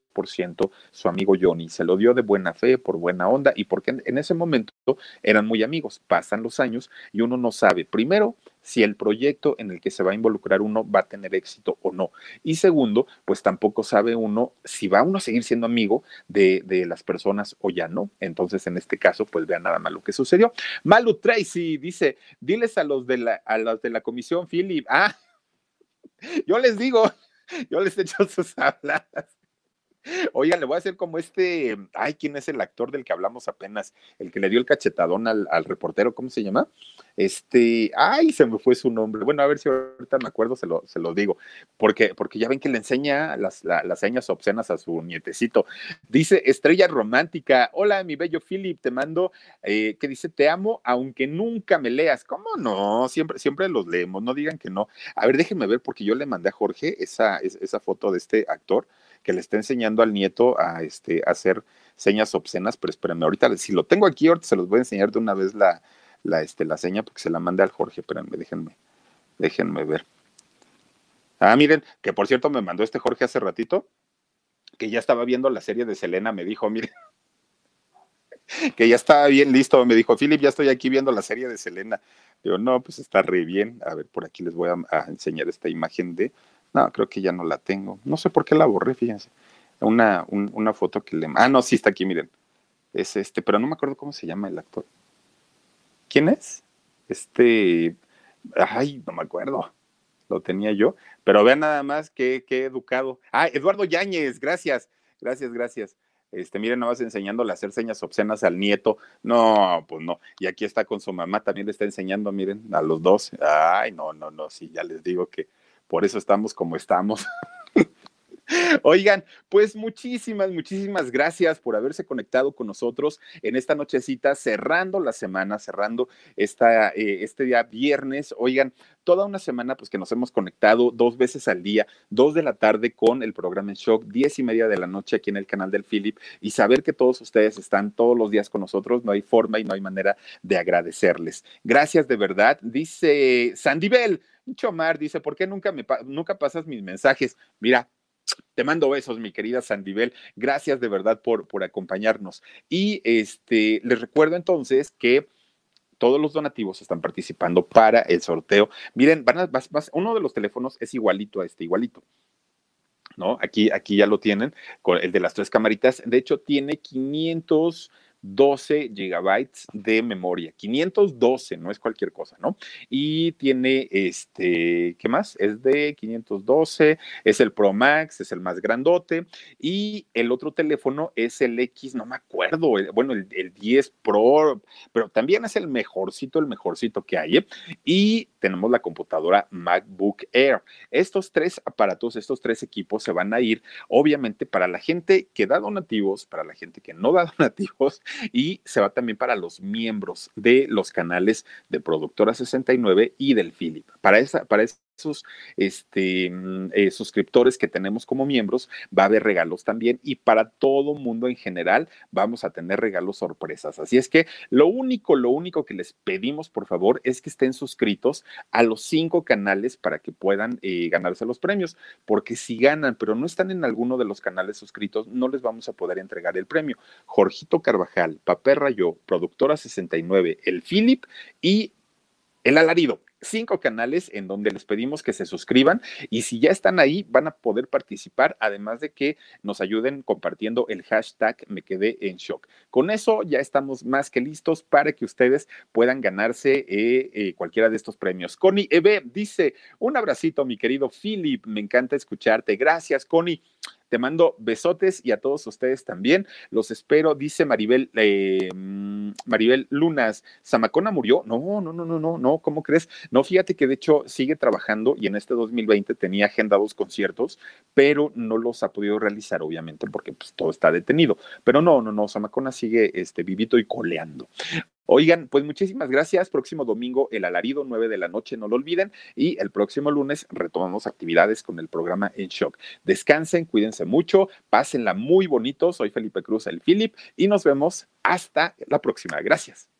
su 0.91 1.09
amigo 1.09 1.35
Johnny. 1.41 1.69
Se 1.69 1.85
lo 1.85 1.97
dio 1.97 2.15
de 2.15 2.23
buena 2.23 2.53
fe, 2.55 2.79
por 2.79 2.97
buena 2.97 3.29
onda 3.29 3.53
y 3.55 3.65
porque 3.65 3.97
en, 4.05 4.19
ese 4.19 4.35
momento 4.35 4.73
eran 5.23 5.47
muy 5.47 5.63
amigos. 5.63 6.01
Pasan 6.07 6.43
los 6.43 6.61
años 6.61 6.91
y 7.13 7.21
uno 7.21 7.37
no 7.37 7.53
sabe, 7.53 7.85
primero, 7.85 8.37
si 8.63 8.83
el 8.83 8.97
proyecto 8.97 9.55
en 9.59 9.71
el 9.71 9.81
que 9.81 9.91
se 9.91 10.03
va 10.03 10.13
a 10.13 10.15
involucrar 10.15 10.61
uno 10.61 10.89
va 10.89 11.01
a 11.01 11.09
tener 11.09 11.35
éxito 11.35 11.79
o 11.83 11.93
no. 11.93 12.11
Y 12.43 12.57
segundo, 12.57 13.07
pues 13.25 13.43
tampoco 13.43 13.83
sabe 13.83 14.15
uno 14.15 14.53
si 14.65 14.89
va 14.89 15.03
uno 15.03 15.19
a 15.19 15.21
seguir 15.21 15.45
siendo 15.45 15.67
amigo 15.67 16.03
de, 16.29 16.63
de 16.65 16.87
las 16.87 17.03
personas 17.03 17.57
o 17.61 17.71
ya 17.71 17.89
no. 17.89 18.11
Entonces, 18.21 18.67
en 18.67 18.77
este 18.77 18.99
caso, 18.99 19.25
pues 19.25 19.47
vean 19.47 19.63
nada 19.63 19.79
más 19.79 19.93
lo 19.93 20.03
que 20.03 20.13
sucedió. 20.13 20.53
Malu 20.85 21.15
Tracy 21.15 21.79
dice, 21.79 22.19
diles 22.41 22.77
a 22.77 22.85
los 22.85 23.07
de 23.07 23.19
la, 23.19 23.43
a 23.45 23.59
de 23.59 23.91
la 23.91 24.01
comisión, 24.01 24.47
Philip, 24.47 24.87
ah, 24.89 25.17
yo 26.47 26.59
les 26.59 26.79
digo, 26.79 27.11
yo 27.71 27.81
les 27.81 27.97
echo 27.99 28.27
sus 28.29 28.57
habladas. 28.59 29.40
Oigan, 30.33 30.61
le 30.61 30.67
voy 30.67 30.77
a 30.77 30.79
hacer 30.79 30.97
como 30.97 31.19
este, 31.19 31.77
ay, 31.95 32.15
¿quién 32.15 32.37
es 32.37 32.49
el 32.49 32.61
actor 32.61 32.91
del 32.91 33.05
que 33.05 33.13
hablamos 33.13 33.49
apenas? 33.49 33.95
El 34.19 34.31
que 34.31 34.41
le 34.41 34.49
dio 34.49 34.59
el 34.59 34.65
cachetadón 34.65 35.29
al, 35.29 35.65
reportero, 35.65 36.15
¿cómo 36.15 36.31
se 36.31 36.43
llama? 36.43 36.69
Este, 37.17 37.91
ay, 37.95 38.33
se 38.33 38.47
me 38.47 38.59
fue 38.59 38.75
su 38.75 38.91
nombre. 38.91 39.25
Bueno, 39.25 39.43
a 39.43 39.47
ver 39.47 39.59
si 39.59 39.69
ahorita 39.69 40.19
me 40.19 40.29
acuerdo, 40.29 40.57
se 40.57 40.67
lo, 40.67 40.83
se 40.87 40.99
lo 40.99 41.13
digo. 41.13 41.37
Porque, 41.77 42.15
porque 42.15 42.39
ya 42.39 42.49
ven 42.49 42.61
que 42.61 42.71
le 42.71 42.79
enseña 42.79 43.37
las, 43.37 43.63
la, 43.63 43.83
las 43.83 44.01
señas 44.01 44.31
obscenas 44.31 44.71
a 44.71 44.79
su 44.79 45.03
nietecito. 45.03 45.67
Dice, 46.09 46.43
estrella 46.47 46.89
romántica, 46.89 47.71
hola, 47.75 48.03
mi 48.03 48.17
bello 48.17 48.41
Philip, 48.41 48.81
te 48.81 48.91
mando, 48.91 49.33
eh, 49.63 49.97
que 50.01 50.09
dice, 50.09 50.31
te 50.31 50.49
amo, 50.49 50.81
aunque 50.83 51.27
nunca 51.27 51.79
me 51.79 51.91
leas. 51.91 52.25
¿Cómo 52.25 52.57
no? 52.57 53.09
Siempre, 53.09 53.39
siempre 53.39 53.69
los 53.69 53.87
leemos, 53.87 54.23
no 54.23 54.33
digan 54.33 54.57
que 54.57 54.71
no. 54.71 54.89
A 55.15 55.27
ver, 55.27 55.37
déjenme 55.37 55.67
ver, 55.67 55.81
porque 55.81 56.05
yo 56.05 56.15
le 56.15 56.25
mandé 56.25 56.49
a 56.49 56.53
Jorge 56.53 57.03
esa, 57.03 57.39
esa 57.39 57.81
foto 57.81 58.11
de 58.11 58.19
este 58.19 58.47
actor 58.49 58.87
que 59.23 59.33
le 59.33 59.41
está 59.41 59.57
enseñando 59.57 60.03
al 60.03 60.13
nieto 60.13 60.59
a, 60.59 60.83
este, 60.83 61.23
a 61.27 61.33
hacer 61.33 61.63
señas 61.97 62.35
obscenas, 62.35 62.77
pero 62.77 62.91
espérenme, 62.91 63.25
ahorita, 63.25 63.57
si 63.57 63.73
lo 63.73 63.85
tengo 63.85 64.07
aquí, 64.07 64.29
ahorita 64.29 64.47
se 64.47 64.57
los 64.57 64.69
voy 64.69 64.79
a 64.79 64.81
enseñar 64.81 65.11
de 65.11 65.19
una 65.19 65.35
vez 65.35 65.55
la, 65.55 65.83
la, 66.23 66.43
este, 66.43 66.65
la 66.65 66.77
seña 66.77 67.03
porque 67.03 67.21
se 67.21 67.31
la 67.31 67.41
mandé 67.41 67.63
al 67.63 67.71
Jorge, 67.71 68.01
espérenme, 68.01 68.37
déjenme, 68.37 68.77
déjenme 69.39 69.85
ver. 69.85 70.07
Ah, 71.39 71.57
miren, 71.57 71.83
que 72.03 72.13
por 72.13 72.27
cierto 72.27 72.51
me 72.51 72.63
mandó 72.63 72.83
este 72.83 72.99
Jorge 72.99 73.25
hace 73.25 73.41
ratito, 73.41 73.87
que 74.79 74.91
ya 74.91 74.99
estaba 74.99 75.25
viendo 75.25 75.51
la 75.51 75.61
serie 75.61 75.85
de 75.85 75.95
Selena, 75.95 76.33
me 76.33 76.45
dijo, 76.45 76.71
miren, 76.71 76.91
que 78.77 78.89
ya 78.89 78.97
estaba 78.97 79.27
bien 79.27 79.53
listo, 79.53 79.85
me 79.87 79.95
dijo, 79.95 80.17
Philip, 80.17 80.41
ya 80.41 80.49
estoy 80.49 80.69
aquí 80.69 80.89
viendo 80.89 81.13
la 81.13 81.23
serie 81.23 81.49
de 81.49 81.59
Selena. 81.59 82.01
Digo, 82.43 82.59
no, 82.59 82.81
pues 82.81 82.99
está 82.99 83.23
re 83.23 83.45
bien. 83.45 83.81
A 83.85 83.95
ver, 83.95 84.07
por 84.07 84.25
aquí 84.25 84.43
les 84.43 84.55
voy 84.55 84.71
a, 84.71 84.77
a 84.91 85.05
enseñar 85.07 85.49
esta 85.49 85.69
imagen 85.69 86.17
de 86.17 86.33
no, 86.73 86.93
creo 86.93 87.09
que 87.09 87.21
ya 87.21 87.33
no 87.33 87.45
la 87.45 87.59
tengo. 87.59 87.99
No 88.05 88.17
sé 88.17 88.31
por 88.31 88.45
qué 88.45 88.55
la 88.55 88.67
borré, 88.67 88.95
fíjense. 88.95 89.31
Una, 89.81 90.25
un, 90.29 90.51
una 90.53 90.73
foto 90.75 91.03
que 91.03 91.17
le... 91.17 91.29
Ah, 91.37 91.49
no, 91.49 91.63
sí 91.63 91.77
está 91.77 91.91
aquí, 91.91 92.05
miren. 92.05 92.31
Es 92.93 93.17
este, 93.17 93.43
pero 93.43 93.59
no 93.59 93.67
me 93.67 93.75
acuerdo 93.75 93.97
cómo 93.97 94.13
se 94.13 94.27
llama 94.27 94.49
el 94.49 94.59
actor. 94.59 94.85
¿Quién 96.09 96.29
es? 96.29 96.63
Este... 97.09 97.97
Ay, 98.55 99.03
no 99.07 99.13
me 99.13 99.23
acuerdo. 99.23 99.73
Lo 100.29 100.41
tenía 100.41 100.73
yo. 100.73 100.97
Pero 101.25 101.45
vean 101.45 101.61
nada 101.61 101.83
más 101.83 102.11
qué, 102.11 102.45
qué 102.47 102.65
educado. 102.65 103.21
Ah, 103.33 103.49
Eduardo 103.49 103.85
Yáñez, 103.85 104.39
gracias. 104.39 104.89
Gracias, 105.21 105.53
gracias. 105.53 105.97
Este, 106.33 106.59
miren, 106.59 106.79
nada 106.79 106.93
más 106.93 107.01
enseñándole 107.01 107.51
a 107.51 107.55
hacer 107.55 107.73
señas 107.73 108.03
obscenas 108.03 108.45
al 108.45 108.59
nieto. 108.59 108.99
No, 109.23 109.85
pues 109.89 110.03
no. 110.05 110.21
Y 110.39 110.47
aquí 110.47 110.65
está 110.65 110.85
con 110.85 111.01
su 111.01 111.13
mamá, 111.13 111.43
también 111.43 111.67
le 111.67 111.73
está 111.73 111.85
enseñando, 111.85 112.31
miren, 112.33 112.63
a 112.73 112.83
los 112.83 113.03
dos. 113.03 113.33
Ay, 113.41 113.93
no, 113.93 114.13
no, 114.13 114.31
no, 114.31 114.49
sí, 114.49 114.71
ya 114.73 114.85
les 114.85 115.03
digo 115.03 115.27
que 115.27 115.49
por 115.91 116.05
eso 116.05 116.17
estamos 116.17 116.55
como 116.55 116.77
estamos. 116.77 117.27
Oigan, 118.83 119.25
pues 119.49 119.77
muchísimas, 119.77 120.51
muchísimas 120.51 121.11
gracias 121.11 121.59
por 121.61 121.77
haberse 121.77 122.05
conectado 122.05 122.53
con 122.53 122.67
nosotros 122.67 123.21
en 123.43 123.57
esta 123.57 123.75
nochecita, 123.75 124.35
cerrando 124.35 125.01
la 125.01 125.13
semana, 125.13 125.59
cerrando 125.59 126.09
esta, 126.37 126.91
eh, 126.91 127.23
este 127.23 127.45
día 127.45 127.65
viernes. 127.65 128.35
Oigan, 128.39 128.73
toda 129.05 129.25
una 129.27 129.39
semana 129.39 129.77
pues 129.77 129.91
que 129.91 129.99
nos 129.99 130.13
hemos 130.13 130.31
conectado 130.31 130.91
dos 130.91 131.17
veces 131.17 131.49
al 131.49 131.63
día, 131.63 131.87
dos 132.09 132.35
de 132.35 132.43
la 132.43 132.55
tarde 132.55 132.93
con 132.93 133.23
el 133.23 133.33
programa 133.33 133.71
en 133.71 133.77
shock, 133.77 134.05
diez 134.05 134.39
y 134.39 134.43
media 134.43 134.69
de 134.69 134.79
la 134.79 134.87
noche 134.87 135.17
aquí 135.17 135.31
en 135.31 135.37
el 135.37 135.47
canal 135.47 135.71
del 135.71 135.85
Philip 135.85 136.19
y 136.41 136.51
saber 136.51 136.83
que 136.83 136.93
todos 136.93 137.21
ustedes 137.21 137.59
están 137.59 137.93
todos 137.93 138.17
los 138.17 138.31
días 138.31 138.51
con 138.51 138.61
nosotros, 138.61 139.05
no 139.05 139.13
hay 139.13 139.23
forma 139.23 139.59
y 139.59 139.65
no 139.65 139.75
hay 139.75 139.81
manera 139.81 140.17
de 140.43 140.59
agradecerles. 140.59 141.45
Gracias 141.65 142.09
de 142.09 142.17
verdad. 142.17 142.59
Dice 142.63 143.53
Sandy 143.57 143.89
Chomar 144.55 144.99
dice, 144.99 145.21
¿por 145.21 145.37
qué 145.37 145.47
nunca, 145.47 145.73
me 145.73 145.87
nunca 146.05 146.39
pasas 146.39 146.67
mis 146.67 146.83
mensajes? 146.83 147.37
Mira, 147.61 147.89
te 148.55 148.65
mando 148.65 148.91
besos, 148.91 149.19
mi 149.19 149.33
querida 149.33 149.63
Sandibel. 149.63 150.13
Gracias 150.37 150.81
de 150.81 150.89
verdad 150.89 151.23
por, 151.23 151.47
por 151.47 151.65
acompañarnos. 151.65 152.43
Y 152.69 153.01
este, 153.05 153.81
les 153.85 154.01
recuerdo 154.01 154.37
entonces 154.37 154.91
que 154.91 155.29
todos 155.99 156.21
los 156.21 156.33
donativos 156.33 156.81
están 156.81 157.01
participando 157.01 157.67
para 157.67 158.01
el 158.01 158.23
sorteo. 158.23 158.71
Miren, 158.95 159.25
van 159.25 159.39
a, 159.39 159.51
uno 159.93 160.15
de 160.15 160.21
los 160.21 160.33
teléfonos 160.33 160.77
es 160.81 160.95
igualito 160.95 161.41
a 161.43 161.47
este, 161.47 161.65
igualito. 161.65 162.03
¿No? 163.17 163.39
Aquí, 163.43 163.71
aquí 163.71 163.97
ya 163.97 164.07
lo 164.07 164.19
tienen, 164.19 164.55
con 164.81 164.97
el 164.97 165.13
de 165.13 165.21
las 165.21 165.35
tres 165.35 165.51
camaritas. 165.51 166.03
De 166.07 166.17
hecho, 166.17 166.41
tiene 166.41 166.79
500 166.79 167.91
12 168.23 168.91
gigabytes 168.95 169.67
de 169.73 170.03
memoria, 170.03 170.53
512, 170.57 171.57
no 171.57 171.71
es 171.71 171.79
cualquier 171.79 172.13
cosa, 172.13 172.37
¿no? 172.41 172.57
Y 172.89 173.33
tiene 173.33 173.89
este, 173.91 174.97
¿qué 174.99 175.09
más? 175.09 175.37
Es 175.39 175.63
de 175.63 175.95
512, 175.95 176.99
es 177.25 177.41
el 177.41 177.53
Pro 177.53 177.73
Max, 177.73 178.21
es 178.21 178.33
el 178.33 178.41
más 178.41 178.61
grandote, 178.61 179.27
y 179.59 180.07
el 180.15 180.33
otro 180.33 180.53
teléfono 180.53 181.13
es 181.17 181.41
el 181.41 181.59
X, 181.59 181.95
no 181.95 182.07
me 182.07 182.17
acuerdo, 182.17 182.73
bueno, 182.93 183.13
el, 183.13 183.27
el 183.31 183.53
10 183.55 183.93
Pro, 184.03 184.61
pero 184.93 185.09
también 185.09 185.45
es 185.45 185.57
el 185.57 185.69
mejorcito, 185.69 186.39
el 186.39 186.47
mejorcito 186.47 187.03
que 187.03 187.19
hay, 187.19 187.39
¿eh? 187.39 187.47
y 187.85 188.29
tenemos 188.41 188.71
la 188.71 188.81
computadora 188.81 189.47
MacBook 189.51 190.25
Air. 190.33 190.63
Estos 190.91 191.31
tres 191.31 191.61
aparatos, 191.65 192.17
estos 192.17 192.41
tres 192.41 192.63
equipos 192.63 193.03
se 193.03 193.13
van 193.13 193.33
a 193.33 193.41
ir, 193.41 193.63
obviamente, 193.89 194.47
para 194.47 194.67
la 194.67 194.79
gente 194.79 195.29
que 195.33 195.47
da 195.47 195.61
donativos, 195.61 196.27
para 196.27 196.45
la 196.45 196.55
gente 196.55 196.81
que 196.81 196.95
no 196.95 197.13
da 197.13 197.33
donativos, 197.39 198.03
y 198.33 198.61
se 198.65 198.81
va 198.81 198.91
también 198.91 199.17
para 199.17 199.37
los 199.37 199.61
miembros 199.61 200.31
de 200.35 200.67
los 200.69 200.91
canales 200.91 201.47
de 201.69 201.81
Productora 201.81 202.35
69 202.35 203.15
y 203.19 203.35
del 203.35 203.53
Philip. 203.53 203.87
Para, 204.01 204.19
esa, 204.19 204.45
para 204.45 204.65
esos 205.01 205.25
este, 205.57 206.31
mm, 206.31 206.71
eh, 206.75 206.91
suscriptores 206.91 207.59
que 207.59 207.69
tenemos 207.69 208.07
como 208.07 208.27
miembros, 208.27 208.69
va 208.97 209.05
a 209.05 209.07
haber 209.07 209.23
regalos 209.23 209.65
también 209.65 209.99
y 210.03 210.17
para 210.17 210.51
todo 210.51 210.95
mundo 210.95 211.29
en 211.29 211.37
general 211.37 211.89
vamos 212.11 212.45
a 212.45 212.51
tener 212.51 212.81
regalos 212.81 213.19
sorpresas. 213.19 213.79
Así 213.79 213.97
es 213.97 214.09
que 214.09 214.27
lo 214.51 214.67
único, 214.67 215.17
lo 215.17 215.31
único 215.31 215.65
que 215.65 215.75
les 215.75 215.95
pedimos, 216.05 216.49
por 216.51 216.67
favor, 216.67 217.01
es 217.05 217.23
que 217.23 217.31
estén 217.31 217.53
suscritos 217.53 218.25
a 218.51 218.63
los 218.63 218.83
cinco 218.83 219.25
canales 219.25 219.77
para 219.77 219.99
que 219.99 220.13
puedan 220.13 220.59
eh, 220.63 220.89
ganarse 220.89 221.25
los 221.25 221.39
premios, 221.39 221.77
porque 222.05 222.37
si 222.37 222.57
ganan, 222.57 222.97
pero 222.97 223.15
no 223.15 223.27
están 223.27 223.51
en 223.51 223.65
alguno 223.65 223.97
de 223.97 224.05
los 224.05 224.21
canales 224.21 224.57
suscritos, 224.57 225.09
no 225.09 225.29
les 225.29 225.43
vamos 225.43 225.69
a 225.69 225.73
poder 225.73 225.99
entregar 225.99 226.37
el 226.37 226.47
premio. 226.47 226.77
Jorgito 227.07 227.61
Carvajal, 227.61 228.21
Paperra 228.23 228.71
Yo, 228.71 228.97
Productora 229.07 229.57
69, 229.57 230.39
el 230.45 230.63
Philip 230.63 231.05
y 231.41 231.73
el 232.45 232.59
Alarido 232.59 233.01
cinco 233.21 233.61
canales 233.61 234.11
en 234.15 234.27
donde 234.27 234.51
les 234.51 234.65
pedimos 234.65 235.03
que 235.03 235.13
se 235.13 235.27
suscriban 235.27 235.83
y 236.09 236.23
si 236.23 236.41
ya 236.41 236.51
están 236.51 236.81
ahí 236.81 237.07
van 237.09 237.27
a 237.27 237.33
poder 237.33 237.69
participar, 237.69 238.37
además 238.41 238.81
de 238.81 238.91
que 238.93 239.17
nos 239.43 239.61
ayuden 239.61 240.03
compartiendo 240.03 240.67
el 240.69 240.83
hashtag 240.83 241.37
me 241.49 241.63
quedé 241.63 241.99
en 242.01 242.17
shock. 242.17 242.49
Con 242.71 242.91
eso 242.91 243.23
ya 243.23 243.39
estamos 243.39 243.85
más 243.85 244.11
que 244.11 244.21
listos 244.21 244.63
para 244.63 244.93
que 244.93 245.05
ustedes 245.05 245.49
puedan 245.73 246.01
ganarse 246.01 246.67
eh, 246.69 247.11
eh, 247.13 247.35
cualquiera 247.35 247.69
de 247.69 247.77
estos 247.77 247.97
premios. 247.97 248.37
Connie 248.37 248.69
Eve 248.71 249.03
dice, 249.05 249.55
un 249.79 249.97
abracito 249.97 250.45
mi 250.45 250.57
querido 250.57 250.91
Philip, 250.91 251.47
me 251.47 251.61
encanta 251.61 251.97
escucharte. 251.97 252.57
Gracias, 252.57 253.05
Connie. 253.05 253.43
Te 253.91 253.99
mando 253.99 254.37
besotes 254.39 255.05
y 255.05 255.11
a 255.11 255.21
todos 255.21 255.47
ustedes 255.49 255.85
también. 255.85 256.27
Los 256.51 256.71
espero, 256.71 257.17
dice 257.17 257.45
Maribel, 257.45 257.91
eh, 257.95 258.49
Maribel 259.27 259.67
Lunas. 259.69 260.23
¿Samacona 260.43 260.93
murió? 260.93 261.25
No, 261.27 261.61
no, 261.61 261.73
no, 261.73 261.85
no, 261.85 261.99
no, 261.99 262.17
no, 262.17 262.39
¿cómo 262.39 262.63
crees? 262.63 262.89
No, 263.11 263.25
fíjate 263.25 263.57
que 263.57 263.67
de 263.67 263.75
hecho 263.75 264.05
sigue 264.07 264.37
trabajando 264.37 264.95
y 264.97 265.09
en 265.09 265.17
este 265.17 265.35
2020 265.35 265.97
tenía 265.97 266.27
agendados 266.27 266.73
conciertos, 266.73 267.41
pero 267.75 268.13
no 268.15 268.39
los 268.39 268.63
ha 268.63 268.73
podido 268.73 269.01
realizar, 269.01 269.43
obviamente, 269.43 269.89
porque 269.91 270.13
pues, 270.13 270.35
todo 270.35 270.51
está 270.51 270.71
detenido. 270.71 271.19
Pero 271.43 271.61
no, 271.61 271.83
no, 271.83 271.91
no, 271.91 272.07
Samacona 272.07 272.53
sigue 272.53 272.93
este, 272.95 273.25
vivito 273.25 273.59
y 273.59 273.65
coleando. 273.65 274.29
Oigan, 274.87 275.29
pues 275.29 275.45
muchísimas 275.45 275.89
gracias. 275.89 276.31
Próximo 276.31 276.65
domingo, 276.65 277.09
el 277.13 277.25
alarido, 277.25 277.65
9 277.65 277.89
de 277.89 277.99
la 277.99 278.09
noche, 278.09 278.37
no 278.37 278.49
lo 278.49 278.57
olviden. 278.57 278.93
Y 279.15 279.41
el 279.41 279.51
próximo 279.51 279.91
lunes 279.91 280.27
retomamos 280.31 280.87
actividades 280.87 281.43
con 281.43 281.59
el 281.59 281.69
programa 281.69 282.13
En 282.15 282.29
Shock. 282.29 282.59
Descansen, 282.85 283.45
cuídense 283.45 283.85
mucho, 283.85 284.29
pásenla 284.49 284.95
muy 284.95 285.27
bonito. 285.27 285.73
Soy 285.73 285.91
Felipe 285.91 286.23
Cruz, 286.23 286.47
el 286.47 286.61
Philip, 286.61 286.95
y 287.17 287.29
nos 287.29 287.45
vemos 287.45 287.89
hasta 288.03 288.55
la 288.67 288.81
próxima. 288.81 289.21
Gracias. 289.21 289.80